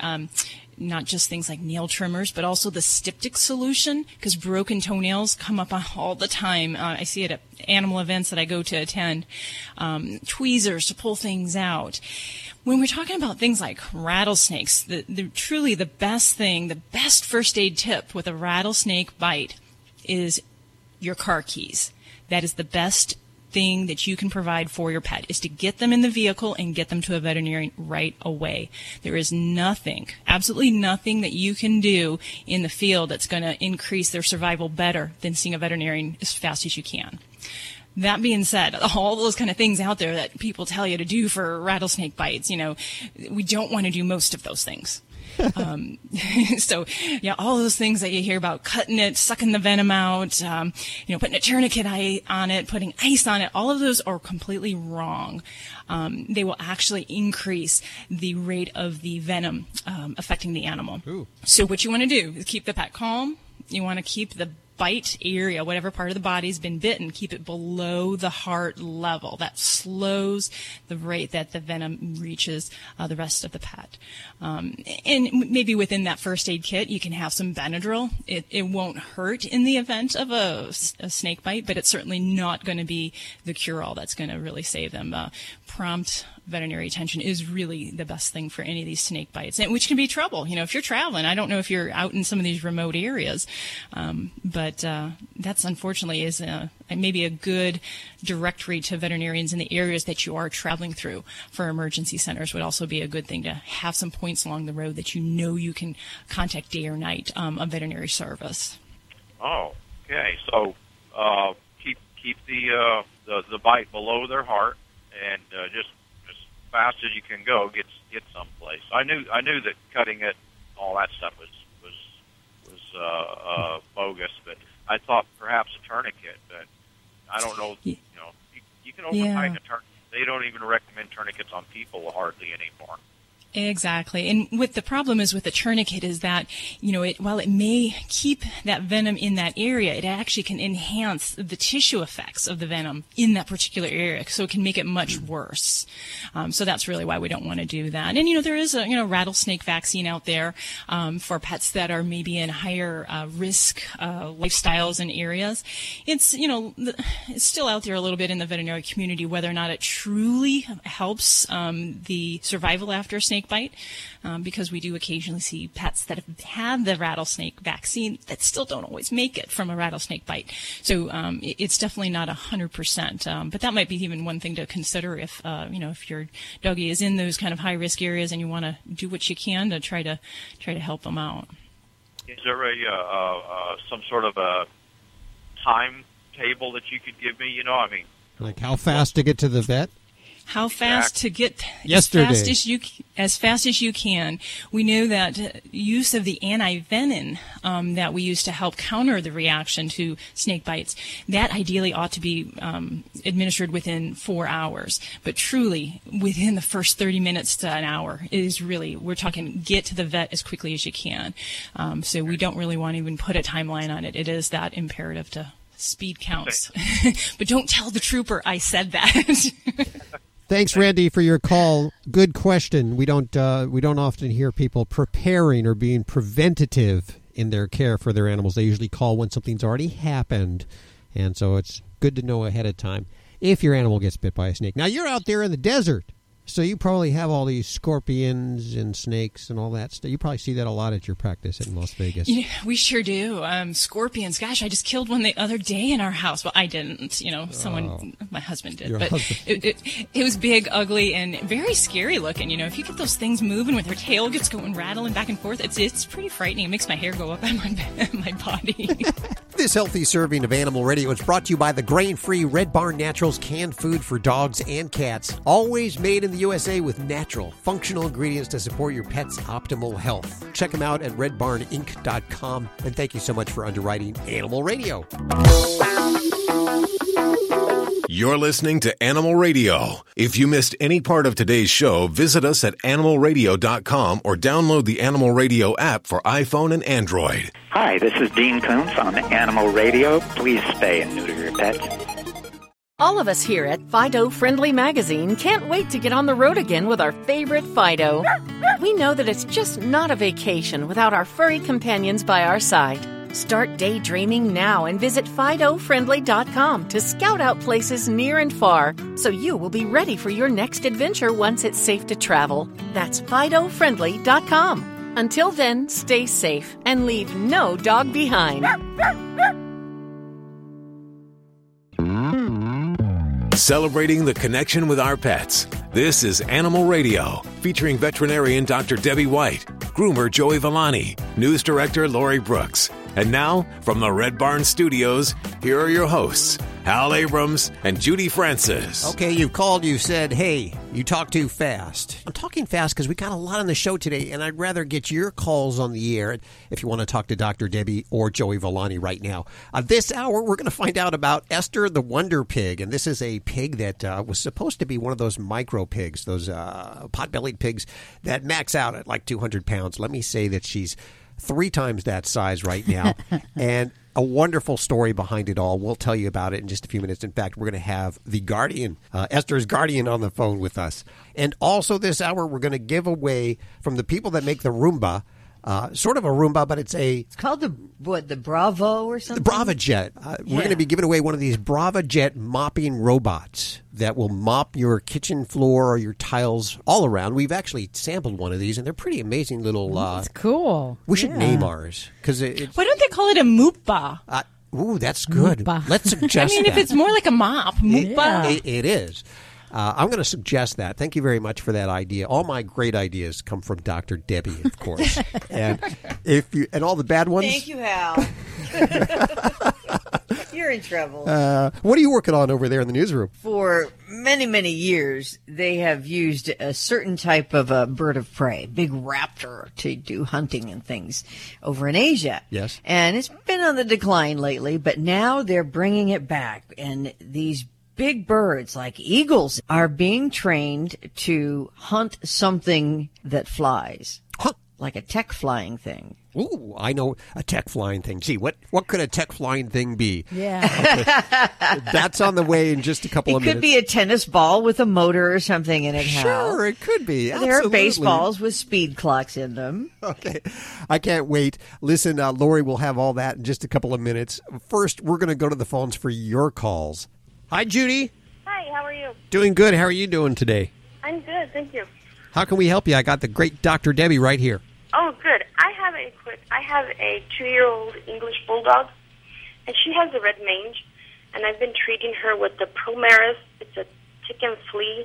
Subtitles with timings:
[0.88, 5.61] Not just things like nail trimmers, but also the styptic solution, because broken toenails come
[5.61, 6.76] up all the time.
[6.76, 9.26] Uh, I see it at animal events that I go to attend.
[9.78, 12.01] Um, tweezers to pull things out.
[12.64, 17.24] When we're talking about things like rattlesnakes, the, the, truly the best thing, the best
[17.24, 19.57] first aid tip with a rattlesnake bite
[20.05, 20.41] is
[21.01, 21.93] your car keys.
[22.28, 23.16] That is the best
[23.53, 26.55] thing that you can provide for your pet is to get them in the vehicle
[26.59, 28.70] and get them to a veterinarian right away.
[29.03, 33.62] There is nothing, absolutely nothing that you can do in the field that's going to
[33.62, 37.18] increase their survival better than seeing a veterinarian as fast as you can.
[37.96, 41.05] That being said, all those kind of things out there that people tell you to
[41.05, 42.76] do for rattlesnake bites, you know,
[43.30, 45.03] we don't want to do most of those things.
[45.57, 45.99] um,
[46.59, 46.85] so
[47.20, 50.72] yeah, all those things that you hear about cutting it, sucking the venom out, um,
[51.07, 51.87] you know, putting a tourniquet
[52.28, 55.43] on it, putting ice on it, all of those are completely wrong.
[55.89, 61.03] Um, they will actually increase the rate of the venom um, affecting the animal.
[61.07, 61.26] Ooh.
[61.45, 63.37] So what you want to do is keep the pet calm.
[63.68, 64.51] You want to keep the
[64.83, 69.37] bite area, whatever part of the body's been bitten, keep it below the heart level.
[69.37, 70.51] That slows
[70.89, 72.68] the rate that the venom reaches
[72.99, 73.97] uh, the rest of the pet.
[74.41, 74.74] Um,
[75.07, 78.11] and maybe within that first aid kit, you can have some Benadryl.
[78.26, 82.18] It, it won't hurt in the event of a, a snake bite, but it's certainly
[82.18, 83.12] not going to be
[83.45, 85.14] the cure-all that's going to really save them.
[85.14, 85.28] Uh,
[85.68, 89.72] prompt veterinary attention is really the best thing for any of these snake bites, and
[89.72, 90.47] which can be trouble.
[90.47, 92.64] You know, if you're traveling, I don't know if you're out in some of these
[92.64, 93.47] remote areas,
[93.93, 97.80] um, but uh, that's unfortunately is a, maybe a good
[98.24, 102.62] directory to veterinarians in the areas that you are traveling through for emergency centers would
[102.62, 105.55] also be a good thing to have some points along the road that you know
[105.55, 105.97] you can
[106.28, 108.78] contact day or night um, a veterinary service.
[109.40, 109.72] Oh,
[110.07, 110.36] okay.
[110.51, 110.74] So
[111.16, 114.76] uh, keep keep the, uh, the the bite below their heart,
[115.24, 115.88] and uh, just
[116.73, 118.83] fast as you can go, get get someplace.
[118.93, 120.35] I knew I knew that cutting it,
[120.77, 121.49] all that stuff was
[121.85, 121.95] was
[122.73, 124.57] was uh, uh, bogus, but
[124.89, 126.39] I thought perhaps a tourniquet.
[126.49, 126.66] But
[127.33, 127.77] I don't know.
[127.85, 129.57] You know, you, you can overnight Yeah.
[129.57, 129.89] a tourniquet.
[130.11, 132.97] They don't even recommend tourniquets on people hardly anymore.
[133.55, 134.30] Exactly.
[134.30, 136.46] And what the problem is with the tourniquet is that,
[136.80, 140.59] you know, it, while it may keep that venom in that area, it actually can
[140.59, 144.24] enhance the tissue effects of the venom in that particular area.
[144.26, 145.84] So it can make it much worse.
[146.34, 148.16] Um, so that's really why we don't want to do that.
[148.16, 150.55] And, you know, there is a, you know, rattlesnake vaccine out there,
[150.88, 155.62] um, for pets that are maybe in higher, uh, risk, uh, lifestyles and areas.
[156.07, 156.74] It's, you know,
[157.28, 159.80] it's still out there a little bit in the veterinary community whether or not it
[159.80, 163.72] truly helps, um, the survival after a snake bite,
[164.24, 168.64] um, because we do occasionally see pets that have had the rattlesnake vaccine that still
[168.64, 170.51] don't always make it from a rattlesnake bite.
[170.82, 173.26] So um, it- it's definitely not a hundred percent.
[173.26, 176.09] Um, but that might be even one thing to consider if uh, you know if
[176.11, 176.28] your
[176.62, 179.28] doggy is in those kind of high risk areas and you want to do what
[179.28, 180.18] you can to try to
[180.59, 181.49] try to help them out.
[182.28, 184.64] Is there a uh, uh, uh, some sort of a
[185.64, 187.49] timetable that you could give me?
[187.49, 188.05] You know, I mean,
[188.38, 189.90] Like how fast to get to the vet?
[190.53, 192.26] How fast to get Yesterday.
[192.26, 192.80] as fast as you
[193.16, 194.38] as fast as you can.
[194.70, 199.22] We know that uh, use of the antivenin um, that we use to help counter
[199.22, 200.94] the reaction to snake bites
[201.26, 205.00] that ideally ought to be um, administered within four hours.
[205.24, 209.86] But truly, within the first thirty minutes to an hour is really we're talking get
[209.86, 211.32] to the vet as quickly as you can.
[211.76, 214.14] Um, so we don't really want to even put a timeline on it.
[214.14, 216.70] It is that imperative to speed counts.
[217.38, 219.50] but don't tell the trooper I said that.
[220.53, 221.94] Thanks, Randy, for your call.
[222.11, 222.94] Good question.
[222.94, 227.96] We don't uh, we don't often hear people preparing or being preventative in their care
[227.96, 228.55] for their animals.
[228.55, 230.66] They usually call when something's already happened,
[231.14, 233.07] and so it's good to know ahead of time
[233.40, 234.76] if your animal gets bit by a snake.
[234.76, 236.12] Now you're out there in the desert,
[236.45, 240.11] so you probably have all these scorpions and snakes and all that stuff.
[240.11, 242.28] You probably see that a lot at your practice in Las Vegas.
[242.28, 243.43] Yeah, we sure do.
[243.45, 244.38] Um, scorpions.
[244.38, 246.45] Gosh, I just killed one the other day in our house.
[246.45, 247.20] Well, I didn't.
[247.20, 248.88] You know, someone, my husband did.
[248.88, 249.40] Your but husband.
[249.47, 252.51] It, it, it was big, ugly, and very scary looking.
[252.51, 255.28] You know, if you get those things moving with their tail gets going rattling back
[255.28, 256.66] and forth, it's it's pretty frightening.
[256.66, 259.07] It makes my hair go up on my my body.
[259.55, 262.72] This healthy serving of Animal Radio is brought to you by the grain free Red
[262.72, 265.38] Barn Naturals canned food for dogs and cats.
[265.45, 270.53] Always made in the USA with natural, functional ingredients to support your pet's optimal health.
[270.53, 272.68] Check them out at redbarninc.com.
[272.85, 275.07] And thank you so much for underwriting Animal Radio.
[278.09, 280.03] You're listening to Animal Radio.
[280.16, 285.01] If you missed any part of today's show, visit us at animalradio.com or download the
[285.01, 287.53] Animal Radio app for iPhone and Android.
[287.70, 290.20] Hi, this is Dean Koontz on Animal Radio.
[290.20, 292.01] Please spay and neuter your pets.
[293.03, 296.57] All of us here at Fido Friendly Magazine can't wait to get on the road
[296.57, 298.22] again with our favorite Fido.
[298.80, 303.05] We know that it's just not a vacation without our furry companions by our side.
[303.34, 309.57] Start daydreaming now and visit FidoFriendly.com to scout out places near and far so you
[309.57, 312.68] will be ready for your next adventure once it's safe to travel.
[312.92, 315.14] That's FidoFriendly.com.
[315.16, 318.64] Until then, stay safe and leave no dog behind.
[323.55, 325.66] Celebrating the connection with our pets.
[325.92, 328.96] This is Animal Radio, featuring veterinarian Dr.
[328.96, 332.88] Debbie White, groomer Joey Villani, news director Lori Brooks.
[333.14, 338.28] And now, from the Red Barn Studios, here are your hosts, Hal Abrams and Judy
[338.28, 339.06] Francis.
[339.10, 342.22] Okay, you've called, you said, hey, you talk too fast.
[342.26, 344.84] I'm talking fast because we got a lot on the show today, and I'd rather
[344.84, 346.38] get your calls on the air
[346.70, 347.68] if you want to talk to Dr.
[347.68, 349.44] Debbie or Joey Villani right now.
[349.74, 353.06] Uh, this hour, we're going to find out about Esther the Wonder Pig, and this
[353.06, 356.48] is a pig that uh, was supposed to be one of those micro pigs, those
[356.48, 357.84] uh, pot bellied pigs
[358.22, 360.00] that max out at like 200 pounds.
[360.00, 360.96] Let me say that she's
[361.43, 363.14] three times that size right now.
[363.57, 365.78] and a wonderful story behind it all.
[365.78, 367.24] We'll tell you about it in just a few minutes.
[367.24, 370.76] In fact, we're going to have the guardian, uh, Esther's guardian, on the phone with
[370.76, 371.05] us.
[371.34, 374.70] And also this hour, we're going to give away from the people that make the
[374.72, 375.22] Roomba.
[375.64, 377.18] Uh, sort of a Roomba, but it's a.
[377.18, 378.26] It's called the what?
[378.26, 379.44] The Bravo or something.
[379.44, 380.12] The Braava Jet.
[380.16, 384.16] Uh, We're going to be giving away one of these Braava Jet mopping robots that
[384.16, 387.34] will mop your kitchen floor or your tiles all around.
[387.34, 389.96] We've actually sampled one of these, and they're pretty amazing little.
[389.96, 390.98] Uh, That's cool.
[391.06, 391.38] we should Yeah.
[391.38, 392.76] name ours because it, it's.
[392.76, 394.18] Why don't they call it a moopba?
[394.28, 394.42] Uh,
[394.74, 395.58] ooh, that's good.
[395.60, 395.88] Moopba.
[395.88, 396.36] Let's suggest.
[396.36, 396.54] I suggest.
[396.54, 398.56] mean, if it's more like a mop, moopba.
[398.56, 399.22] It, it is.
[399.73, 400.99] Uh, I'm going to suggest that.
[400.99, 402.27] Thank you very much for that idea.
[402.27, 404.18] All my great ideas come from Dr.
[404.18, 405.18] Debbie, of course,
[405.51, 405.81] and
[406.25, 407.47] if you and all the bad ones.
[407.47, 408.27] Thank you, Hal.
[410.53, 411.25] You're in trouble.
[411.27, 413.31] Uh, what are you working on over there in the newsroom?
[413.41, 418.66] For many, many years, they have used a certain type of a bird of prey,
[418.66, 421.25] big raptor, to do hunting and things
[421.62, 422.43] over in Asia.
[422.51, 422.81] Yes.
[422.85, 426.75] And it's been on the decline lately, but now they're bringing it back.
[426.77, 427.64] And these
[427.97, 434.20] big birds, like eagles, are being trained to hunt something that flies.
[434.82, 436.16] Like a tech flying thing.
[436.36, 438.18] Ooh, I know a tech flying thing.
[438.18, 440.24] Gee, what what could a tech flying thing be?
[440.32, 440.66] Yeah.
[441.93, 443.53] That's on the way in just a couple It of minutes.
[443.53, 446.05] It could be a tennis ball with a motor or something in it.
[446.05, 446.57] Hal.
[446.57, 447.30] Sure, it could be.
[447.30, 449.93] There are baseballs with speed clocks in them.
[450.03, 450.40] Okay.
[450.90, 451.59] I can't wait.
[451.80, 454.40] Listen, uh, Lori will have all that in just a couple of minutes.
[454.68, 457.07] First, we're going to go to the phones for your calls.
[457.53, 458.11] Hi, Judy.
[458.46, 459.12] Hi, how are you?
[459.28, 459.74] Doing good.
[459.74, 460.70] How are you doing today?
[461.03, 461.84] I'm good, thank you.
[462.32, 462.94] How can we help you?
[462.96, 463.92] I got the great Dr.
[463.92, 464.62] Debbie right here.
[464.94, 465.44] Oh, good.
[465.59, 466.40] I have a quick.
[466.50, 468.86] I have a two-year-old English bulldog,
[469.66, 470.82] and she has a red mange,
[471.34, 473.36] and I've been treating her with the Promeris.
[473.61, 473.84] It's a
[474.26, 475.05] tick and flea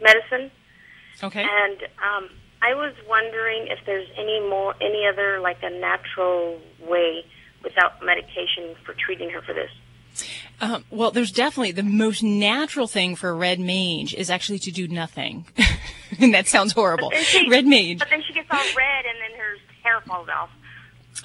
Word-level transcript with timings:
medicine, 0.00 0.50
Okay. 1.22 1.42
and 1.42 1.82
um, 2.00 2.30
I 2.62 2.72
was 2.72 2.94
wondering 3.06 3.66
if 3.68 3.80
there's 3.84 4.08
any 4.16 4.40
more, 4.40 4.74
any 4.80 5.06
other 5.06 5.38
like 5.40 5.58
a 5.62 5.68
natural 5.68 6.62
way 6.88 7.26
without 7.62 8.02
medication 8.02 8.74
for 8.86 8.94
treating 8.94 9.28
her 9.28 9.42
for 9.42 9.52
this. 9.52 9.68
Um, 10.60 10.84
well, 10.90 11.10
there's 11.10 11.30
definitely 11.30 11.72
the 11.72 11.82
most 11.84 12.22
natural 12.22 12.86
thing 12.88 13.14
for 13.16 13.30
a 13.30 13.34
red 13.34 13.60
mage 13.60 14.14
is 14.14 14.28
actually 14.30 14.58
to 14.60 14.70
do 14.72 14.88
nothing. 14.88 15.46
and 16.20 16.34
that 16.34 16.48
sounds 16.48 16.72
horrible. 16.72 17.10
She- 17.12 17.48
Red 17.48 17.66
mage. 17.66 17.98
But 18.00 18.08
then 18.10 18.22
she 18.26 18.32
gets 18.32 18.48
all 18.50 18.58
red, 18.58 19.04
and 19.06 19.18
then 19.20 19.38
her 19.38 19.56
hair 19.84 20.00
falls 20.06 20.28
off. 20.28 20.50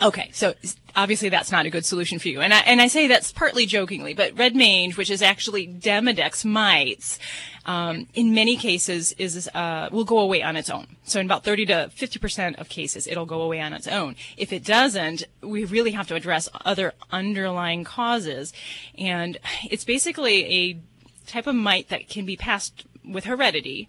Okay, 0.03 0.29
so 0.33 0.53
obviously 0.97 1.29
that's 1.29 1.49
not 1.49 1.65
a 1.65 1.69
good 1.69 1.85
solution 1.85 2.19
for 2.19 2.27
you. 2.27 2.41
And 2.41 2.53
I, 2.53 2.59
and 2.59 2.81
I 2.81 2.87
say 2.87 3.07
that's 3.07 3.31
partly 3.31 3.65
jokingly, 3.65 4.13
but 4.13 4.37
red 4.37 4.53
mange, 4.53 4.97
which 4.97 5.09
is 5.09 5.21
actually 5.21 5.65
Demodex 5.65 6.43
mites, 6.43 7.19
um, 7.65 8.07
in 8.13 8.33
many 8.33 8.57
cases 8.57 9.13
is, 9.13 9.49
uh, 9.53 9.87
will 9.93 10.03
go 10.03 10.19
away 10.19 10.43
on 10.43 10.57
its 10.57 10.69
own. 10.69 10.97
So 11.05 11.21
in 11.21 11.25
about 11.25 11.45
30 11.45 11.67
to 11.67 11.91
50% 11.95 12.59
of 12.59 12.67
cases, 12.67 13.07
it'll 13.07 13.25
go 13.25 13.41
away 13.41 13.61
on 13.61 13.71
its 13.71 13.87
own. 13.87 14.17
If 14.35 14.51
it 14.51 14.65
doesn't, 14.65 15.23
we 15.41 15.63
really 15.63 15.91
have 15.91 16.07
to 16.09 16.15
address 16.15 16.49
other 16.65 16.91
underlying 17.09 17.85
causes. 17.85 18.51
And 18.97 19.39
it's 19.71 19.85
basically 19.85 20.45
a 20.53 20.79
type 21.27 21.47
of 21.47 21.55
mite 21.55 21.87
that 21.87 22.09
can 22.09 22.25
be 22.25 22.35
passed 22.35 22.85
with 23.05 23.23
heredity. 23.23 23.87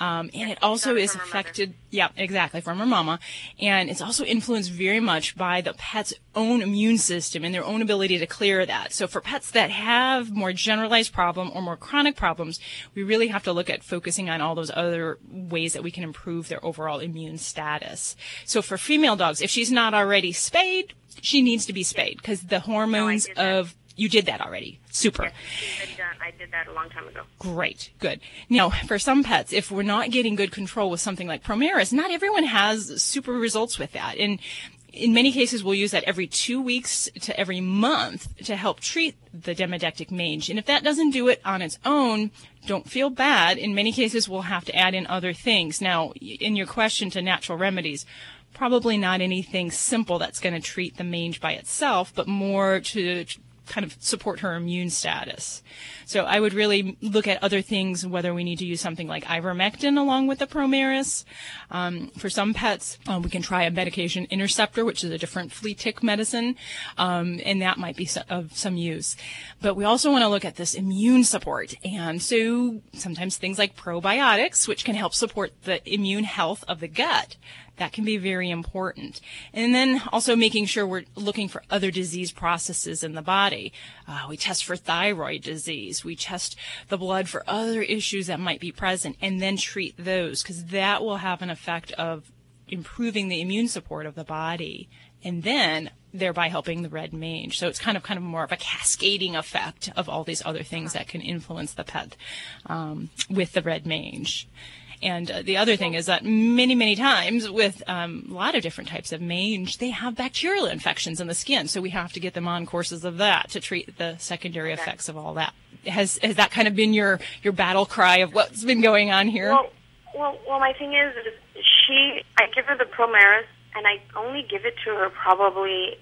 Um, 0.00 0.30
and 0.32 0.50
it 0.50 0.58
also 0.62 0.96
is 0.96 1.14
affected, 1.14 1.74
yeah, 1.90 2.08
exactly, 2.16 2.62
from 2.62 2.78
her 2.78 2.86
mama. 2.86 3.20
And 3.60 3.90
it's 3.90 4.00
also 4.00 4.24
influenced 4.24 4.70
very 4.70 4.98
much 4.98 5.36
by 5.36 5.60
the 5.60 5.74
pet's 5.74 6.14
own 6.34 6.62
immune 6.62 6.96
system 6.96 7.44
and 7.44 7.54
their 7.54 7.64
own 7.64 7.82
ability 7.82 8.18
to 8.18 8.26
clear 8.26 8.64
that. 8.64 8.94
So 8.94 9.06
for 9.06 9.20
pets 9.20 9.50
that 9.50 9.70
have 9.70 10.32
more 10.32 10.54
generalized 10.54 11.12
problem 11.12 11.50
or 11.54 11.60
more 11.60 11.76
chronic 11.76 12.16
problems, 12.16 12.60
we 12.94 13.02
really 13.02 13.28
have 13.28 13.44
to 13.44 13.52
look 13.52 13.68
at 13.68 13.84
focusing 13.84 14.30
on 14.30 14.40
all 14.40 14.54
those 14.54 14.70
other 14.74 15.18
ways 15.30 15.74
that 15.74 15.82
we 15.82 15.90
can 15.90 16.02
improve 16.02 16.48
their 16.48 16.64
overall 16.64 17.00
immune 17.00 17.36
status. 17.36 18.16
So 18.46 18.62
for 18.62 18.78
female 18.78 19.16
dogs, 19.16 19.42
if 19.42 19.50
she's 19.50 19.70
not 19.70 19.92
already 19.92 20.32
spayed, 20.32 20.94
she 21.20 21.42
needs 21.42 21.66
to 21.66 21.72
be 21.72 21.82
spayed 21.82 22.16
because 22.16 22.42
the 22.42 22.60
hormones 22.60 23.28
of, 23.36 23.74
you 24.00 24.08
did 24.08 24.26
that 24.26 24.40
already. 24.40 24.80
Super. 24.90 25.24
Done. 25.24 25.32
I 26.22 26.30
did 26.38 26.50
that 26.52 26.66
a 26.68 26.72
long 26.72 26.88
time 26.88 27.06
ago. 27.06 27.22
Great, 27.38 27.90
good. 27.98 28.20
Now, 28.48 28.70
for 28.70 28.98
some 28.98 29.22
pets, 29.22 29.52
if 29.52 29.70
we're 29.70 29.82
not 29.82 30.10
getting 30.10 30.36
good 30.36 30.52
control 30.52 30.90
with 30.90 31.00
something 31.00 31.28
like 31.28 31.42
Promeris, 31.42 31.92
not 31.92 32.10
everyone 32.10 32.44
has 32.44 33.02
super 33.02 33.32
results 33.32 33.78
with 33.78 33.92
that. 33.92 34.16
And 34.16 34.38
in 34.90 35.12
many 35.12 35.32
cases, 35.32 35.62
we'll 35.62 35.74
use 35.74 35.90
that 35.90 36.04
every 36.04 36.26
two 36.26 36.62
weeks 36.62 37.10
to 37.20 37.38
every 37.38 37.60
month 37.60 38.34
to 38.46 38.56
help 38.56 38.80
treat 38.80 39.16
the 39.34 39.54
demodectic 39.54 40.10
mange. 40.10 40.48
And 40.48 40.58
if 40.58 40.64
that 40.64 40.82
doesn't 40.82 41.10
do 41.10 41.28
it 41.28 41.42
on 41.44 41.60
its 41.60 41.78
own, 41.84 42.30
don't 42.66 42.88
feel 42.88 43.10
bad. 43.10 43.58
In 43.58 43.74
many 43.74 43.92
cases, 43.92 44.30
we'll 44.30 44.42
have 44.42 44.64
to 44.64 44.74
add 44.74 44.94
in 44.94 45.06
other 45.06 45.34
things. 45.34 45.82
Now, 45.82 46.12
in 46.12 46.56
your 46.56 46.66
question 46.66 47.10
to 47.10 47.20
natural 47.20 47.58
remedies, 47.58 48.06
probably 48.54 48.96
not 48.96 49.20
anything 49.20 49.70
simple 49.70 50.18
that's 50.18 50.40
going 50.40 50.54
to 50.54 50.60
treat 50.60 50.96
the 50.96 51.04
mange 51.04 51.40
by 51.40 51.52
itself, 51.52 52.12
but 52.14 52.26
more 52.26 52.80
to 52.80 53.26
kind 53.70 53.84
of 53.86 53.96
support 54.00 54.40
her 54.40 54.54
immune 54.54 54.90
status. 54.90 55.62
So 56.04 56.24
I 56.24 56.40
would 56.40 56.52
really 56.52 56.98
look 57.00 57.28
at 57.28 57.42
other 57.42 57.62
things, 57.62 58.04
whether 58.04 58.34
we 58.34 58.42
need 58.42 58.58
to 58.58 58.66
use 58.66 58.80
something 58.80 59.06
like 59.06 59.24
ivermectin 59.24 59.96
along 59.96 60.26
with 60.26 60.40
the 60.40 60.48
Promeris. 60.48 61.24
Um, 61.70 62.08
for 62.18 62.28
some 62.28 62.52
pets, 62.52 62.98
um, 63.06 63.22
we 63.22 63.30
can 63.30 63.42
try 63.42 63.62
a 63.62 63.70
medication 63.70 64.26
interceptor, 64.28 64.84
which 64.84 65.04
is 65.04 65.10
a 65.10 65.18
different 65.18 65.52
flea 65.52 65.74
tick 65.74 66.02
medicine, 66.02 66.56
um, 66.98 67.40
and 67.44 67.62
that 67.62 67.78
might 67.78 67.96
be 67.96 68.08
of 68.28 68.56
some 68.56 68.76
use. 68.76 69.16
But 69.62 69.76
we 69.76 69.84
also 69.84 70.10
want 70.10 70.22
to 70.22 70.28
look 70.28 70.44
at 70.44 70.56
this 70.56 70.74
immune 70.74 71.22
support, 71.22 71.74
and 71.84 72.20
so 72.20 72.80
sometimes 72.92 73.36
things 73.36 73.58
like 73.58 73.76
probiotics, 73.76 74.66
which 74.66 74.84
can 74.84 74.96
help 74.96 75.14
support 75.14 75.52
the 75.62 75.80
immune 75.88 76.24
health 76.24 76.64
of 76.66 76.80
the 76.80 76.88
gut. 76.88 77.36
That 77.80 77.92
can 77.94 78.04
be 78.04 78.18
very 78.18 78.50
important. 78.50 79.22
And 79.54 79.74
then 79.74 80.02
also 80.12 80.36
making 80.36 80.66
sure 80.66 80.86
we're 80.86 81.06
looking 81.16 81.48
for 81.48 81.62
other 81.70 81.90
disease 81.90 82.30
processes 82.30 83.02
in 83.02 83.14
the 83.14 83.22
body. 83.22 83.72
Uh, 84.06 84.26
we 84.28 84.36
test 84.36 84.66
for 84.66 84.76
thyroid 84.76 85.40
disease. 85.40 86.04
We 86.04 86.14
test 86.14 86.56
the 86.88 86.98
blood 86.98 87.26
for 87.26 87.42
other 87.46 87.80
issues 87.80 88.26
that 88.26 88.38
might 88.38 88.60
be 88.60 88.70
present 88.70 89.16
and 89.22 89.40
then 89.40 89.56
treat 89.56 89.94
those 89.96 90.42
because 90.42 90.66
that 90.66 91.02
will 91.02 91.16
have 91.16 91.40
an 91.40 91.48
effect 91.48 91.90
of 91.92 92.30
improving 92.68 93.28
the 93.28 93.40
immune 93.40 93.66
support 93.66 94.04
of 94.04 94.14
the 94.14 94.24
body 94.24 94.90
and 95.24 95.42
then 95.42 95.90
thereby 96.12 96.48
helping 96.48 96.82
the 96.82 96.90
red 96.90 97.14
mange. 97.14 97.58
So 97.58 97.66
it's 97.66 97.78
kind 97.78 97.96
of 97.96 98.02
kind 98.02 98.18
of 98.18 98.24
more 98.24 98.44
of 98.44 98.52
a 98.52 98.58
cascading 98.58 99.36
effect 99.36 99.88
of 99.96 100.06
all 100.06 100.22
these 100.22 100.44
other 100.44 100.62
things 100.62 100.92
that 100.92 101.08
can 101.08 101.22
influence 101.22 101.72
the 101.72 101.84
pet 101.84 102.14
um, 102.66 103.08
with 103.30 103.52
the 103.52 103.62
red 103.62 103.86
mange. 103.86 104.48
And 105.02 105.30
uh, 105.30 105.42
the 105.42 105.56
other 105.56 105.76
thing 105.76 105.94
is 105.94 106.06
that 106.06 106.24
many, 106.24 106.74
many 106.74 106.94
times 106.94 107.48
with 107.48 107.82
um, 107.88 108.26
a 108.30 108.34
lot 108.34 108.54
of 108.54 108.62
different 108.62 108.90
types 108.90 109.12
of 109.12 109.20
mange, 109.20 109.78
they 109.78 109.90
have 109.90 110.14
bacterial 110.14 110.66
infections 110.66 111.20
in 111.20 111.26
the 111.26 111.34
skin. 111.34 111.68
So 111.68 111.80
we 111.80 111.90
have 111.90 112.12
to 112.12 112.20
get 112.20 112.34
them 112.34 112.46
on 112.46 112.66
courses 112.66 113.04
of 113.04 113.16
that 113.16 113.48
to 113.50 113.60
treat 113.60 113.96
the 113.96 114.18
secondary 114.18 114.72
effects 114.72 115.08
of 115.08 115.16
all 115.16 115.34
that. 115.34 115.54
Has 115.86 116.18
has 116.18 116.36
that 116.36 116.50
kind 116.50 116.68
of 116.68 116.74
been 116.76 116.92
your 116.92 117.20
your 117.42 117.54
battle 117.54 117.86
cry 117.86 118.18
of 118.18 118.34
what's 118.34 118.62
been 118.64 118.82
going 118.82 119.10
on 119.10 119.28
here? 119.28 119.48
Well, 119.48 119.70
well, 120.14 120.38
well. 120.46 120.60
My 120.60 120.74
thing 120.74 120.92
is, 120.92 121.14
is 121.24 121.64
she. 121.86 122.20
I 122.38 122.48
give 122.54 122.66
her 122.66 122.76
the 122.76 122.84
Promeris, 122.84 123.46
and 123.74 123.86
I 123.86 124.02
only 124.14 124.42
give 124.42 124.66
it 124.66 124.74
to 124.84 124.90
her 124.90 125.08
probably, 125.08 125.96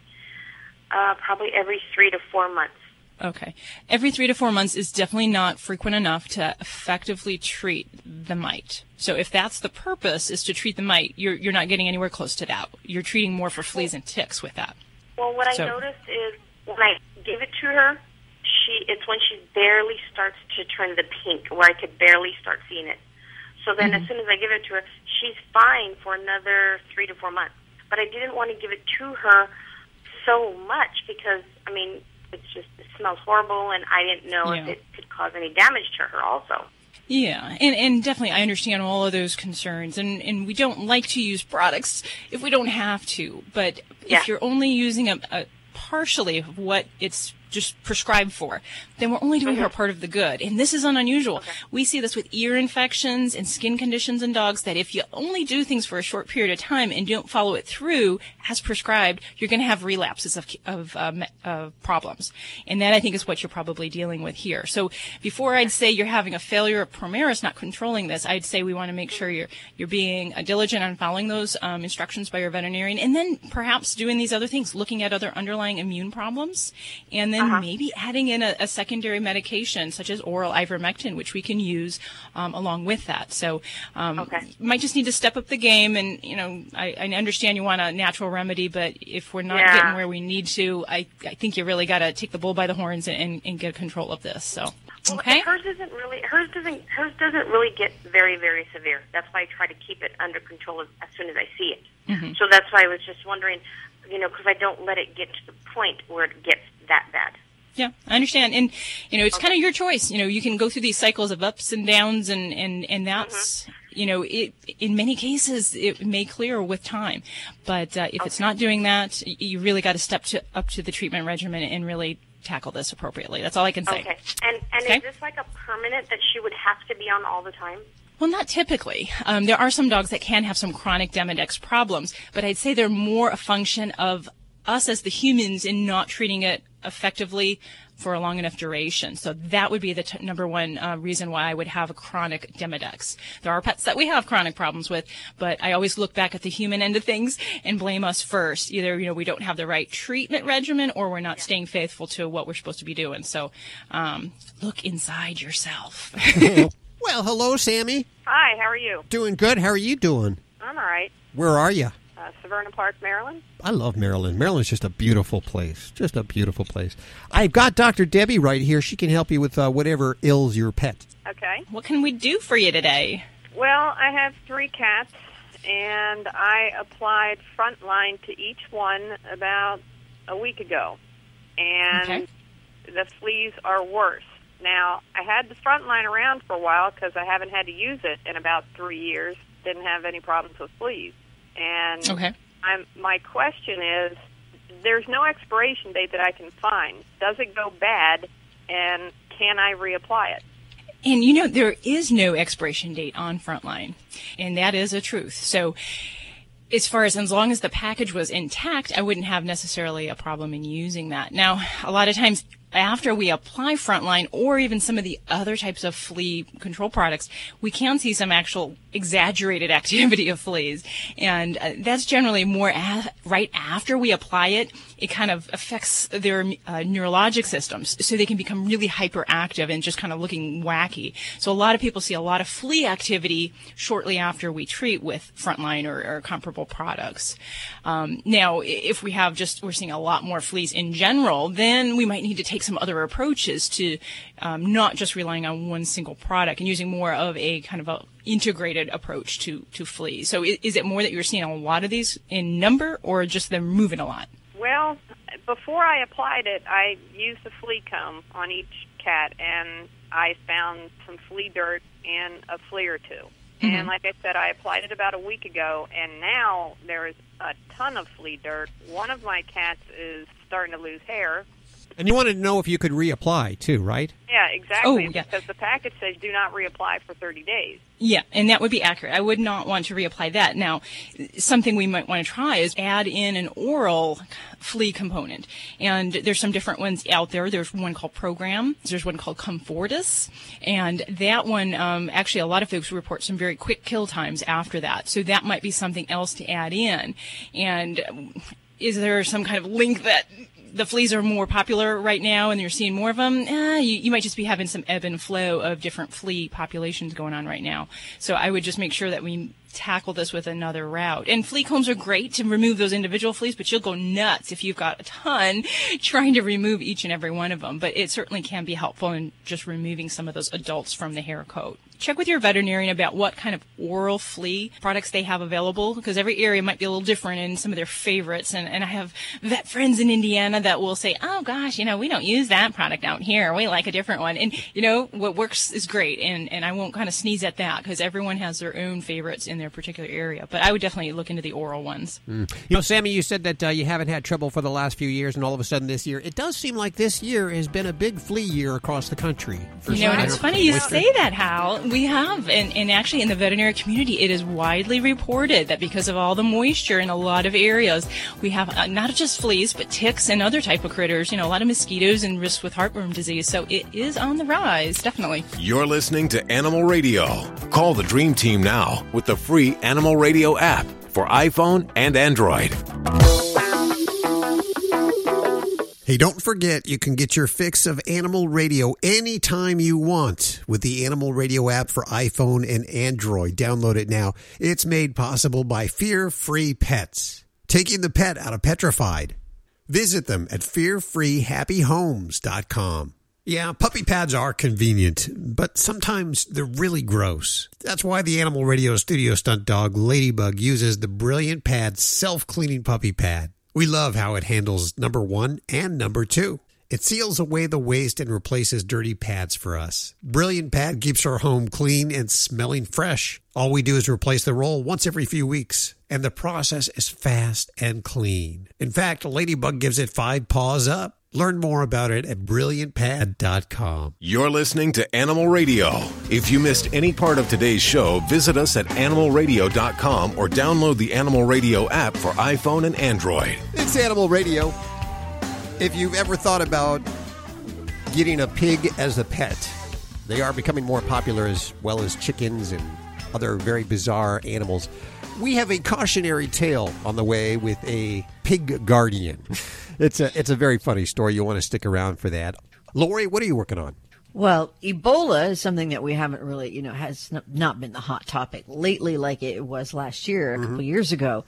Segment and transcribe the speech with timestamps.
[0.91, 2.75] uh, probably every three to four months.
[3.23, 3.55] Okay.
[3.89, 8.85] Every three to four months is definitely not frequent enough to effectively treat the mite.
[8.97, 12.09] So if that's the purpose is to treat the mite, you're, you're not getting anywhere
[12.11, 12.69] close to that.
[12.85, 14.77] You're treating more for fleas and ticks with that.
[15.17, 18.01] Well, what So- I noticed is when I give it to her,
[18.43, 22.61] she it's when she barely starts to turn the pink, where I could barely start
[22.69, 22.99] seeing it.
[23.65, 24.09] So then, as Mhm.
[24.09, 24.85] soon as I give it to her,
[25.21, 27.55] she's fine for another three to four months.
[27.91, 29.49] But I didn't want to give it to her
[30.25, 32.03] so much because I mean,
[32.33, 35.91] it's just it smells horrible, and I didn't know if it could cause any damage
[35.99, 36.65] to her also.
[37.07, 41.07] Yeah, and, and definitely I understand all of those concerns, and, and we don't like
[41.09, 43.43] to use products if we don't have to.
[43.55, 44.19] But Yeah.
[44.21, 48.61] if you're only using a, a partially of what it's just prescribed for,
[48.99, 49.63] then we're only doing Mm-hmm.
[49.63, 50.43] her part of the good.
[50.43, 51.43] And this is unusual.
[51.71, 55.45] We see this with ear infections and skin conditions in dogs that if you only
[55.45, 59.23] do things for a short period of time and don't follow it through as prescribed,
[59.37, 62.33] you're going to have relapses of, of um, uh, problems.
[62.67, 64.67] And that I think is what you're probably dealing with here.
[64.67, 64.91] So
[65.23, 68.75] before I'd say you're having a failure of Promeris not controlling this, I'd say we
[68.75, 72.39] want to make sure you're you're being uh, diligent on following those um, instructions by
[72.39, 76.73] your veterinarian, and then perhaps doing these other things, looking at other underlying immune problems,
[77.11, 81.43] and then maybe adding in a, a secondary medication such as oral ivermectin, which we
[81.43, 82.01] can use
[82.35, 83.31] um, along with that.
[83.35, 83.61] So
[83.95, 84.55] um, okay.
[84.59, 87.57] you might just need to step up the game, and you know I, I understand
[87.59, 89.77] you want a natural remedy, but if we're not Yeah.
[89.77, 92.55] getting where we need to, I, I think you really got to take the bull
[92.55, 94.43] by the horns and, and, and get control of this.
[94.45, 94.63] So.
[95.09, 95.41] Well, Okay.
[95.41, 99.01] hers isn't really hers doesn't hers doesn't really get very very severe.
[99.13, 101.75] That's why I try to keep it under control as, as soon as I see
[101.77, 101.83] it.
[102.09, 102.37] Mhm.
[102.39, 103.61] So that's why I was just wondering,
[104.11, 107.07] you know, because I don't let it get to the point where it gets that
[107.13, 107.33] bad.
[107.79, 108.55] Yeah, I understand.
[108.55, 108.71] And,
[109.11, 110.11] you know, it's kind of your choice.
[110.11, 113.07] You know, you can go through these cycles of ups and downs and, and, and
[113.07, 117.23] that's, you know, it, in many cases, it may clear with time.
[117.65, 120.83] But, uh, if it's not doing that, you really got to step to, up to
[120.83, 123.43] the treatment regimen and really tackle this appropriately.
[123.43, 124.01] That's all I can say.
[124.01, 124.19] Okay.
[124.43, 124.97] And and Okay.
[124.97, 127.79] is this like a permanent that she would have to be on all the time?
[128.19, 129.11] Well, not typically.
[129.27, 132.75] Um, there are some dogs that can have some chronic Demodex problems, but I'd say
[132.75, 134.29] they're more a function of
[134.67, 137.61] us as the humans in not treating it effectively
[137.97, 139.17] for a long enough duration.
[139.17, 141.95] So that would be the t- number one uh, reason why I would have a
[141.95, 143.17] chronic Demodex.
[143.43, 145.05] There are pets that we have chronic problems with,
[145.39, 148.71] but I always look back at the human end of things and blame us first.
[148.71, 152.07] Either, you know, we don't have the right treatment regimen or we're not staying faithful
[152.09, 153.25] to what we're supposed to be doing.
[153.25, 153.51] So,
[153.91, 156.15] um, look inside yourself.
[157.01, 158.07] Well, hello, Sammy.
[158.27, 159.03] Hi, how are you?
[159.09, 159.59] Doing good.
[159.59, 160.39] How are you doing?
[160.61, 161.11] I'm all right.
[161.33, 161.91] Where are you?
[162.29, 163.43] Uh, Severna Park, Maryland.
[163.63, 164.39] I love Maryland.
[164.39, 165.91] Maryland's just a beautiful place.
[165.95, 166.97] Just a beautiful place.
[167.31, 168.05] I've got Dr.
[168.05, 168.83] Debbie right here.
[168.83, 171.07] She can help you with uh, whatever ails your pet.
[171.27, 171.63] Okay.
[171.71, 173.25] What can we do for you today?
[173.57, 175.13] Well, I have three cats,
[175.67, 179.81] and I applied Frontline to each one about
[180.29, 180.99] a week ago,
[181.57, 182.27] and Okay.
[182.87, 184.23] the fleas are worse.
[184.63, 188.01] Now, I had the Frontline around for a while because I haven't had to use
[188.05, 189.37] it in about three years.
[189.65, 191.15] Didn't have any problems with fleas,
[191.59, 192.33] and Okay.
[192.65, 194.17] I'm, my question is,
[194.83, 197.05] there's no expiration date that I can find.
[197.21, 198.29] Does it go bad,
[198.69, 200.43] and can I reapply it?
[201.05, 203.95] And you know, there is no expiration date on Frontline,
[204.39, 205.35] and that is a truth.
[205.35, 205.75] So,
[206.73, 210.15] as far as as long as the package was intact, I wouldn't have necessarily a
[210.15, 211.33] problem in using that.
[211.33, 215.57] Now, a lot of times after we apply frontline or even some of the other
[215.57, 217.29] types of flea control products,
[217.61, 220.85] we can see some actual exaggerated activity of fleas.
[221.17, 224.73] And uh, that's generally more a- right after we apply it.
[224.97, 227.97] It kind of affects their uh, neurologic systems.
[228.05, 231.15] So they can become really hyperactive and just kind of looking wacky.
[231.39, 235.03] So a lot of people see a lot of flea activity shortly after we treat
[235.03, 237.37] with frontline or, or comparable products.
[237.85, 241.97] Um, now, if we have just, we're seeing a lot more fleas in general, then
[241.97, 243.99] we might need to take some other approaches to
[244.41, 247.89] um, not just relying on one single product and using more of a kind of
[247.89, 250.29] a integrated approach to, to fleas.
[250.29, 253.25] So is, is it more that you're seeing a lot of these in number or
[253.27, 254.29] just them moving a lot?
[254.59, 254.99] Well,
[255.47, 260.91] before I applied it, I used the flea comb on each cat, and I found
[261.07, 263.05] some flea dirt and a flea or 2
[263.61, 263.75] Mm-hmm.
[263.75, 267.17] And like I said, I applied it about a week ago, and now there is
[267.41, 268.71] a ton of flea dirt.
[268.87, 271.45] One of my cats is starting to lose hair.
[271.99, 274.13] And you wanted to know if you could reapply too, right?
[274.31, 274.91] Yeah, exactly.
[274.91, 275.25] Oh, yeah.
[275.25, 277.81] Because the package says do not reapply for 30 days.
[277.99, 279.17] Yeah, and that would be accurate.
[279.17, 280.55] I would not want to reapply that.
[280.55, 280.81] Now,
[281.39, 284.21] something we might want to try is add in an oral
[284.61, 285.49] flea component.
[285.81, 287.51] And there's some different ones out there.
[287.51, 288.77] There's one called Program.
[288.85, 290.31] There's one called Comfortis.
[290.63, 294.45] And that one, um, actually, a lot of folks report some very quick kill times
[294.47, 295.09] after that.
[295.09, 297.17] So that might be something else to add in.
[297.55, 298.41] And
[298.79, 300.27] is there some kind of link that
[300.73, 303.99] the fleas are more popular right now and you're seeing more of them, eh, you,
[303.99, 307.47] you might just be having some ebb and flow of different flea populations going on
[307.47, 307.89] right now.
[308.19, 311.29] So I would just make sure that we tackle this with another route.
[311.29, 314.65] And flea combs are great to remove those individual fleas, but you'll go nuts if
[314.65, 315.65] you've got a ton
[316.01, 317.79] trying to remove each and every one of them.
[317.79, 321.21] But it certainly can be helpful in just removing some of those adults from the
[321.21, 321.79] hair coat.
[321.99, 326.17] Check with your veterinarian about what kind of oral flea products they have available because
[326.17, 328.55] every area might be a little different in some of their favorites.
[328.55, 331.97] And, and I have vet friends in Indiana that will say, oh gosh, you know,
[331.97, 333.53] we don't use that product out here.
[333.55, 334.37] We like a different one.
[334.37, 336.21] And, you know, what works is great.
[336.21, 339.47] And, and I won't kind of sneeze at that because everyone has their own favorites
[339.47, 340.47] in their particular area.
[340.51, 342.21] But I would definitely look into the oral ones.
[342.29, 342.51] Mm.
[342.69, 345.09] You know, Sammy, you said that uh, you haven't had trouble for the last few
[345.09, 347.69] years, and all of a sudden this year, it does seem like this year has
[347.69, 349.61] been a big flea year across the country.
[349.81, 351.88] for You know, and it's funny you say that, Hal.
[351.91, 356.09] We have, and, and actually in the veterinary community, it is widely reported that because
[356.09, 358.07] of all the moisture in a lot of areas,
[358.43, 361.47] we have uh, not just fleas, but ticks and other type of critters, you know,
[361.47, 363.47] a lot of mosquitoes and risks with heartworm disease.
[363.49, 365.45] So it is on the rise, definitely.
[365.59, 367.27] You're listening to Animal Radio.
[367.71, 372.75] Call the Dream Team now with the free Animal Radio app for iPhone and Android.
[376.09, 380.81] Hey, don't forget you can get your fix of Animal Radio anytime you want with
[380.81, 383.57] the Animal Radio app for iPhone and Android.
[383.57, 384.33] Download it now.
[384.59, 389.37] It's made possible by Fear Free Pets, taking the pet out of petrified.
[389.87, 393.15] Visit them at fearfreehappyhomes.com.
[393.45, 397.69] Yeah, puppy pads are convenient, but sometimes they're really gross.
[397.81, 402.83] That's why the Animal Radio studio stunt dog Ladybug uses the Brilliant Pad self cleaning
[402.83, 403.53] puppy pad.
[403.79, 406.59] We love how it handles number one and number two.
[406.91, 410.17] It seals away the waste and replaces dirty pads for us.
[410.21, 413.41] Brilliant Pad keeps our home clean and smelling fresh.
[413.55, 417.09] All we do is replace the roll once every few weeks, and the process is
[417.09, 418.67] fast and clean.
[418.81, 421.18] In fact, Ladybug gives it five paws up.
[421.35, 424.15] Learn more about it at brilliantpad.com.
[424.19, 425.91] You're listening to Animal Radio.
[426.31, 431.13] If you missed any part of today's show, visit us at animalradio.com or download the
[431.13, 433.59] Animal Radio app for iPhone and Android.
[433.75, 434.73] It's Animal Radio.
[435.81, 437.03] If you've ever thought about
[438.15, 439.71] getting a pig as a pet,
[440.29, 442.83] they are becoming more popular as well as chickens and
[443.35, 444.89] other very bizarre animals.
[445.43, 449.45] We have a cautionary tale on the way with a pig guardian.
[449.99, 451.35] It's a it's a very funny story.
[451.35, 452.55] You'll want to stick around for that.
[452.95, 453.97] Lori, what are you working on?
[454.35, 458.27] Well, Ebola is something that we haven't really, you know, has not been the hot
[458.27, 460.83] topic lately like it was last year, a couple mm-hmm.
[460.83, 461.45] years ago.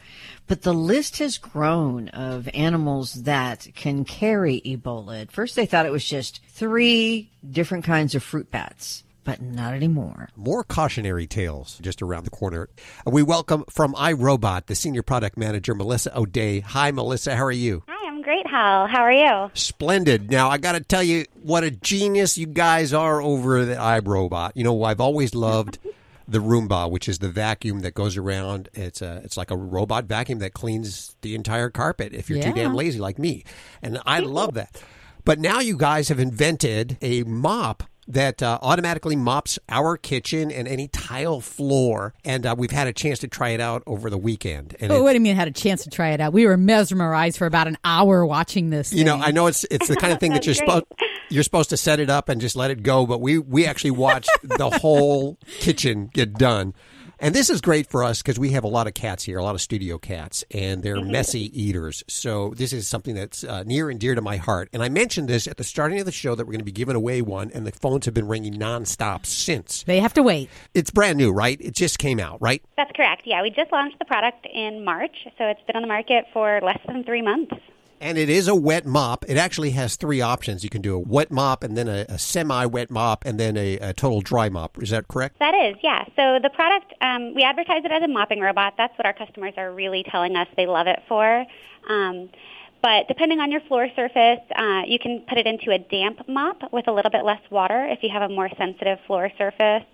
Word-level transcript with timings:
But 0.46 0.62
the 0.62 0.72
list 0.72 1.18
has 1.18 1.38
grown 1.38 2.08
of 2.08 2.48
animals 2.54 3.14
that 3.22 3.68
can 3.76 4.04
carry 4.04 4.60
Ebola. 4.62 5.20
At 5.20 5.30
first, 5.30 5.56
they 5.56 5.66
thought 5.66 5.86
it 5.86 5.92
was 5.92 6.04
just 6.04 6.40
three 6.48 7.30
different 7.48 7.84
kinds 7.84 8.14
of 8.14 8.22
fruit 8.24 8.50
bats, 8.50 9.04
but 9.24 9.42
not 9.42 9.74
anymore. 9.74 10.30
More 10.34 10.64
cautionary 10.64 11.26
tales 11.26 11.78
just 11.82 12.02
around 12.02 12.24
the 12.24 12.30
corner. 12.30 12.70
We 13.06 13.22
welcome 13.22 13.64
from 13.70 13.94
iRobot 13.94 14.66
the 14.66 14.74
senior 14.74 15.02
product 15.02 15.36
manager 15.36 15.74
Melissa 15.74 16.18
O'Dea. 16.18 16.60
Hi, 16.60 16.90
Melissa. 16.90 17.36
How 17.36 17.44
are 17.44 17.52
you? 17.52 17.84
Hi, 17.86 17.94
I'm 17.94 17.99
great, 18.30 18.46
Hal. 18.46 18.86
How 18.86 19.00
are 19.00 19.12
you? 19.12 19.50
Splendid. 19.54 20.30
Now, 20.30 20.50
I 20.50 20.58
got 20.58 20.72
to 20.72 20.80
tell 20.80 21.02
you 21.02 21.24
what 21.42 21.64
a 21.64 21.70
genius 21.72 22.38
you 22.38 22.46
guys 22.46 22.94
are 22.94 23.20
over 23.20 23.58
at 23.58 23.76
iRobot. 23.76 24.52
You 24.54 24.62
know, 24.62 24.84
I've 24.84 25.00
always 25.00 25.34
loved 25.34 25.80
the 26.28 26.38
Roomba, 26.38 26.88
which 26.88 27.08
is 27.08 27.18
the 27.18 27.28
vacuum 27.28 27.80
that 27.80 27.94
goes 27.94 28.16
around. 28.16 28.68
It's 28.72 29.02
a, 29.02 29.20
it's 29.24 29.36
like 29.36 29.50
a 29.50 29.56
robot 29.56 30.04
vacuum 30.04 30.38
that 30.38 30.54
cleans 30.54 31.16
the 31.22 31.34
entire 31.34 31.70
carpet 31.70 32.14
if 32.14 32.30
you're 32.30 32.40
too 32.40 32.52
damn 32.52 32.72
lazy 32.72 33.00
like 33.00 33.18
me. 33.18 33.42
And 33.82 33.98
I 34.06 34.20
love 34.20 34.54
that. 34.54 34.80
But 35.24 35.40
now 35.40 35.58
you 35.58 35.76
guys 35.76 36.08
have 36.08 36.20
invented 36.20 36.98
a 37.02 37.24
mop 37.24 37.82
that 38.12 38.42
uh, 38.42 38.58
automatically 38.62 39.16
mops 39.16 39.58
our 39.68 39.96
kitchen 39.96 40.50
and 40.50 40.66
any 40.68 40.88
tile 40.88 41.40
floor. 41.40 42.14
And 42.24 42.44
uh, 42.46 42.54
we've 42.58 42.70
had 42.70 42.86
a 42.86 42.92
chance 42.92 43.18
to 43.20 43.28
try 43.28 43.50
it 43.50 43.60
out 43.60 43.82
over 43.86 44.10
the 44.10 44.18
weekend. 44.18 44.76
And 44.80 44.92
Oh, 44.92 45.02
what 45.02 45.10
do 45.12 45.14
you 45.14 45.20
mean 45.20 45.36
had 45.36 45.48
a 45.48 45.52
chance 45.52 45.84
to 45.84 45.90
try 45.90 46.10
it 46.10 46.20
out? 46.20 46.32
We 46.32 46.46
were 46.46 46.56
mesmerized 46.56 47.38
for 47.38 47.46
about 47.46 47.68
an 47.68 47.78
hour 47.84 48.24
watching 48.26 48.70
this. 48.70 48.92
you 48.92 49.04
know. 49.04 49.16
I 49.16 49.30
know 49.30 49.46
it's 49.46 49.64
it's 49.70 49.88
the 49.88 49.96
kind 49.96 50.12
of 50.12 50.20
thing 50.20 50.32
that 50.32 50.44
you're 50.46 50.54
supposed 50.54 50.84
you're 51.28 51.42
supposed 51.44 51.70
to 51.70 51.76
set 51.76 52.00
it 52.00 52.10
up 52.10 52.28
and 52.28 52.40
just 52.40 52.56
let 52.56 52.70
it 52.70 52.82
go, 52.82 53.06
but 53.06 53.20
we 53.20 53.38
we 53.38 53.66
actually 53.66 53.92
watched 53.92 54.30
the 54.42 54.70
whole 54.70 55.38
kitchen 55.60 56.10
get 56.12 56.34
done. 56.34 56.74
And 57.22 57.34
this 57.34 57.50
is 57.50 57.60
great 57.60 57.90
for 57.90 58.02
us 58.02 58.22
because 58.22 58.38
we 58.38 58.52
have 58.52 58.64
a 58.64 58.68
lot 58.68 58.86
of 58.86 58.94
cats 58.94 59.24
here, 59.24 59.36
a 59.36 59.42
lot 59.42 59.54
of 59.54 59.60
studio 59.60 59.98
cats, 59.98 60.42
and 60.52 60.82
they're 60.82 61.02
messy 61.02 61.50
eaters. 61.52 62.02
So 62.08 62.54
this 62.56 62.72
is 62.72 62.88
something 62.88 63.14
that's 63.14 63.44
uh, 63.44 63.62
near 63.64 63.90
and 63.90 64.00
dear 64.00 64.14
to 64.14 64.22
my 64.22 64.38
heart. 64.38 64.70
And 64.72 64.82
I 64.82 64.88
mentioned 64.88 65.28
this 65.28 65.46
at 65.46 65.58
the 65.58 65.64
starting 65.64 66.00
of 66.00 66.06
the 66.06 66.12
show 66.12 66.34
that 66.34 66.46
we're 66.46 66.52
going 66.52 66.60
to 66.60 66.64
be 66.64 66.72
giving 66.72 66.96
away 66.96 67.20
one, 67.20 67.50
and 67.50 67.66
the 67.66 67.72
phones 67.72 68.06
have 68.06 68.14
been 68.14 68.26
ringing 68.26 68.54
nonstop 68.54 69.26
since. 69.26 69.82
They 69.82 70.00
have 70.00 70.14
to 70.14 70.22
wait. 70.22 70.48
It's 70.72 70.90
brand 70.90 71.18
new, 71.18 71.30
right? 71.30 71.60
It 71.60 71.74
just 71.74 71.98
came 71.98 72.18
out, 72.18 72.40
right? 72.40 72.62
That's 72.78 72.92
correct. 72.96 73.24
Yeah, 73.26 73.42
we 73.42 73.50
just 73.50 73.70
launched 73.70 73.98
the 73.98 74.06
product 74.06 74.46
in 74.50 74.82
March, 74.82 75.14
so 75.36 75.44
it's 75.44 75.60
been 75.66 75.76
on 75.76 75.82
the 75.82 75.88
market 75.88 76.24
for 76.32 76.60
less 76.62 76.80
than 76.86 77.04
three 77.04 77.20
months. 77.20 77.52
And 78.02 78.16
it 78.16 78.30
is 78.30 78.48
a 78.48 78.54
wet 78.54 78.86
mop. 78.86 79.26
It 79.28 79.36
actually 79.36 79.72
has 79.72 79.96
three 79.96 80.22
options. 80.22 80.64
You 80.64 80.70
can 80.70 80.80
do 80.80 80.94
a 80.94 80.98
wet 80.98 81.30
mop, 81.30 81.62
and 81.62 81.76
then 81.76 81.86
a, 81.86 82.06
a 82.08 82.18
semi-wet 82.18 82.90
mop, 82.90 83.26
and 83.26 83.38
then 83.38 83.58
a, 83.58 83.76
a 83.78 83.92
total 83.92 84.22
dry 84.22 84.48
mop. 84.48 84.82
Is 84.82 84.88
that 84.88 85.06
correct? 85.06 85.38
That 85.38 85.54
is, 85.54 85.76
yeah. 85.82 86.04
So 86.16 86.38
the 86.42 86.48
product, 86.48 86.94
um, 87.02 87.34
we 87.34 87.42
advertise 87.42 87.84
it 87.84 87.92
as 87.92 88.02
a 88.02 88.08
mopping 88.08 88.40
robot. 88.40 88.74
That's 88.78 88.96
what 88.96 89.04
our 89.04 89.12
customers 89.12 89.52
are 89.58 89.70
really 89.70 90.02
telling 90.10 90.34
us 90.34 90.48
they 90.56 90.66
love 90.66 90.86
it 90.86 91.02
for. 91.08 91.44
Um, 91.90 92.30
but 92.82 93.06
depending 93.08 93.40
on 93.40 93.50
your 93.50 93.60
floor 93.60 93.88
surface, 93.94 94.40
uh, 94.56 94.82
you 94.86 94.98
can 94.98 95.22
put 95.28 95.36
it 95.36 95.46
into 95.46 95.70
a 95.70 95.78
damp 95.78 96.26
mop 96.26 96.72
with 96.72 96.88
a 96.88 96.92
little 96.92 97.10
bit 97.10 97.24
less 97.26 97.42
water 97.50 97.86
if 97.90 98.02
you 98.02 98.08
have 98.10 98.22
a 98.22 98.32
more 98.32 98.48
sensitive 98.56 98.98
floor 99.06 99.30
surface, 99.36 99.84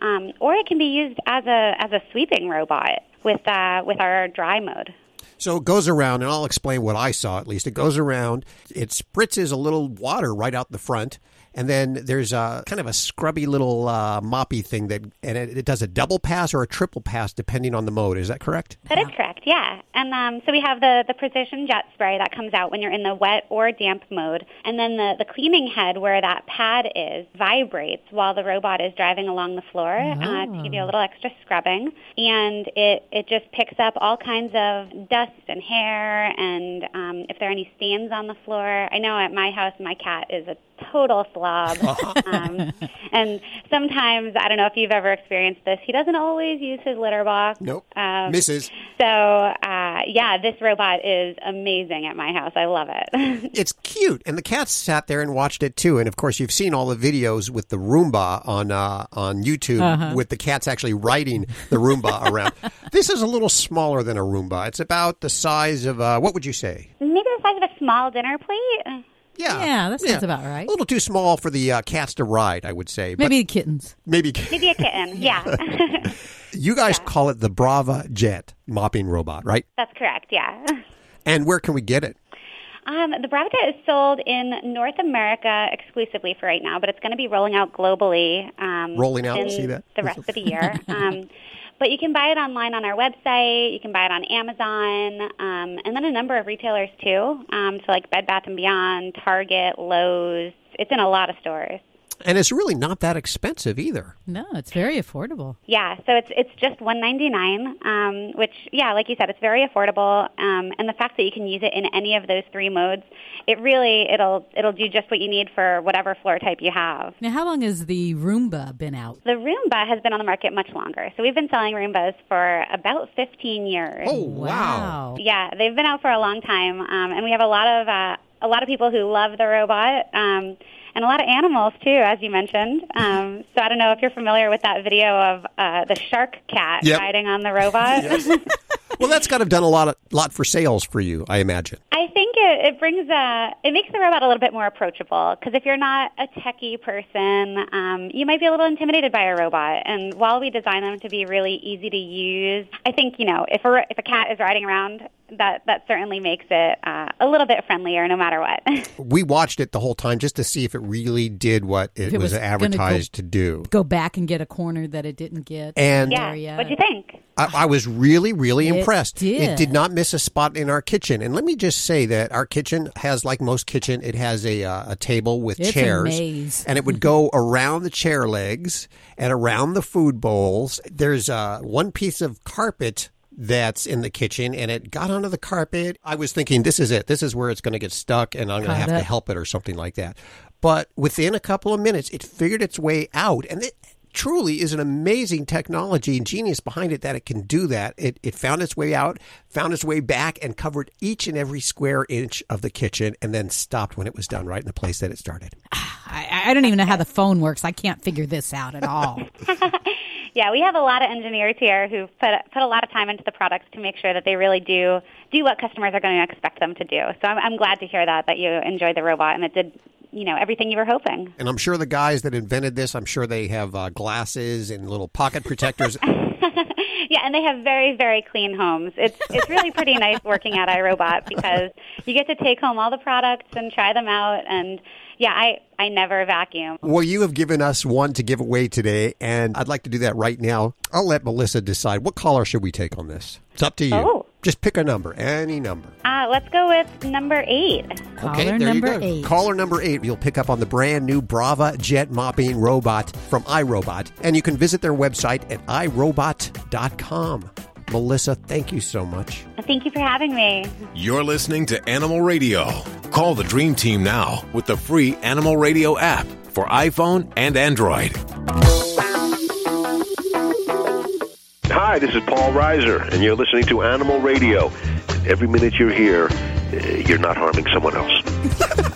um, 0.00 0.32
or 0.38 0.54
it 0.54 0.66
can 0.66 0.78
be 0.78 0.84
used 0.84 1.18
as 1.26 1.44
a 1.46 1.74
as 1.78 1.90
a 1.90 2.00
sweeping 2.12 2.48
robot 2.48 3.02
with 3.24 3.46
uh, 3.48 3.82
with 3.84 4.00
our 4.00 4.28
dry 4.28 4.60
mode. 4.60 4.94
So 5.38 5.56
it 5.56 5.64
goes 5.64 5.86
around, 5.86 6.22
and 6.22 6.30
I'll 6.30 6.44
explain 6.44 6.82
what 6.82 6.96
I 6.96 7.10
saw 7.10 7.38
at 7.38 7.46
least. 7.46 7.66
It 7.66 7.74
goes 7.74 7.98
around, 7.98 8.44
it 8.70 8.90
spritzes 8.90 9.52
a 9.52 9.56
little 9.56 9.88
water 9.88 10.34
right 10.34 10.54
out 10.54 10.72
the 10.72 10.78
front, 10.78 11.18
and 11.56 11.68
then 11.68 11.94
there's 12.04 12.32
a 12.34 12.62
kind 12.66 12.78
of 12.78 12.86
a 12.86 12.92
scrubby 12.92 13.46
little 13.46 13.88
uh, 13.88 14.20
moppy 14.20 14.64
thing 14.64 14.88
that, 14.88 15.02
and 15.22 15.38
it, 15.38 15.58
it 15.58 15.64
does 15.64 15.80
a 15.80 15.86
double 15.86 16.18
pass 16.18 16.52
or 16.52 16.62
a 16.62 16.66
triple 16.66 17.00
pass 17.00 17.32
depending 17.32 17.74
on 17.74 17.86
the 17.86 17.90
mode. 17.90 18.18
Is 18.18 18.28
that 18.28 18.40
correct? 18.40 18.76
That 18.90 18.98
is 18.98 19.08
correct, 19.16 19.40
yeah. 19.46 19.80
And 19.94 20.12
um, 20.12 20.42
so 20.44 20.52
we 20.52 20.60
have 20.60 20.80
the, 20.80 21.04
the 21.08 21.14
precision 21.14 21.66
jet 21.66 21.86
spray 21.94 22.18
that 22.18 22.30
comes 22.32 22.52
out 22.52 22.70
when 22.70 22.82
you're 22.82 22.92
in 22.92 23.02
the 23.02 23.14
wet 23.14 23.44
or 23.48 23.72
damp 23.72 24.02
mode. 24.10 24.44
And 24.66 24.78
then 24.78 24.98
the, 24.98 25.14
the 25.18 25.24
cleaning 25.24 25.66
head 25.66 25.96
where 25.96 26.20
that 26.20 26.46
pad 26.46 26.86
is 26.94 27.26
vibrates 27.36 28.04
while 28.10 28.34
the 28.34 28.44
robot 28.44 28.82
is 28.82 28.92
driving 28.94 29.26
along 29.26 29.56
the 29.56 29.62
floor 29.72 29.96
uh, 29.96 30.46
to 30.46 30.60
give 30.62 30.74
you 30.74 30.82
a 30.82 30.86
little 30.86 31.00
extra 31.00 31.30
scrubbing. 31.42 31.90
And 32.18 32.70
it, 32.76 33.04
it 33.10 33.26
just 33.28 33.50
picks 33.52 33.78
up 33.78 33.94
all 33.96 34.18
kinds 34.18 34.52
of 34.54 35.08
dust 35.08 35.32
and 35.48 35.62
hair 35.62 36.38
and 36.38 36.84
um, 36.92 37.26
if 37.30 37.38
there 37.38 37.48
are 37.48 37.52
any 37.52 37.72
stains 37.76 38.12
on 38.12 38.26
the 38.26 38.36
floor. 38.44 38.88
I 38.92 38.98
know 38.98 39.18
at 39.18 39.32
my 39.32 39.50
house 39.50 39.72
my 39.80 39.94
cat 39.94 40.26
is 40.28 40.46
a 40.46 40.56
total 40.92 41.24
slob. 41.46 42.26
um, 42.26 42.72
and 43.12 43.40
sometimes, 43.70 44.34
I 44.36 44.48
don't 44.48 44.56
know 44.56 44.66
if 44.66 44.76
you've 44.76 44.90
ever 44.90 45.12
experienced 45.12 45.64
this, 45.64 45.78
he 45.84 45.92
doesn't 45.92 46.14
always 46.16 46.60
use 46.60 46.80
his 46.84 46.98
litter 46.98 47.24
box. 47.24 47.60
Nope. 47.60 47.86
Um, 47.96 48.32
Misses. 48.32 48.70
So, 48.98 49.04
uh, 49.06 50.00
yeah, 50.06 50.38
this 50.40 50.54
robot 50.60 51.04
is 51.04 51.36
amazing 51.44 52.06
at 52.06 52.16
my 52.16 52.32
house. 52.32 52.52
I 52.56 52.64
love 52.66 52.88
it. 52.90 53.52
It's 53.56 53.72
cute, 53.82 54.22
and 54.26 54.36
the 54.36 54.42
cats 54.42 54.72
sat 54.72 55.06
there 55.06 55.20
and 55.22 55.34
watched 55.34 55.62
it 55.62 55.76
too. 55.76 55.98
And 55.98 56.08
of 56.08 56.16
course, 56.16 56.38
you've 56.40 56.50
seen 56.52 56.74
all 56.74 56.86
the 56.86 56.96
videos 56.96 57.48
with 57.48 57.68
the 57.68 57.76
Roomba 57.76 58.46
on 58.46 58.70
uh, 58.70 59.06
on 59.12 59.44
YouTube 59.44 59.80
Uh-huh. 59.80 60.12
with 60.14 60.28
the 60.28 60.36
cats 60.36 60.66
actually 60.68 60.92
riding 60.94 61.46
the 61.70 61.76
Roomba 61.76 62.30
around. 62.30 62.52
This 62.92 63.08
is 63.08 63.22
a 63.22 63.26
little 63.26 63.48
smaller 63.48 64.02
than 64.02 64.16
a 64.16 64.22
Roomba. 64.22 64.68
It's 64.68 64.80
about 64.80 65.20
the 65.20 65.28
size 65.30 65.84
of 65.86 66.00
uh, 66.00 66.18
what 66.20 66.34
would 66.34 66.44
you 66.44 66.52
say? 66.52 66.90
Maybe 67.00 67.12
the 67.22 67.40
size 67.42 67.56
of 67.56 67.62
a 67.70 67.78
small 67.78 68.10
dinner 68.10 68.36
plate. 68.38 69.04
Yeah, 69.38 69.64
Yeah, 69.64 69.88
that 69.90 70.00
sounds 70.00 70.22
about 70.22 70.44
right. 70.44 70.66
A 70.66 70.70
little 70.70 70.86
too 70.86 71.00
small 71.00 71.36
for 71.36 71.50
the 71.50 71.72
uh, 71.72 71.82
cats 71.82 72.14
to 72.14 72.24
ride, 72.24 72.64
I 72.64 72.72
would 72.72 72.88
say. 72.88 73.14
But 73.14 73.24
Maybe 73.30 73.44
kittens. 73.44 73.96
maybe 74.06 74.32
Maybe 74.50 74.70
a 74.70 74.74
kitten. 74.76 75.20
Yeah. 75.20 76.12
you 76.52 76.74
guys 76.74 76.98
call 77.00 77.28
it 77.28 77.40
the 77.40 77.50
Braava 77.50 78.10
Jet 78.12 78.54
mopping 78.66 79.06
robot, 79.06 79.44
right? 79.44 79.66
That's 79.76 79.92
correct. 79.96 80.26
Yeah. 80.30 80.64
And 81.28 81.44
where 81.44 81.58
can 81.58 81.74
we 81.74 81.80
get 81.80 82.04
it? 82.04 82.16
Um, 82.86 83.10
the 83.20 83.26
Bravita 83.26 83.68
is 83.70 83.74
sold 83.84 84.20
in 84.24 84.52
North 84.72 84.94
America 85.00 85.66
exclusively 85.72 86.36
for 86.38 86.46
right 86.46 86.62
now, 86.62 86.78
but 86.78 86.88
it's 86.88 87.00
going 87.00 87.10
to 87.10 87.16
be 87.16 87.26
rolling 87.26 87.56
out 87.56 87.72
globally. 87.72 88.48
Um, 88.62 88.96
Rolling 88.96 89.26
out, 89.26 89.40
in 89.40 89.50
see 89.50 89.66
that? 89.66 89.82
the 89.96 90.04
rest 90.04 90.18
of 90.20 90.26
the 90.26 90.40
year. 90.40 90.72
um, 90.86 91.28
but 91.78 91.90
you 91.90 91.98
can 91.98 92.12
buy 92.12 92.28
it 92.28 92.38
online 92.38 92.74
on 92.74 92.84
our 92.84 92.96
website. 92.96 93.72
You 93.72 93.80
can 93.80 93.92
buy 93.92 94.06
it 94.06 94.12
on 94.12 94.24
Amazon, 94.24 95.30
um, 95.38 95.78
and 95.84 95.94
then 95.94 96.04
a 96.04 96.12
number 96.12 96.36
of 96.36 96.46
retailers 96.46 96.90
too. 97.02 97.44
Um, 97.50 97.78
so 97.84 97.92
like 97.92 98.10
Bed 98.10 98.26
Bath 98.26 98.44
and 98.46 98.56
Beyond, 98.56 99.16
Target, 99.24 99.78
Lowe's. 99.78 100.52
It's 100.78 100.90
in 100.90 101.00
a 101.00 101.08
lot 101.08 101.30
of 101.30 101.36
stores. 101.40 101.80
And 102.24 102.38
it's 102.38 102.50
really 102.50 102.74
not 102.74 103.00
that 103.00 103.16
expensive 103.16 103.78
either. 103.78 104.16
No, 104.26 104.46
it's 104.54 104.72
very 104.72 104.96
affordable. 104.96 105.56
Yeah, 105.66 105.96
so 105.96 106.14
it's 106.14 106.28
it's 106.30 106.50
just 106.60 106.80
one 106.80 107.00
ninety 107.00 107.28
nine, 107.28 107.76
um, 107.84 108.32
which 108.32 108.54
yeah, 108.72 108.92
like 108.92 109.08
you 109.08 109.16
said, 109.18 109.30
it's 109.30 109.40
very 109.40 109.66
affordable. 109.66 110.28
Um, 110.38 110.72
and 110.78 110.88
the 110.88 110.94
fact 110.94 111.16
that 111.16 111.24
you 111.24 111.30
can 111.30 111.46
use 111.46 111.62
it 111.62 111.72
in 111.74 111.86
any 111.94 112.16
of 112.16 112.26
those 112.26 112.42
three 112.52 112.68
modes, 112.68 113.02
it 113.46 113.60
really 113.60 114.08
it'll 114.10 114.46
it'll 114.56 114.72
do 114.72 114.88
just 114.88 115.10
what 115.10 115.20
you 115.20 115.28
need 115.28 115.50
for 115.54 115.82
whatever 115.82 116.16
floor 116.22 116.38
type 116.38 116.58
you 116.60 116.70
have. 116.72 117.14
Now, 117.20 117.30
how 117.30 117.44
long 117.44 117.60
has 117.62 117.86
the 117.86 118.14
Roomba 118.14 118.76
been 118.76 118.94
out? 118.94 119.22
The 119.24 119.32
Roomba 119.32 119.86
has 119.86 120.00
been 120.00 120.12
on 120.12 120.18
the 120.18 120.24
market 120.24 120.52
much 120.52 120.70
longer, 120.74 121.12
so 121.16 121.22
we've 121.22 121.34
been 121.34 121.48
selling 121.48 121.74
Roombas 121.74 122.14
for 122.28 122.64
about 122.72 123.10
fifteen 123.14 123.66
years. 123.66 124.08
Oh 124.10 124.22
wow! 124.24 125.16
Yeah, 125.18 125.50
they've 125.56 125.76
been 125.76 125.86
out 125.86 126.00
for 126.00 126.10
a 126.10 126.18
long 126.18 126.40
time, 126.40 126.80
um, 126.80 127.12
and 127.12 127.24
we 127.24 127.30
have 127.32 127.40
a 127.40 127.46
lot 127.46 127.66
of 127.66 127.88
uh, 127.88 128.16
a 128.42 128.48
lot 128.48 128.62
of 128.62 128.66
people 128.66 128.90
who 128.90 129.10
love 129.10 129.38
the 129.38 129.46
robot, 129.46 130.06
um, 130.14 130.56
and 130.96 131.04
a 131.04 131.06
lot 131.06 131.20
of 131.22 131.28
animals 131.28 131.74
too, 131.84 131.90
as 131.90 132.18
you 132.20 132.30
mentioned. 132.30 132.82
Um, 132.96 133.44
so 133.54 133.62
I 133.62 133.68
don't 133.68 133.78
know 133.78 133.92
if 133.92 134.00
you're 134.02 134.10
familiar 134.10 134.50
with 134.50 134.62
that 134.62 134.82
video 134.82 135.06
of 135.14 135.46
uh, 135.56 135.84
the 135.84 135.94
shark 136.10 136.36
cat 136.48 136.82
Yep. 136.84 136.98
riding 136.98 137.28
on 137.28 137.42
the 137.42 137.52
robot. 137.52 138.02
Well, 138.98 139.10
that's 139.10 139.26
got 139.26 139.38
to 139.38 139.42
have 139.42 139.50
done 139.50 139.62
a 139.62 139.68
lot 139.68 139.88
of 139.88 139.96
lot 140.10 140.32
for 140.32 140.42
sales 140.42 140.82
for 140.82 141.00
you, 141.00 141.26
I 141.28 141.38
imagine. 141.38 141.78
I 141.92 142.06
think 142.14 142.25
it, 142.46 142.74
it 142.74 142.78
brings 142.78 143.08
a 143.08 143.50
it 143.64 143.72
makes 143.72 143.90
the 143.92 143.98
robot 143.98 144.22
a 144.22 144.26
little 144.26 144.40
bit 144.40 144.52
more 144.52 144.66
approachable 144.66 145.36
because 145.38 145.54
if 145.54 145.64
you're 145.64 145.76
not 145.76 146.12
a 146.18 146.26
techie 146.40 146.80
person, 146.80 147.66
um, 147.72 148.10
you 148.12 148.24
might 148.26 148.40
be 148.40 148.46
a 148.46 148.50
little 148.50 148.66
intimidated 148.66 149.12
by 149.12 149.24
a 149.24 149.36
robot. 149.36 149.82
And 149.84 150.14
while 150.14 150.40
we 150.40 150.50
design 150.50 150.82
them 150.82 150.98
to 151.00 151.08
be 151.08 151.24
really 151.26 151.54
easy 151.56 151.90
to 151.90 151.96
use, 151.96 152.66
I 152.84 152.92
think 152.92 153.16
you 153.18 153.26
know 153.26 153.46
if 153.48 153.64
a 153.64 153.82
if 153.90 153.98
a 153.98 154.02
cat 154.02 154.30
is 154.30 154.38
riding 154.38 154.64
around, 154.64 155.08
that 155.38 155.62
that 155.66 155.84
certainly 155.88 156.20
makes 156.20 156.44
it 156.50 156.78
uh, 156.84 157.08
a 157.20 157.26
little 157.26 157.46
bit 157.46 157.64
friendlier, 157.66 158.06
no 158.08 158.16
matter 158.16 158.40
what. 158.40 158.60
We 158.98 159.22
watched 159.22 159.60
it 159.60 159.72
the 159.72 159.80
whole 159.80 159.94
time 159.94 160.18
just 160.18 160.36
to 160.36 160.44
see 160.44 160.64
if 160.64 160.74
it 160.74 160.80
really 160.80 161.28
did 161.28 161.64
what 161.64 161.90
it, 161.94 162.12
it 162.12 162.18
was, 162.18 162.32
was 162.32 162.32
gonna 162.32 162.58
go- 162.58 162.64
advertised 162.64 163.12
to 163.14 163.22
do. 163.22 163.64
Go 163.70 163.84
back 163.84 164.16
and 164.16 164.26
get 164.26 164.40
a 164.40 164.46
corner 164.46 164.86
that 164.88 165.06
it 165.06 165.16
didn't 165.16 165.42
get. 165.42 165.74
And- 165.76 166.12
yeah, 166.12 166.56
what'd 166.56 166.70
you 166.70 166.76
think? 166.76 167.15
I, 167.36 167.50
I 167.54 167.66
was 167.66 167.86
really, 167.86 168.32
really 168.32 168.68
It 168.68 168.76
impressed. 168.76 169.16
did. 169.16 169.42
It 169.42 169.56
did 169.58 169.72
not 169.72 169.92
miss 169.92 170.14
a 170.14 170.18
spot 170.18 170.56
in 170.56 170.70
our 170.70 170.80
kitchen. 170.80 171.20
And 171.20 171.34
let 171.34 171.44
me 171.44 171.54
just 171.54 171.84
say 171.84 172.06
that 172.06 172.32
our 172.32 172.46
kitchen 172.46 172.90
has, 172.96 173.24
like 173.24 173.40
most 173.40 173.66
kitchen, 173.66 174.00
it 174.02 174.14
has 174.14 174.46
a 174.46 174.64
uh, 174.64 174.92
a 174.92 174.96
table 174.96 175.42
with 175.42 175.60
It's 175.60 175.72
chairs, 175.72 176.64
and 176.66 176.78
it 176.78 176.84
would 176.84 177.00
go 177.00 177.28
around 177.32 177.82
the 177.82 177.90
chair 177.90 178.26
legs 178.26 178.88
and 179.18 179.32
around 179.32 179.74
the 179.74 179.82
food 179.82 180.20
bowls. 180.20 180.80
There's 180.90 181.28
uh, 181.28 181.60
one 181.60 181.92
piece 181.92 182.20
of 182.20 182.42
carpet 182.44 183.10
that's 183.38 183.84
in 183.84 184.00
the 184.00 184.08
kitchen 184.08 184.54
and 184.54 184.70
it 184.70 184.90
got 184.90 185.10
onto 185.10 185.28
the 185.28 185.36
carpet. 185.36 185.98
I 186.02 186.14
was 186.14 186.32
thinking, 186.32 186.62
this 186.62 186.80
is 186.80 186.90
it. 186.90 187.06
This 187.06 187.22
is 187.22 187.36
where 187.36 187.50
it's 187.50 187.60
going 187.60 187.74
to 187.74 187.78
get 187.78 187.92
stuck 187.92 188.34
and 188.34 188.50
I'm 188.50 188.60
going 188.62 188.70
to 188.70 188.74
have 188.74 188.88
to 188.88 189.00
help 189.00 189.28
it 189.28 189.36
or 189.36 189.44
something 189.44 189.74
like 189.76 189.94
that. 189.96 190.16
But 190.62 190.88
within 190.96 191.34
a 191.34 191.40
couple 191.40 191.74
of 191.74 191.80
minutes, 191.80 192.08
it 192.10 192.22
figured 192.22 192.62
its 192.62 192.78
way 192.78 193.08
out 193.12 193.44
and 193.50 193.62
it 193.62 193.74
truly 194.16 194.62
is 194.62 194.72
an 194.72 194.80
amazing 194.80 195.44
technology 195.44 196.16
and 196.16 196.26
genius 196.26 196.58
behind 196.58 196.90
it 196.90 197.02
that 197.02 197.14
it 197.14 197.26
can 197.26 197.42
do 197.42 197.66
that. 197.66 197.94
It, 197.98 198.18
it 198.22 198.34
found 198.34 198.62
its 198.62 198.76
way 198.76 198.94
out, 198.94 199.18
found 199.48 199.74
its 199.74 199.84
way 199.84 200.00
back 200.00 200.38
and 200.42 200.56
covered 200.56 200.90
each 201.00 201.28
and 201.28 201.36
every 201.36 201.60
square 201.60 202.06
inch 202.08 202.42
of 202.48 202.62
the 202.62 202.70
kitchen 202.70 203.14
and 203.20 203.34
then 203.34 203.50
stopped 203.50 203.96
when 203.96 204.06
it 204.06 204.16
was 204.16 204.26
done 204.26 204.46
right 204.46 204.62
in 204.62 204.66
the 204.66 204.72
place 204.72 205.00
that 205.00 205.10
it 205.10 205.18
started. 205.18 205.54
I, 205.72 206.44
I 206.46 206.54
don't 206.54 206.64
even 206.64 206.78
know 206.78 206.86
how 206.86 206.96
the 206.96 207.04
phone 207.04 207.40
works. 207.40 207.64
I 207.64 207.72
can't 207.72 208.02
figure 208.02 208.26
this 208.26 208.54
out 208.54 208.74
at 208.74 208.84
all. 208.84 209.20
Yeah, 210.36 210.50
we 210.50 210.60
have 210.60 210.74
a 210.74 210.80
lot 210.80 211.02
of 211.02 211.10
engineers 211.10 211.56
here 211.58 211.88
who 211.88 212.08
put 212.20 212.28
put 212.52 212.60
a 212.60 212.66
lot 212.66 212.84
of 212.84 212.90
time 212.90 213.08
into 213.08 213.24
the 213.24 213.32
products 213.32 213.64
to 213.72 213.80
make 213.80 213.96
sure 213.96 214.12
that 214.12 214.26
they 214.26 214.36
really 214.36 214.60
do 214.60 215.00
do 215.32 215.42
what 215.42 215.58
customers 215.58 215.94
are 215.94 216.00
going 216.00 216.18
to 216.18 216.30
expect 216.30 216.60
them 216.60 216.74
to 216.74 216.84
do. 216.84 217.00
So 217.22 217.28
I'm, 217.28 217.38
I'm 217.38 217.56
glad 217.56 217.80
to 217.80 217.86
hear 217.86 218.04
that 218.04 218.26
that 218.26 218.36
you 218.36 218.50
enjoyed 218.50 218.98
the 218.98 219.02
robot 219.02 219.34
and 219.34 219.44
it 219.44 219.54
did 219.54 219.72
you 220.12 220.26
know 220.26 220.36
everything 220.36 220.70
you 220.70 220.76
were 220.76 220.84
hoping. 220.84 221.32
And 221.38 221.48
I'm 221.48 221.56
sure 221.56 221.78
the 221.78 221.86
guys 221.86 222.20
that 222.20 222.34
invented 222.34 222.76
this, 222.76 222.94
I'm 222.94 223.06
sure 223.06 223.26
they 223.26 223.48
have 223.48 223.74
uh, 223.74 223.88
glasses 223.88 224.70
and 224.70 224.90
little 224.90 225.08
pocket 225.08 225.42
protectors. 225.42 225.96
Yeah, 227.08 227.20
and 227.24 227.34
they 227.34 227.42
have 227.42 227.62
very 227.62 227.96
very 227.96 228.22
clean 228.22 228.54
homes. 228.54 228.92
It's 228.96 229.16
it's 229.30 229.48
really 229.48 229.70
pretty 229.70 229.94
nice 229.94 230.22
working 230.24 230.58
at 230.58 230.68
iRobot 230.68 231.26
because 231.26 231.70
you 232.04 232.14
get 232.14 232.26
to 232.26 232.34
take 232.34 232.58
home 232.60 232.78
all 232.78 232.90
the 232.90 232.98
products 232.98 233.46
and 233.54 233.72
try 233.72 233.92
them 233.92 234.08
out 234.08 234.44
and 234.48 234.80
yeah, 235.18 235.32
I 235.32 235.60
I 235.78 235.88
never 235.88 236.24
vacuum. 236.24 236.78
well, 236.82 237.02
you 237.02 237.22
have 237.22 237.34
given 237.34 237.60
us 237.62 237.84
one 237.84 238.12
to 238.14 238.22
give 238.22 238.40
away 238.40 238.68
today, 238.68 239.14
and 239.20 239.56
I'd 239.56 239.68
like 239.68 239.82
to 239.84 239.90
do 239.90 239.98
that 239.98 240.16
right 240.16 240.40
now. 240.40 240.74
I'll 240.92 241.06
let 241.06 241.24
Melissa 241.24 241.60
decide 241.60 242.04
what 242.04 242.14
caller 242.14 242.44
should 242.44 242.62
we 242.62 242.72
take 242.72 242.96
on 242.98 243.08
this. 243.08 243.40
It's 243.52 243.62
up 243.62 243.76
to 243.76 243.84
you. 243.84 243.94
Oh. 243.94 244.26
Just 244.42 244.60
pick 244.60 244.76
a 244.76 244.84
number, 244.84 245.12
any 245.14 245.58
number. 245.58 245.88
Uh, 246.04 246.28
let's 246.30 246.48
go 246.50 246.68
with 246.68 247.04
number 247.04 247.42
eight. 247.48 247.84
okay, 248.22 248.56
there 248.56 248.74
you 248.74 248.80
go. 248.80 249.22
Caller 249.26 249.54
number 249.54 249.82
eight. 249.82 250.04
You'll 250.04 250.16
pick 250.16 250.38
up 250.38 250.48
on 250.48 250.60
the 250.60 250.66
brand 250.66 251.04
new 251.04 251.20
Braava 251.20 251.76
Jet 251.78 252.12
mopping 252.12 252.56
robot 252.56 253.14
from 253.28 253.42
iRobot, 253.44 254.12
and 254.22 254.36
you 254.36 254.42
can 254.42 254.56
visit 254.56 254.82
their 254.82 254.94
website 254.94 255.50
at 255.50 255.66
iRobot.com. 255.66 257.50
Melissa, 257.92 258.34
thank 258.34 258.72
you 258.72 258.80
so 258.80 259.06
much. 259.06 259.44
Thank 259.62 259.84
you 259.84 259.90
for 259.90 260.00
having 260.00 260.34
me. 260.34 260.66
You're 260.94 261.24
listening 261.24 261.66
to 261.66 261.88
Animal 261.88 262.20
Radio. 262.20 262.70
Call 263.10 263.34
the 263.34 263.44
Dream 263.44 263.74
Team 263.74 264.02
now 264.02 264.44
with 264.52 264.66
the 264.66 264.76
free 264.76 265.14
Animal 265.22 265.56
Radio 265.56 265.96
app 265.98 266.26
for 266.50 266.66
iPhone 266.66 267.32
and 267.36 267.56
Android. 267.56 268.16
Hi, 271.66 271.98
this 271.98 272.14
is 272.14 272.22
Paul 272.24 272.52
Reiser, 272.52 273.06
and 273.12 273.22
you're 273.22 273.36
listening 273.36 273.64
to 273.66 273.82
Animal 273.82 274.20
Radio. 274.20 274.72
Every 275.26 275.46
minute 275.46 275.74
you're 275.78 275.92
here, 275.92 276.28
uh, 276.28 276.76
you're 277.06 277.18
not 277.18 277.36
harming 277.36 277.66
someone 277.72 277.94
else. 277.96 278.92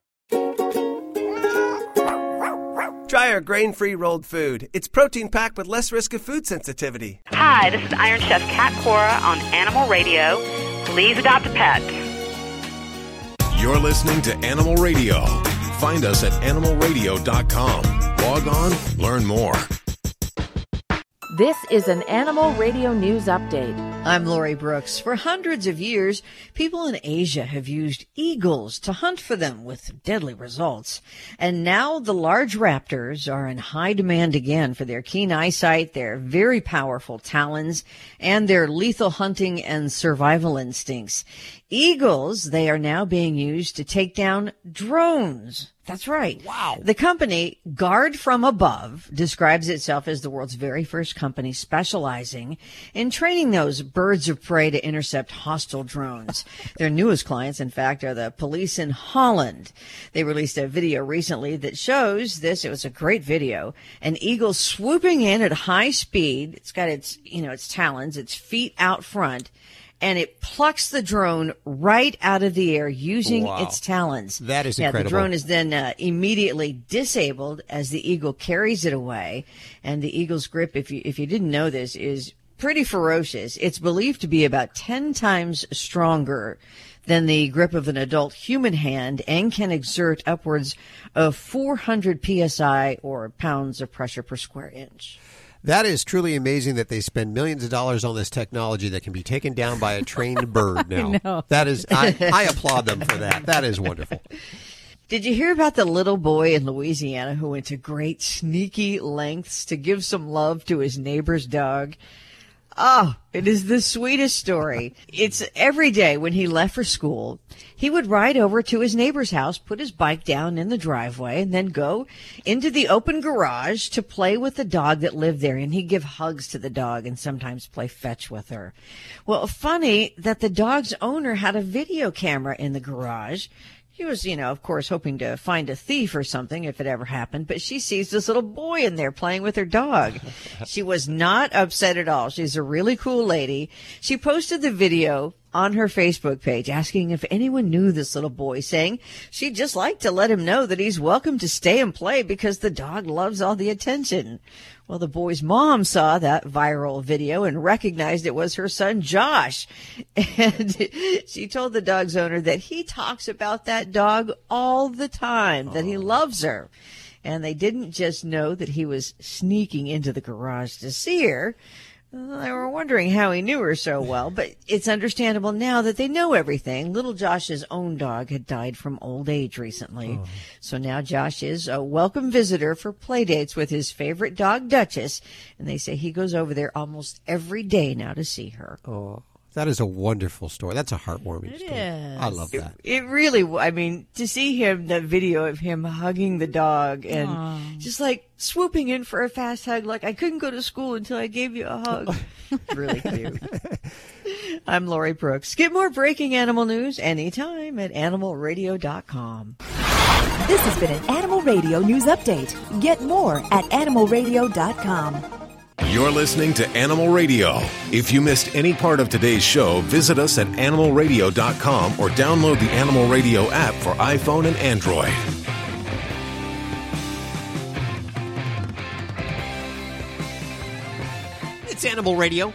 Try 3.11 3.33
our 3.33 3.41
grain 3.41 3.73
free 3.73 3.93
rolled 3.93 4.25
food. 4.25 4.69
It's 4.71 4.87
protein 4.87 5.27
packed 5.27 5.57
with 5.57 5.67
less 5.67 5.91
risk 5.91 6.13
of 6.13 6.21
food 6.21 6.47
sensitivity. 6.47 7.19
Hi, 7.27 7.69
this 7.69 7.83
is 7.83 7.91
Iron 7.91 8.21
Chef 8.21 8.41
Cat 8.43 8.71
Cora 8.81 9.19
on 9.21 9.37
Animal 9.53 9.89
Radio. 9.89 10.37
Please 10.85 11.17
adopt 11.17 11.45
a 11.45 11.49
pet. 11.49 11.81
You're 13.59 13.79
listening 13.79 14.21
to 14.21 14.37
Animal 14.45 14.75
Radio. 14.75 15.25
Find 15.81 16.05
us 16.05 16.23
at 16.23 16.31
animalradio.com. 16.41 17.83
Log 18.23 18.47
on, 18.47 18.71
learn 18.97 19.25
more. 19.25 19.55
This 21.41 21.57
is 21.71 21.87
an 21.87 22.03
Animal 22.03 22.51
Radio 22.51 22.93
News 22.93 23.25
Update. 23.25 23.75
I'm 24.05 24.27
Lori 24.27 24.53
Brooks. 24.53 24.99
For 24.99 25.15
hundreds 25.15 25.65
of 25.65 25.81
years, 25.81 26.21
people 26.53 26.85
in 26.85 26.99
Asia 27.03 27.45
have 27.45 27.67
used 27.67 28.05
eagles 28.13 28.77
to 28.81 28.93
hunt 28.93 29.19
for 29.19 29.35
them 29.35 29.63
with 29.63 30.03
deadly 30.03 30.35
results. 30.35 31.01
And 31.39 31.63
now 31.63 31.97
the 31.97 32.13
large 32.13 32.59
raptors 32.59 33.27
are 33.27 33.47
in 33.47 33.57
high 33.57 33.93
demand 33.93 34.35
again 34.35 34.75
for 34.75 34.85
their 34.85 35.01
keen 35.01 35.31
eyesight, 35.31 35.93
their 35.93 36.17
very 36.17 36.61
powerful 36.61 37.17
talons, 37.17 37.83
and 38.19 38.47
their 38.47 38.67
lethal 38.67 39.09
hunting 39.09 39.63
and 39.63 39.91
survival 39.91 40.57
instincts. 40.57 41.25
Eagles, 41.73 42.51
they 42.51 42.69
are 42.69 42.77
now 42.77 43.05
being 43.05 43.35
used 43.35 43.77
to 43.77 43.85
take 43.85 44.13
down 44.13 44.51
drones. 44.69 45.71
That's 45.85 46.07
right. 46.07 46.43
Wow. 46.45 46.77
The 46.81 46.93
company 46.93 47.59
Guard 47.73 48.19
from 48.19 48.43
Above 48.43 49.09
describes 49.13 49.69
itself 49.69 50.07
as 50.07 50.21
the 50.21 50.29
world's 50.29 50.55
very 50.55 50.83
first 50.83 51.15
company 51.15 51.53
specializing 51.53 52.57
in 52.93 53.09
training 53.09 53.51
those 53.51 53.81
birds 53.81 54.27
of 54.27 54.43
prey 54.43 54.69
to 54.69 54.85
intercept 54.85 55.31
hostile 55.31 55.83
drones. 55.83 56.43
Their 56.77 56.89
newest 56.89 57.25
clients, 57.25 57.61
in 57.61 57.69
fact, 57.69 58.03
are 58.03 58.13
the 58.13 58.31
police 58.31 58.77
in 58.77 58.89
Holland. 58.89 59.71
They 60.11 60.25
released 60.25 60.57
a 60.57 60.67
video 60.67 61.03
recently 61.03 61.55
that 61.57 61.77
shows 61.77 62.41
this. 62.41 62.65
It 62.65 62.69
was 62.69 62.85
a 62.85 62.89
great 62.89 63.23
video. 63.23 63.73
An 64.01 64.17
eagle 64.21 64.53
swooping 64.53 65.21
in 65.21 65.41
at 65.41 65.53
high 65.53 65.91
speed. 65.91 66.53
It's 66.55 66.73
got 66.73 66.89
its, 66.89 67.17
you 67.23 67.41
know, 67.41 67.51
its 67.51 67.69
talons, 67.69 68.17
its 68.17 68.35
feet 68.35 68.75
out 68.77 69.05
front 69.05 69.49
and 70.01 70.17
it 70.17 70.41
plucks 70.41 70.89
the 70.89 71.01
drone 71.01 71.53
right 71.63 72.17
out 72.21 72.41
of 72.43 72.53
the 72.55 72.75
air 72.75 72.89
using 72.89 73.43
Wow. 73.43 73.63
its 73.63 73.79
talons. 73.79 74.39
That 74.39 74.65
is 74.65 74.79
yeah, 74.79 74.87
incredible. 74.87 75.09
The 75.09 75.15
drone 75.15 75.33
is 75.33 75.45
then 75.45 75.73
uh, 75.73 75.93
immediately 75.97 76.81
disabled 76.89 77.61
as 77.69 77.89
the 77.91 78.11
eagle 78.11 78.33
carries 78.33 78.83
it 78.83 78.93
away, 78.93 79.45
and 79.83 80.01
the 80.01 80.19
eagle's 80.19 80.47
grip, 80.47 80.75
if 80.75 80.89
you 80.91 81.01
if 81.05 81.19
you 81.19 81.27
didn't 81.27 81.51
know 81.51 81.69
this, 81.69 81.95
is 81.95 82.33
pretty 82.57 82.83
ferocious. 82.83 83.57
It's 83.57 83.79
believed 83.79 84.21
to 84.21 84.27
be 84.27 84.43
about 84.45 84.75
ten 84.75 85.13
times 85.13 85.65
stronger 85.71 86.57
than 87.05 87.25
the 87.25 87.47
grip 87.47 87.73
of 87.73 87.87
an 87.87 87.97
adult 87.97 88.31
human 88.33 88.73
hand 88.73 89.23
and 89.27 89.51
can 89.51 89.71
exert 89.71 90.21
upwards 90.27 90.75
of 91.15 91.35
400 91.35 92.19
psi 92.23 92.97
or 93.01 93.29
pounds 93.29 93.81
of 93.81 93.91
pressure 93.91 94.21
per 94.21 94.35
square 94.35 94.69
inch. 94.69 95.19
That 95.63 95.85
is 95.85 96.03
truly 96.03 96.35
amazing 96.35 96.75
that 96.75 96.89
they 96.89 97.01
spend 97.01 97.33
millions 97.33 97.63
of 97.63 97.69
dollars 97.69 98.03
on 98.03 98.15
this 98.15 98.29
technology 98.29 98.89
that 98.89 99.03
can 99.03 99.13
be 99.13 99.21
taken 99.21 99.53
down 99.53 99.79
by 99.79 99.93
a 99.93 100.01
trained 100.01 100.51
bird 100.51 100.89
now. 100.89 101.13
know. 101.23 101.43
That 101.49 101.67
is, 101.67 101.85
I, 101.91 102.15
I 102.33 102.43
applaud 102.43 102.85
them 102.85 103.01
for 103.01 103.17
that. 103.17 103.45
That 103.45 103.63
is 103.63 103.79
wonderful. 103.79 104.21
Did 105.07 105.25
you 105.25 105.33
hear 105.33 105.51
about 105.51 105.75
the 105.75 105.85
little 105.85 106.17
boy 106.17 106.55
in 106.55 106.65
Louisiana 106.65 107.35
who 107.35 107.49
went 107.49 107.65
to 107.65 107.77
great 107.77 108.21
sneaky 108.21 108.99
lengths 108.99 109.65
to 109.65 109.77
give 109.77 110.05
some 110.05 110.29
love 110.29 110.65
to 110.65 110.79
his 110.79 110.97
neighbor's 110.97 111.45
dog? 111.45 111.95
Oh, 112.77 113.15
it 113.33 113.47
is 113.47 113.65
the 113.65 113.81
sweetest 113.81 114.37
story. 114.37 114.95
It's 115.07 115.43
every 115.55 115.91
day 115.91 116.15
when 116.15 116.33
he 116.33 116.47
left 116.47 116.75
for 116.75 116.85
school, 116.85 117.39
he 117.75 117.89
would 117.89 118.07
ride 118.07 118.37
over 118.37 118.61
to 118.61 118.79
his 118.79 118.95
neighbor's 118.95 119.31
house, 119.31 119.57
put 119.57 119.79
his 119.79 119.91
bike 119.91 120.23
down 120.23 120.57
in 120.57 120.69
the 120.69 120.77
driveway, 120.77 121.41
and 121.41 121.53
then 121.53 121.67
go 121.67 122.07
into 122.45 122.71
the 122.71 122.87
open 122.87 123.19
garage 123.19 123.89
to 123.89 124.01
play 124.01 124.37
with 124.37 124.55
the 124.55 124.63
dog 124.63 125.01
that 125.01 125.15
lived 125.15 125.41
there. 125.41 125.57
And 125.57 125.73
he'd 125.73 125.89
give 125.89 126.03
hugs 126.03 126.47
to 126.49 126.59
the 126.59 126.69
dog 126.69 127.05
and 127.05 127.19
sometimes 127.19 127.67
play 127.67 127.87
fetch 127.87 128.31
with 128.31 128.49
her. 128.49 128.73
Well, 129.25 129.47
funny 129.47 130.13
that 130.17 130.39
the 130.39 130.49
dog's 130.49 130.93
owner 131.01 131.35
had 131.35 131.55
a 131.55 131.61
video 131.61 132.09
camera 132.09 132.55
in 132.57 132.73
the 132.73 132.79
garage. 132.79 133.47
He 134.01 134.05
was, 134.05 134.25
you 134.25 134.35
know, 134.35 134.49
of 134.49 134.63
course, 134.63 134.89
hoping 134.89 135.19
to 135.19 135.37
find 135.37 135.69
a 135.69 135.75
thief 135.75 136.15
or 136.15 136.23
something 136.23 136.63
if 136.63 136.81
it 136.81 136.87
ever 136.87 137.05
happened, 137.05 137.45
but 137.45 137.61
she 137.61 137.77
sees 137.77 138.09
this 138.09 138.27
little 138.27 138.41
boy 138.41 138.83
in 138.83 138.95
there 138.95 139.11
playing 139.11 139.43
with 139.43 139.55
her 139.57 139.63
dog. 139.63 140.19
she 140.65 140.81
was 140.81 141.07
not 141.07 141.53
upset 141.53 141.97
at 141.97 142.07
all. 142.07 142.29
She's 142.29 142.55
a 142.55 142.63
really 142.63 142.95
cool 142.95 143.23
lady. 143.23 143.69
She 143.99 144.17
posted 144.17 144.63
the 144.63 144.71
video 144.71 145.35
on 145.53 145.73
her 145.73 145.87
Facebook 145.87 146.41
page 146.41 146.67
asking 146.67 147.11
if 147.11 147.23
anyone 147.29 147.69
knew 147.69 147.91
this 147.91 148.15
little 148.15 148.31
boy, 148.31 148.61
saying 148.61 148.97
she'd 149.29 149.55
just 149.55 149.75
like 149.75 149.99
to 149.99 150.09
let 150.09 150.31
him 150.31 150.43
know 150.43 150.65
that 150.65 150.79
he's 150.79 150.99
welcome 150.99 151.37
to 151.37 151.47
stay 151.47 151.79
and 151.79 151.93
play 151.93 152.23
because 152.23 152.57
the 152.57 152.71
dog 152.71 153.05
loves 153.05 153.39
all 153.39 153.55
the 153.55 153.69
attention. 153.69 154.39
Well, 154.91 154.99
the 154.99 155.07
boy's 155.07 155.41
mom 155.41 155.85
saw 155.85 156.19
that 156.19 156.43
viral 156.43 157.01
video 157.01 157.45
and 157.45 157.63
recognized 157.63 158.25
it 158.25 158.35
was 158.35 158.55
her 158.55 158.67
son 158.67 158.99
Josh. 158.99 159.65
And 160.37 160.75
she 161.27 161.47
told 161.47 161.71
the 161.71 161.79
dog's 161.79 162.17
owner 162.17 162.41
that 162.41 162.59
he 162.59 162.83
talks 162.83 163.29
about 163.29 163.63
that 163.63 163.93
dog 163.93 164.33
all 164.49 164.89
the 164.89 165.07
time, 165.07 165.71
that 165.71 165.85
he 165.85 165.95
oh. 165.95 166.01
loves 166.01 166.41
her. 166.41 166.69
And 167.23 167.41
they 167.41 167.53
didn't 167.53 167.91
just 167.91 168.25
know 168.25 168.53
that 168.53 168.67
he 168.67 168.85
was 168.85 169.13
sneaking 169.21 169.87
into 169.87 170.11
the 170.11 170.19
garage 170.19 170.75
to 170.79 170.91
see 170.91 171.25
her. 171.25 171.55
They 172.13 172.51
were 172.51 172.67
wondering 172.67 173.11
how 173.11 173.31
he 173.31 173.41
knew 173.41 173.61
her 173.61 173.73
so 173.73 174.01
well, 174.01 174.29
but 174.29 174.55
it's 174.67 174.89
understandable 174.89 175.53
now 175.53 175.81
that 175.81 175.95
they 175.95 176.09
know 176.09 176.33
everything. 176.33 176.91
Little 176.91 177.13
Josh's 177.13 177.63
own 177.71 177.95
dog 177.95 178.29
had 178.29 178.45
died 178.45 178.75
from 178.75 178.99
old 179.01 179.29
age 179.29 179.57
recently. 179.57 180.19
Oh. 180.21 180.27
So 180.59 180.77
now 180.77 181.01
Josh 181.01 181.41
is 181.41 181.69
a 181.69 181.81
welcome 181.81 182.29
visitor 182.29 182.75
for 182.75 182.91
play 182.91 183.23
dates 183.23 183.55
with 183.55 183.69
his 183.69 183.91
favorite 183.91 184.35
dog, 184.35 184.67
Duchess. 184.67 185.21
And 185.57 185.65
they 185.69 185.77
say 185.77 185.95
he 185.95 186.11
goes 186.11 186.33
over 186.33 186.53
there 186.53 186.77
almost 186.77 187.21
every 187.27 187.63
day 187.63 187.95
now 187.95 188.13
to 188.13 188.25
see 188.25 188.49
her. 188.49 188.77
Oh, 188.85 189.23
that 189.53 189.67
is 189.67 189.79
a 189.79 189.85
wonderful 189.85 190.49
story. 190.49 190.73
That's 190.75 190.91
a 190.91 190.97
heartwarming 190.97 191.57
story. 191.57 191.71
is. 191.71 192.19
I 192.19 192.29
love 192.29 192.51
that. 192.51 192.75
It 192.83 193.05
really, 193.05 193.43
I 193.43 193.71
mean, 193.71 194.07
to 194.15 194.27
see 194.27 194.55
him, 194.57 194.87
the 194.87 195.01
video 195.01 195.45
of 195.45 195.59
him 195.59 195.83
hugging 195.83 196.37
the 196.37 196.47
dog 196.47 197.05
and 197.05 197.29
Aw. 197.29 197.59
just 197.77 197.99
like 197.99 198.29
swooping 198.37 198.87
in 198.87 199.03
for 199.03 199.21
a 199.23 199.29
fast 199.29 199.65
hug, 199.65 199.85
like 199.85 200.03
I 200.03 200.13
couldn't 200.13 200.39
go 200.39 200.51
to 200.51 200.61
school 200.61 200.95
until 200.95 201.17
I 201.17 201.27
gave 201.27 201.55
you 201.55 201.67
a 201.67 201.77
hug. 201.77 202.15
really 202.75 203.01
cute. 203.01 203.41
I'm 204.67 204.87
Lori 204.87 205.13
Brooks. 205.13 205.55
Get 205.55 205.73
more 205.73 205.89
breaking 205.89 206.35
animal 206.35 206.65
news 206.65 206.99
anytime 206.99 207.79
at 207.79 207.93
animalradio.com. 207.93 209.57
This 210.47 210.61
has 210.61 210.79
been 210.79 210.91
an 210.91 211.09
Animal 211.09 211.41
Radio 211.41 211.79
News 211.79 212.05
Update. 212.05 212.81
Get 212.81 213.01
more 213.01 213.37
at 213.51 213.65
animalradio.com. 213.65 215.40
You're 215.87 216.11
listening 216.11 216.53
to 216.53 216.67
Animal 216.69 217.09
Radio. 217.09 217.59
If 217.91 218.13
you 218.13 218.21
missed 218.21 218.55
any 218.55 218.73
part 218.73 218.99
of 219.01 219.09
today's 219.09 219.43
show, 219.43 219.81
visit 219.81 220.17
us 220.19 220.37
at 220.37 220.47
animalradio.com 220.47 221.99
or 221.99 222.07
download 222.09 222.59
the 222.59 222.71
Animal 222.71 223.07
Radio 223.07 223.51
app 223.51 223.73
for 223.75 223.93
iPhone 223.95 224.45
and 224.47 224.55
Android. 224.57 225.11
It's 231.69 231.83
Animal 231.85 232.15
Radio. 232.15 232.53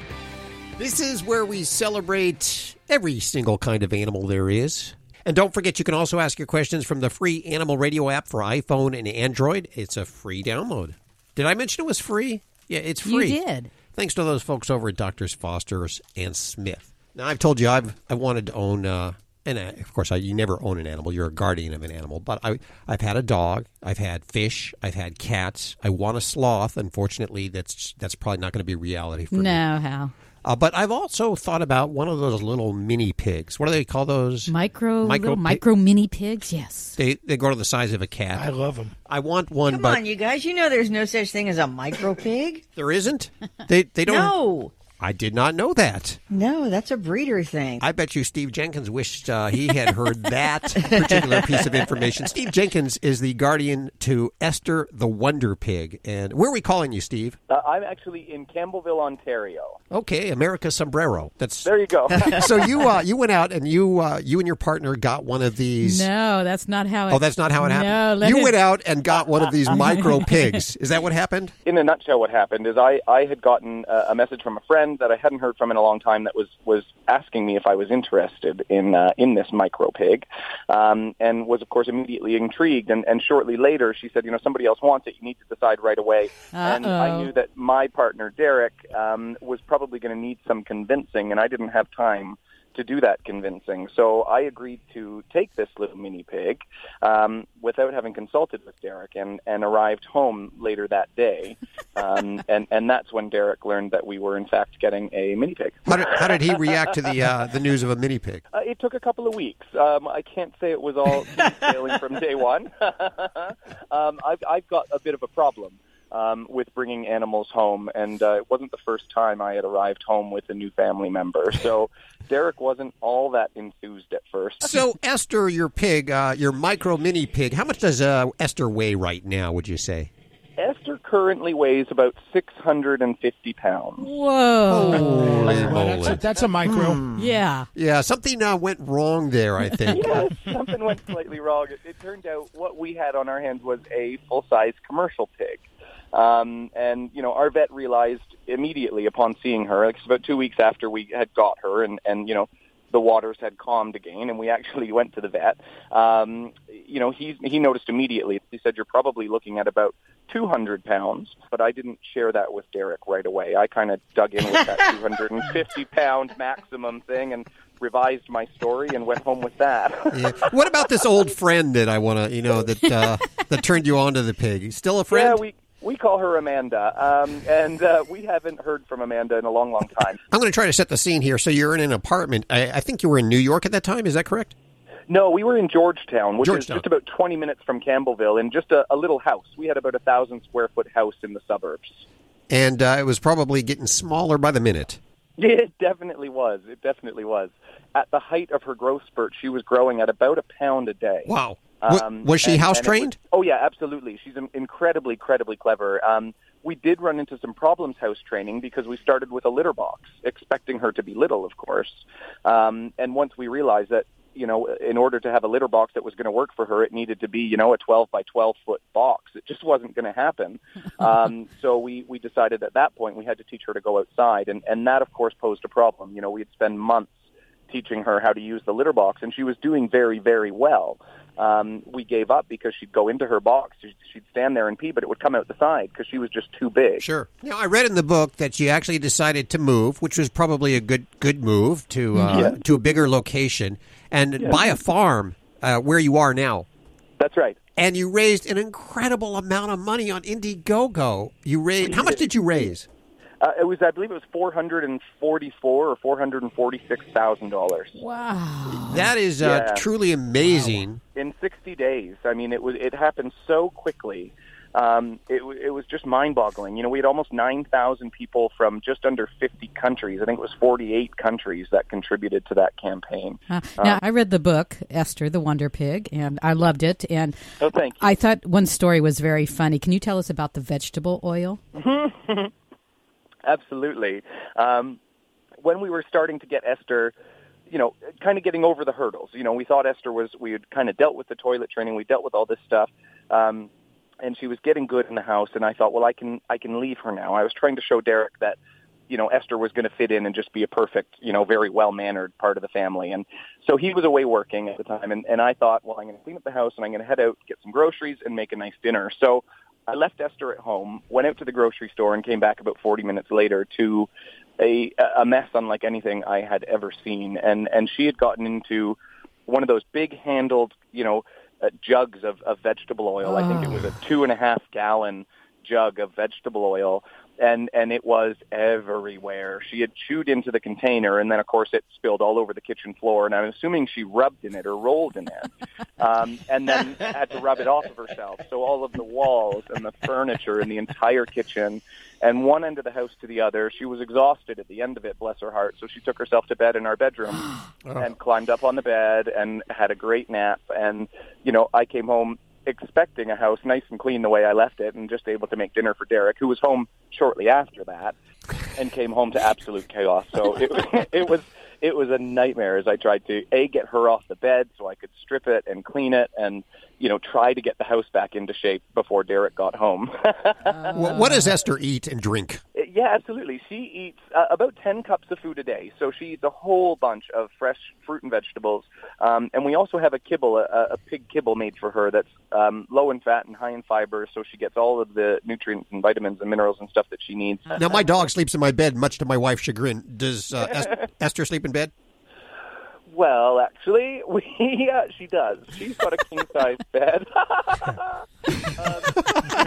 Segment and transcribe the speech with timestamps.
[0.78, 4.94] This is where we celebrate every single kind of animal there is.
[5.24, 8.28] And don't forget, you can also ask your questions from the free Animal Radio app
[8.28, 9.68] for iPhone and Android.
[9.74, 10.94] It's a free download.
[11.34, 12.42] Did I mention it was free?
[12.68, 13.32] Yeah, it's free.
[13.32, 13.70] You did.
[13.94, 16.92] Thanks to those folks over at Doctors Foster's and Smith.
[17.14, 19.12] Now, I've told you I've I wanted to own, uh,
[19.46, 21.12] and uh, of course, I, you never own an animal.
[21.12, 22.20] You're a guardian of an animal.
[22.20, 23.66] But I, I've had a dog.
[23.82, 24.74] I've had fish.
[24.82, 25.76] I've had cats.
[25.82, 26.76] I want a sloth.
[26.76, 29.42] Unfortunately, that's that's probably not going to be reality for me.
[29.42, 30.10] No, how?
[30.46, 33.58] Uh, but I've also thought about one of those little mini pigs.
[33.58, 34.48] What do they call those?
[34.48, 36.52] Micro, Micro little pig- micro mini pigs.
[36.52, 36.94] Yes.
[36.94, 38.38] They they go to the size of a cat.
[38.38, 38.92] I love them.
[39.04, 40.44] I want one, Come but on, you guys.
[40.44, 42.64] You know there's no such thing as a micro pig.
[42.76, 43.30] there isn't.
[43.68, 44.14] They they don't.
[44.14, 44.72] No.
[45.00, 46.18] I did not know that.
[46.30, 47.80] No, that's a breeder thing.
[47.82, 52.26] I bet you Steve Jenkins wished uh, he had heard that particular piece of information.
[52.28, 56.00] Steve Jenkins is the guardian to Esther the Wonder Pig.
[56.04, 57.36] And where are we calling you, Steve?
[57.50, 59.80] Uh, I'm actually in Campbellville, Ontario.
[59.92, 61.32] Okay, America Sombrero.
[61.38, 62.08] That's There you go.
[62.40, 65.42] so you uh, you went out and you uh, you and your partner got one
[65.42, 66.00] of these.
[66.00, 67.12] No, that's not how it.
[67.12, 68.20] Oh, that's not how it happened.
[68.20, 70.76] let you him- went out and got one of these micro pigs.
[70.76, 71.52] Is that what happened?
[71.64, 74.60] in a nutshell, what happened is I, I had gotten a, a message from a
[74.60, 77.56] friend that I hadn't heard from in a long time that was, was asking me
[77.56, 80.24] if I was interested in uh, in this micro pig,
[80.68, 82.90] um, and was of course immediately intrigued.
[82.90, 85.14] And, and shortly later, she said, you know, somebody else wants it.
[85.18, 86.30] You need to decide right away.
[86.76, 91.32] And I knew that my partner Derek um, was probably going to need some convincing,
[91.32, 92.38] and I didn't have time
[92.76, 93.88] to do that convincing.
[93.94, 96.60] So I agreed to take this little mini pig
[97.02, 101.56] um, without having consulted with Derek and, and arrived home later that day.
[101.96, 105.54] Um, and, and that's when Derek learned that we were, in fact, getting a mini
[105.54, 105.72] pig.
[105.86, 108.42] How did, how did he react to the uh, the news of a mini pig?
[108.52, 109.66] Uh, it took a couple of weeks.
[109.74, 111.24] Um, I can't say it was all
[111.72, 112.70] sailing from day one.
[113.90, 115.78] um, I've, I've got a bit of a problem
[116.16, 120.02] um, with bringing animals home, and uh, it wasn't the first time I had arrived
[120.02, 121.52] home with a new family member.
[121.60, 121.90] So
[122.28, 124.62] Derek wasn't all that enthused at first.
[124.62, 128.94] So Esther, your pig, uh, your micro mini pig, how much does uh, Esther weigh
[128.94, 129.52] right now?
[129.52, 130.10] Would you say?
[130.58, 133.98] Esther currently weighs about 650 pounds.
[133.98, 134.96] Whoa.
[134.96, 136.06] Holy that's, moly.
[136.06, 136.94] a, that's a micro.
[136.94, 137.18] Hmm.
[137.18, 137.66] Yeah.
[137.74, 140.02] Yeah, something uh, went wrong there, I think.
[140.06, 141.66] yes, something went slightly wrong.
[141.68, 145.58] It, it turned out what we had on our hands was a full-size commercial pig.
[146.12, 150.36] Um, and, you know, our vet realized immediately upon seeing her, like it's about two
[150.36, 152.48] weeks after we had got her and, and, you know,
[152.92, 155.58] the waters had calmed again and we actually went to the vet.
[155.90, 158.40] Um, you know, he, he noticed immediately.
[158.50, 159.94] He said, you're probably looking at about
[160.32, 163.56] 200 pounds, but I didn't share that with Derek right away.
[163.56, 167.46] I kind of dug in with that 250 pound maximum thing and
[167.80, 169.92] revised my story and went home with that.
[170.16, 170.30] Yeah.
[170.50, 173.86] What about this old friend that I want to, you know, that uh, that turned
[173.86, 174.62] you on to the pig?
[174.62, 175.28] He's still a friend?
[175.28, 175.54] Yeah, we
[175.86, 179.70] we call her Amanda, um, and uh, we haven't heard from Amanda in a long,
[179.70, 180.18] long time.
[180.32, 181.38] I'm going to try to set the scene here.
[181.38, 182.44] So you're in an apartment.
[182.50, 184.04] I, I think you were in New York at that time.
[184.04, 184.56] Is that correct?
[185.08, 186.78] No, we were in Georgetown, which Georgetown.
[186.78, 189.46] is just about 20 minutes from Campbellville, in just a, a little house.
[189.56, 191.92] We had about a thousand square foot house in the suburbs.
[192.50, 194.98] And uh, it was probably getting smaller by the minute.
[195.38, 196.60] It definitely was.
[196.66, 197.50] It definitely was.
[197.94, 200.94] At the height of her growth spurt, she was growing at about a pound a
[200.94, 201.24] day.
[201.26, 201.58] Wow.
[201.82, 203.18] Wa- was she and- house and it was- trained?
[203.32, 204.18] oh yeah, absolutely.
[204.22, 206.04] She's in- incredibly, incredibly clever.
[206.04, 209.72] Um, we did run into some problems house training because we started with a litter
[209.72, 211.92] box, expecting her to be little, of course.
[212.44, 215.94] Um, and once we realized that, you know, in order to have a litter box
[215.94, 218.10] that was going to work for her, it needed to be, you know, a 12
[218.10, 219.32] by 12 foot box.
[219.36, 220.58] It just wasn't going to happen.
[220.98, 223.98] um, so we, we decided at that point we had to teach her to go
[223.98, 224.48] outside.
[224.48, 226.14] And, and that, of course, posed a problem.
[226.14, 227.12] You know, we'd spend months
[227.70, 230.98] teaching her how to use the litter box, and she was doing very, very well.
[231.38, 234.90] Um, we gave up because she'd go into her box, she'd, stand there and pee,
[234.90, 237.02] but it would come out the side because she was just too big.
[237.02, 237.28] Sure.
[237.42, 240.74] Now, I read in the book that she actually decided to move, which was probably
[240.74, 242.50] a good good move to uh, Yeah.
[242.64, 243.76] to a bigger location
[244.10, 244.50] and Yeah.
[244.50, 246.66] buy a farm uh, where you are now.
[247.18, 247.56] That's right.
[247.76, 251.32] And you raised an incredible amount of money on Indiegogo.
[251.44, 252.88] You raised how much did you raise?
[253.40, 256.52] Uh, it was, I believe, it was four hundred and forty-four or four hundred and
[256.52, 257.90] forty-six thousand dollars.
[257.94, 258.92] Wow.
[258.94, 259.74] That is uh, Yeah.
[259.74, 261.00] truly amazing.
[261.14, 262.16] in 60 days.
[262.24, 264.32] I mean, it was it happened so quickly.
[264.74, 266.76] Um, it, it was just mind-boggling.
[266.76, 270.20] You know, we had almost 9,000 people from just under 50 countries.
[270.20, 273.38] I think it was 48 countries that contributed to that campaign.
[273.48, 277.06] Uh, Um, now, I read the book, Esther, the Wonder Pig, and I loved it.
[277.08, 278.00] And oh, thank you.
[278.06, 279.78] I thought one story was very funny.
[279.78, 281.58] Can you tell us about the vegetable oil?
[283.46, 284.22] Absolutely.
[284.56, 284.98] Um,
[285.62, 287.12] when we were starting to get Esther,
[287.70, 289.30] you know, kind of getting over the hurdles.
[289.32, 291.94] You know, we thought Esther was we had kind of dealt with the toilet training,
[291.94, 292.90] we dealt with all this stuff,
[293.30, 293.70] um,
[294.20, 295.50] and she was getting good in the house.
[295.54, 297.34] And I thought, well, I can I can leave her now.
[297.34, 298.58] I was trying to show Derek that
[299.08, 301.44] you know Esther was going to fit in and just be a perfect, you know,
[301.44, 303.12] very well mannered part of the family.
[303.12, 303.26] And
[303.66, 306.16] so he was away working at the time, and and I thought, well, I'm going
[306.16, 308.36] to clean up the house and I'm going to head out get some groceries and
[308.36, 309.10] make a nice dinner.
[309.18, 309.44] So
[309.88, 312.78] I left Esther at home, went out to the grocery store, and came back about
[312.82, 314.08] 40 minutes later to
[314.60, 317.36] a a mess unlike anything I had ever seen.
[317.36, 318.96] And and she had gotten into
[319.44, 321.24] one of those big handled, you know,
[321.62, 323.36] uh, jugs of, of vegetable oil.
[323.36, 325.24] I think it was a two and a half gallon
[325.62, 327.04] jug of vegetable oil
[327.38, 329.60] and and it was everywhere.
[329.68, 332.60] She had chewed into the container, and then of course it spilled all over the
[332.60, 333.26] kitchen floor.
[333.26, 337.30] And I'm assuming she rubbed in it or rolled in it, um, and then had
[337.30, 338.40] to rub it off of herself.
[338.50, 341.82] So all of the walls and the furniture and the entire kitchen,
[342.20, 343.70] and one end of the house to the other.
[343.76, 345.76] She was exhausted at the end of it, bless her heart.
[345.78, 347.36] So she took herself to bed in our bedroom
[347.84, 350.60] and climbed up on the bed and had a great nap.
[350.74, 351.08] And
[351.44, 354.80] you know, I came home expecting a house nice and clean the way I left
[354.80, 358.14] it and just able to make dinner for Derek, who was home shortly after that
[358.78, 360.26] and came home to absolute chaos.
[360.34, 361.40] So it, it was
[361.80, 364.88] it was a nightmare as I tried to a get her off the bed so
[364.88, 366.64] I could strip it and clean it and
[366.98, 370.10] you know try to get the house back into shape before Derek got home.
[370.96, 372.60] What, what does Esther eat and drink?
[372.74, 373.60] Yeah, absolutely.
[373.68, 375.92] She eats uh, about 10 cups of food a day.
[375.98, 378.84] So she eats a whole bunch of fresh fruit and vegetables.
[379.20, 382.28] Um, and we also have a kibble, a, a pig kibble made for her that's
[382.52, 384.26] um, low in fat and high in fiber.
[384.32, 387.34] So she gets all of the nutrients and vitamins and minerals and stuff that she
[387.34, 387.60] needs.
[387.78, 390.04] Now, my dog sleeps in my bed, much to my wife's chagrin.
[390.16, 391.92] Does uh, Esther sleep in bed?
[393.16, 395.58] Well, actually, we uh, she does.
[395.72, 397.26] She's got a king size bed.
[397.34, 398.24] um,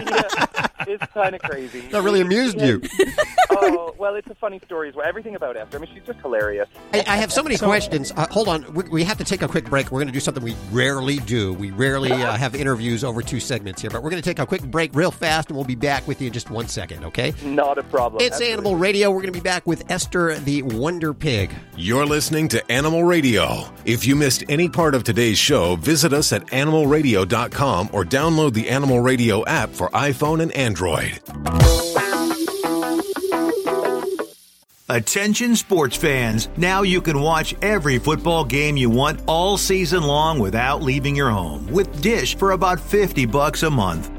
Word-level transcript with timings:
yeah, 0.06 0.68
it's 0.88 1.06
kind 1.14 1.36
of 1.36 1.42
crazy. 1.42 1.82
That 1.88 2.04
really 2.04 2.22
amused 2.22 2.60
you. 2.62 2.82
oh 3.52 3.94
well, 3.98 4.16
it's 4.16 4.30
a 4.30 4.36
funny 4.36 4.60
story 4.66 4.90
as 4.90 4.96
well. 4.96 5.06
Everything 5.06 5.36
about 5.36 5.58
Esther. 5.58 5.78
I 5.78 5.82
mean, 5.82 5.90
she's 5.94 6.04
just 6.04 6.20
hilarious. 6.20 6.68
I, 6.94 7.00
I 7.08 7.18
have 7.18 7.32
so 7.32 7.44
many 7.44 7.58
questions. 7.58 8.12
Uh, 8.16 8.28
hold 8.30 8.48
on. 8.48 8.74
We, 8.74 8.84
we 8.90 9.04
have 9.04 9.18
to 9.18 9.24
take 9.24 9.42
a 9.42 9.48
quick 9.48 9.66
break. 9.66 9.92
We're 9.92 10.00
going 10.00 10.08
to 10.08 10.14
do 10.14 10.20
something 10.20 10.44
we 10.44 10.56
rarely 10.72 11.18
do. 11.18 11.54
We 11.54 11.72
rarely 11.72 12.12
uh, 12.12 12.38
have 12.38 12.56
interviews 12.56 13.04
over 13.04 13.22
two 13.22 13.40
segments 13.40 13.82
here, 13.82 13.90
but 13.90 14.04
we're 14.04 14.10
going 14.10 14.22
to 14.22 14.28
take 14.30 14.40
a 14.40 14.46
quick 14.46 14.64
break 14.64 14.96
real 14.96 15.12
fast, 15.12 15.50
and 15.50 15.58
we'll 15.58 15.66
be 15.66 15.76
back 15.76 16.08
with 16.08 16.22
you 16.22 16.28
in 16.28 16.34
just 16.34 16.50
one 16.50 16.68
second, 16.68 17.04
okay? 17.06 17.34
Not 17.44 17.78
a 17.78 17.84
problem. 17.84 18.22
It's 18.22 18.36
Absolutely. 18.36 18.54
Animal 18.54 18.76
Radio. 18.76 19.12
We're 19.12 19.22
going 19.22 19.34
to 19.34 19.40
be 19.40 19.44
back 19.44 19.66
with 19.68 19.90
Esther 19.92 20.38
the 20.40 20.62
Wonder 20.64 21.14
Pig. 21.14 21.52
You're 21.76 22.06
listening 22.06 22.48
to 22.50 22.72
Animal 22.72 23.04
Radio. 23.04 23.66
If 23.86 24.06
you 24.06 24.16
missed 24.16 24.44
any 24.50 24.70
part 24.70 24.96
of 24.96 25.04
today's 25.04 25.38
show, 25.38 25.76
visit 25.76 26.14
us 26.14 26.32
at 26.32 26.46
animalradio.com 26.48 27.90
or 27.92 28.06
download 28.06 28.54
the 28.54 28.70
Animal 28.70 29.00
Radio 29.00 29.46
app 29.46 29.70
for 29.72 29.90
iPhone 29.90 30.42
and 30.42 30.52
Android. 30.54 30.69
Attention 34.92 35.56
sports 35.56 35.96
fans. 35.96 36.50
Now 36.58 36.82
you 36.82 37.00
can 37.00 37.22
watch 37.22 37.54
every 37.62 38.00
football 38.00 38.44
game 38.44 38.76
you 38.76 38.90
want 38.90 39.22
all 39.28 39.56
season 39.56 40.02
long 40.02 40.40
without 40.40 40.82
leaving 40.82 41.16
your 41.16 41.30
home 41.30 41.68
with 41.68 42.02
Dish 42.02 42.36
for 42.36 42.52
about 42.52 42.80
50 42.80 43.28
bucks 43.28 43.62
a 43.62 43.70
month. 43.70 44.19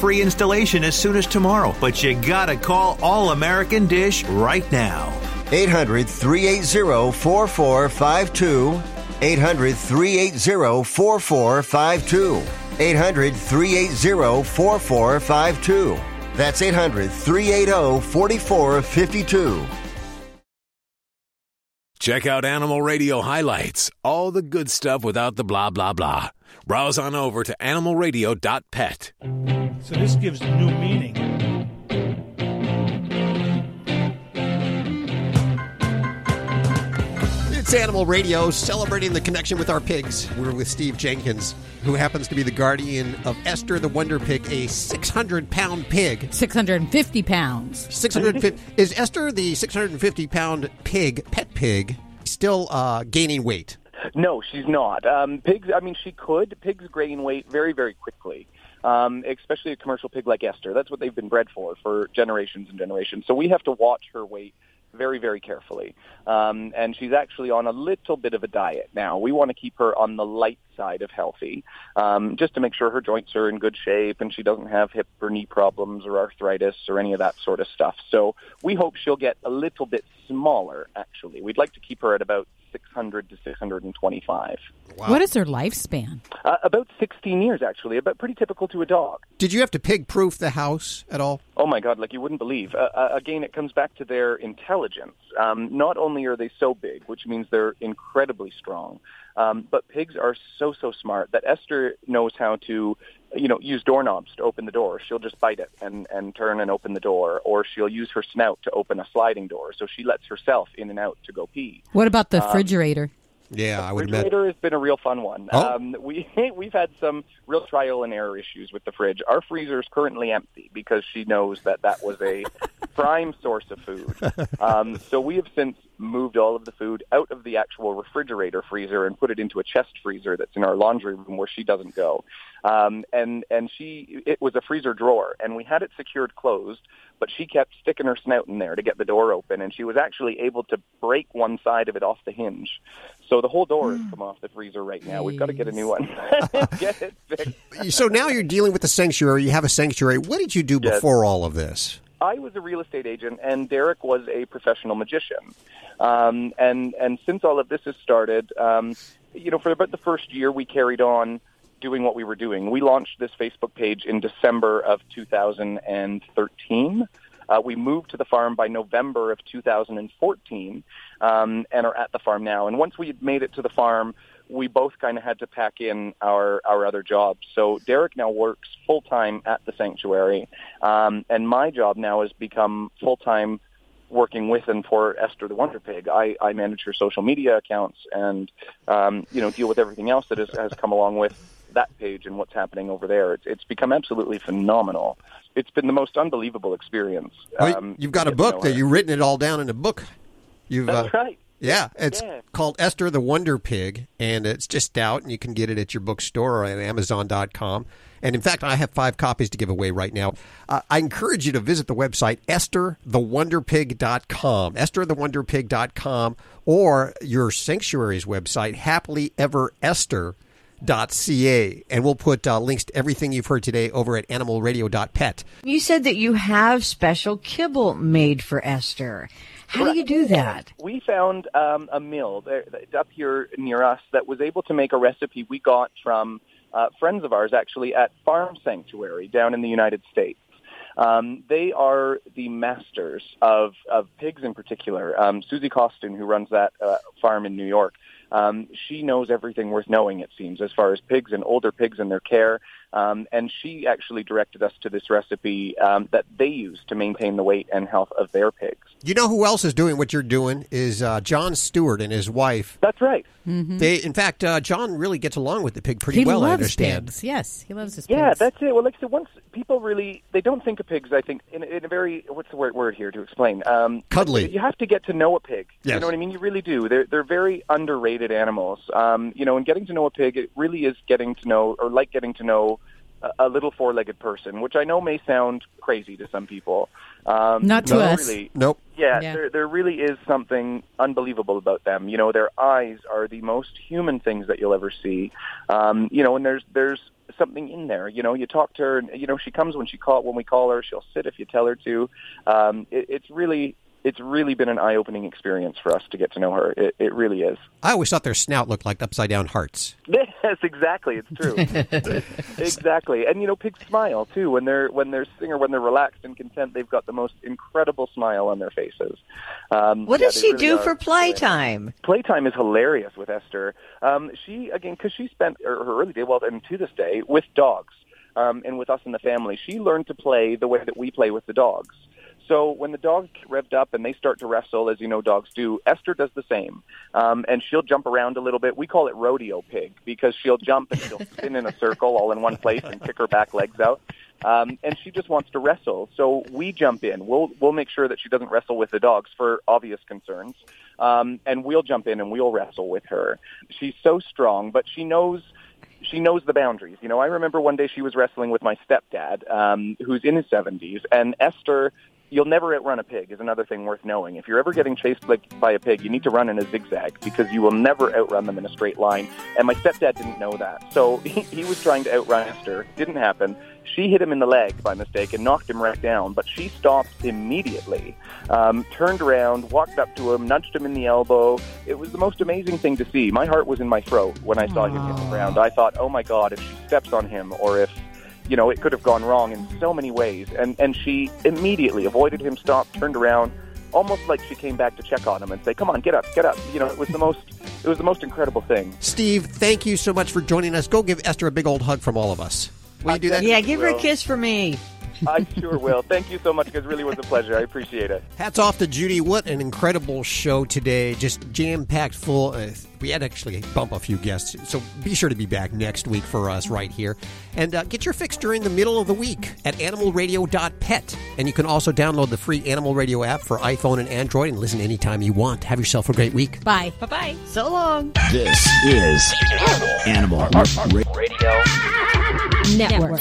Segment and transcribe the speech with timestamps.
[0.00, 1.74] free installation as soon as tomorrow.
[1.80, 5.12] But you gotta call All American Dish right now.
[5.52, 8.82] 800 380 4452.
[9.20, 12.42] 800 380 4452.
[12.78, 16.00] 800 380 4452.
[16.34, 19.66] That's 800 380 4452.
[21.98, 26.30] Check out Animal Radio highlights, all the good stuff without the blah, blah, blah.
[26.66, 29.59] Browse on over to animalradio.pet.
[29.82, 31.16] So this gives new meaning.
[37.52, 40.28] It's Animal Radio celebrating the connection with our pigs.
[40.36, 44.46] We're with Steve Jenkins, who happens to be the guardian of Esther the Wonder Pig,
[44.50, 46.32] a 600 pound pig.
[46.32, 47.86] 650 pounds.
[47.94, 48.60] 650.
[48.76, 53.78] Is Esther the 650 pound pig, pet pig, still uh, gaining weight?
[54.14, 55.06] No, she's not.
[55.06, 55.68] Um, pigs.
[55.74, 56.56] I mean, she could.
[56.60, 58.46] Pigs gain weight very, very quickly.
[58.82, 60.72] Um, especially a commercial pig like Esther.
[60.72, 63.24] That's what they've been bred for for generations and generations.
[63.26, 64.54] So we have to watch her weight
[64.94, 65.94] very, very carefully.
[66.26, 69.18] Um, and she's actually on a little bit of a diet now.
[69.18, 71.64] We want to keep her on the light side of healthy,
[71.96, 74.90] um, just to make sure her joints are in good shape and she doesn't have
[74.92, 77.96] hip or knee problems or arthritis or any of that sort of stuff.
[78.10, 80.88] So we hope she'll get a little bit smaller.
[80.96, 84.58] Actually, we'd like to keep her at about 600 to 625.
[84.96, 86.20] What is their lifespan?
[86.44, 87.96] Uh, about 16 years, actually.
[87.96, 89.20] About pretty typical to a dog.
[89.38, 91.40] Did you have to pig proof the house at all?
[91.56, 91.98] Oh my God!
[91.98, 92.74] Like you wouldn't believe.
[92.74, 95.16] Uh, uh, again, it comes back to their intelligence.
[95.38, 99.00] Um, not only are they so big, which means they're incredibly strong,
[99.36, 102.96] um, but pigs are so so smart that Esther knows how to,
[103.34, 105.00] you know, use doorknobs to open the door.
[105.06, 108.22] She'll just bite it and and turn and open the door, or she'll use her
[108.22, 109.72] snout to open a sliding door.
[109.72, 111.82] So she lets herself in and out to go pee.
[111.92, 113.10] What about the Um, refrigerator?
[113.50, 115.48] Yeah, I would refrigerator has been a real fun one.
[115.52, 115.74] Oh.
[115.74, 119.20] Um, we we've had some real trial and error issues with the fridge.
[119.26, 122.44] Our freezer is currently empty because she knows that that was a
[122.94, 124.14] prime source of food.
[124.60, 128.62] Um, so we have since moved all of the food out of the actual refrigerator
[128.62, 131.62] freezer and put it into a chest freezer that's in our laundry room where she
[131.62, 132.24] doesn't go.
[132.64, 136.80] Um, and and she it was a freezer drawer, and we had it secured closed,
[137.20, 139.84] but she kept sticking her snout in there to get the door open, and she
[139.84, 142.80] was actually able to break one side of it off the hinge.
[143.28, 145.22] So the whole door has come off the freezer right now.
[145.22, 146.08] We've got to get a new one.
[146.78, 147.96] get it fixed.
[147.96, 149.44] So now you're dealing with the sanctuary.
[149.44, 150.18] You have a sanctuary.
[150.18, 150.96] What did you do Yes.
[150.96, 152.00] before all of this?
[152.22, 155.54] I was a real estate agent, and Derek was a professional magician.
[156.00, 158.94] Um, and and since all of this has started, um,
[159.34, 161.40] you know, for about the first year, we carried on
[161.80, 162.70] doing what we were doing.
[162.70, 167.08] We launched this Facebook page in December of 2013.
[167.48, 170.84] Uh, we moved to the farm by November of 2014
[171.20, 172.68] um, and are at the farm now.
[172.68, 174.14] And once we had made it to the farm,
[174.48, 177.46] we both kind of had to pack in our, our other jobs.
[177.54, 180.48] So Derek now works full time at the sanctuary,
[180.82, 183.60] um, and my job now has become full time
[184.10, 186.08] working with and for Esther the Wonder Pig.
[186.08, 188.50] I, I manage her social media accounts and
[188.88, 191.34] um, you know deal with everything else that has, has come along with
[191.74, 193.34] that page and what's happening over there.
[193.34, 195.18] It's, it's become absolutely phenomenal.
[195.56, 197.34] It's been the most unbelievable experience.
[197.58, 199.60] Well, Um, you've got a get to know book that you've written it all down
[199.60, 200.04] in a book.
[200.68, 201.38] You've, That's uh, right.
[201.62, 202.40] Yeah, it's Yeah.
[202.52, 205.92] called Esther the Wonder Pig, and it's just out, and you can get it at
[205.92, 207.84] your bookstore or at Amazon.com.
[208.22, 210.34] And in fact, I have five copies to give away right now.
[210.68, 216.36] Uh, I encourage you to visit the website estherthewonderpig.com, estherthewonderpig.com,
[216.66, 218.74] or your sanctuary's website,
[220.80, 221.84] happilyeveresther.ca.
[221.90, 225.44] And we'll put uh, links to everything you've heard today over at animalradio.pet.
[225.64, 229.28] You said that you have special kibble made for Esther.
[229.66, 230.72] How do you do that?
[230.82, 232.64] We found um, a mill there,
[232.98, 236.40] up here near us that was able to make a recipe we got from
[236.74, 240.40] uh, friends of ours actually at Farm Sanctuary down in the United States.
[240.96, 245.18] Um, they are the masters of, of pigs in particular.
[245.18, 247.94] Um, Susie Coston, who runs that uh, farm in New York,
[248.32, 251.98] um, she knows everything worth knowing, it seems, as far as pigs and older pigs
[251.98, 252.60] and their care.
[252.92, 257.36] Um, and she actually directed us to this recipe um, that they use to maintain
[257.36, 258.86] the weight and health of their pigs.
[259.04, 262.28] You know who else is doing what you're doing is uh, Jon Stewart and his
[262.28, 262.78] wife.
[262.80, 263.24] That's right.
[263.46, 266.44] They, in fact, uh, Jon really gets along with the pig pretty he well.
[266.44, 267.06] I understand.
[267.06, 267.24] pigs.
[267.24, 268.38] Yes, he loves his Yeah, pigs.
[268.38, 268.72] that's it.
[268.72, 271.12] Well, like I said, once people really they don't think of pigs.
[271.12, 273.64] I think in, in a very what's the word, word here to explain?
[273.66, 274.48] Um, Cuddly.
[274.50, 275.66] You have to get to know a pig.
[275.82, 275.94] Yes.
[275.94, 276.30] You know what I mean?
[276.30, 276.88] You really do.
[276.88, 278.88] They're they're very underrated animals.
[278.92, 281.74] Um, you know, and getting to know a pig, it really is getting to know,
[281.78, 282.78] or like getting to know.
[283.22, 286.88] A- A little four-legged person, which I know may sound crazy to some people.
[287.26, 288.28] Um, Not to but us.
[288.28, 288.78] Really, Nope.
[288.96, 289.34] yeah, Yeah.
[289.34, 292.08] There, there really is something unbelievable about them.
[292.08, 295.32] You know, their eyes are the most human things that you'll ever see.
[295.68, 297.00] Um, you know, and there's there's
[297.38, 298.08] something in there.
[298.08, 300.34] You know, you talk to her, and you know, she comes when she call when
[300.34, 300.82] we call her.
[300.82, 302.08] She'll sit if you tell her to.
[302.46, 306.40] Um, it, it's really it's really been an eye-opening experience for us to get to
[306.40, 306.72] know her.
[306.76, 307.58] It, it really is.
[307.82, 309.94] I always thought their snout looked like upside down hearts.
[310.42, 311.16] Yes, exactly.
[311.16, 311.54] It's true.
[312.58, 313.26] exactly.
[313.26, 316.24] And you know, pigs smile too when they're when they're singing or when they're relaxed
[316.24, 316.72] and content.
[316.72, 319.18] They've got the most incredible smile on their faces.
[319.70, 321.92] Um, What yeah, does she really do for playtime?
[322.02, 323.74] playtime is hilarious with Esther.
[324.00, 327.22] Um, she again because she spent her her early day, well, and to this day,
[327.28, 327.92] with dogs
[328.36, 329.58] um, and with us in the family.
[329.66, 331.94] She learned to play the way that we play with the dogs.
[332.50, 335.22] So when the dogs get revved up and they start to wrestle, as you know
[335.22, 336.82] dogs do, Esther does the same,
[337.14, 338.76] um, and she'll jump around a little bit.
[338.76, 342.32] We call it rodeo pig because she'll jump and she'll spin in a circle all
[342.32, 344.00] in one place and kick her back legs out.
[344.44, 346.08] Um, and she just wants to wrestle.
[346.16, 347.24] So we jump in.
[347.24, 350.56] We'll we'll make sure that she doesn't wrestle with the dogs for obvious concerns,
[350.98, 353.38] um, and we'll jump in and we'll wrestle with her.
[353.68, 355.40] She's so strong, but she knows
[356.02, 356.96] she knows the boundaries.
[357.00, 360.34] You know, I remember one day she was wrestling with my stepdad, um, who's in
[360.34, 361.92] his 70s, and Esther.
[362.32, 364.36] You'll never outrun a pig is another thing worth knowing.
[364.36, 366.70] If you're ever getting chased like by a pig, you need to run in a
[366.70, 369.28] zigzag because you will never outrun them in a straight line.
[369.58, 372.86] And my stepdad didn't know that, so he, he was trying to outrun Esther.
[372.94, 373.56] Didn't happen.
[373.82, 376.32] She hit him in the leg by mistake and knocked him right down.
[376.32, 378.16] But she stopped immediately,
[378.48, 381.58] um, turned around, walked up to him, nudged him in the elbow.
[381.86, 383.32] It was the most amazing thing to see.
[383.32, 385.58] My heart was in my throat when I saw him hit the ground.
[385.58, 387.90] I thought, oh my God, if she steps on him or if
[388.50, 390.48] you know, it could have gone wrong in so many ways.
[390.58, 393.52] And and she immediately avoided him, stopped, turned around,
[393.92, 396.26] almost like she came back to check on him and say, "Come on, get up,
[396.34, 397.38] get up." You know, it was the most
[397.84, 398.92] it was the most incredible thing.
[398.98, 400.88] Steve, thank you so much for joining us.
[400.88, 402.70] Go give Esther a big old hug from all of us.
[403.04, 403.44] Will you do that?
[403.44, 404.78] Yeah, give her a kiss for me.
[405.26, 406.02] I sure will.
[406.02, 406.84] Thank you so much, guys.
[406.84, 407.56] Really was a pleasure.
[407.56, 408.22] I appreciate it.
[408.36, 409.20] Hats off to Judy.
[409.20, 411.14] What an incredible show today.
[411.14, 412.52] Just jam packed full.
[412.52, 412.70] Uh,
[413.00, 416.22] we had actually bump a few guests, so be sure to be back next week
[416.22, 417.16] for us right here.
[417.56, 421.18] And uh, get your fix during the middle of the week at animalradio.pet.
[421.38, 424.58] And you can also download the free Animal Radio app for iPhone and Android and
[424.58, 425.64] listen anytime you want.
[425.64, 426.62] Have yourself a great week.
[426.62, 426.92] Bye.
[427.00, 427.36] Bye bye.
[427.46, 428.12] So long.
[428.30, 429.34] This is
[430.06, 430.46] Animal
[431.14, 431.62] Radio
[432.76, 433.20] Network.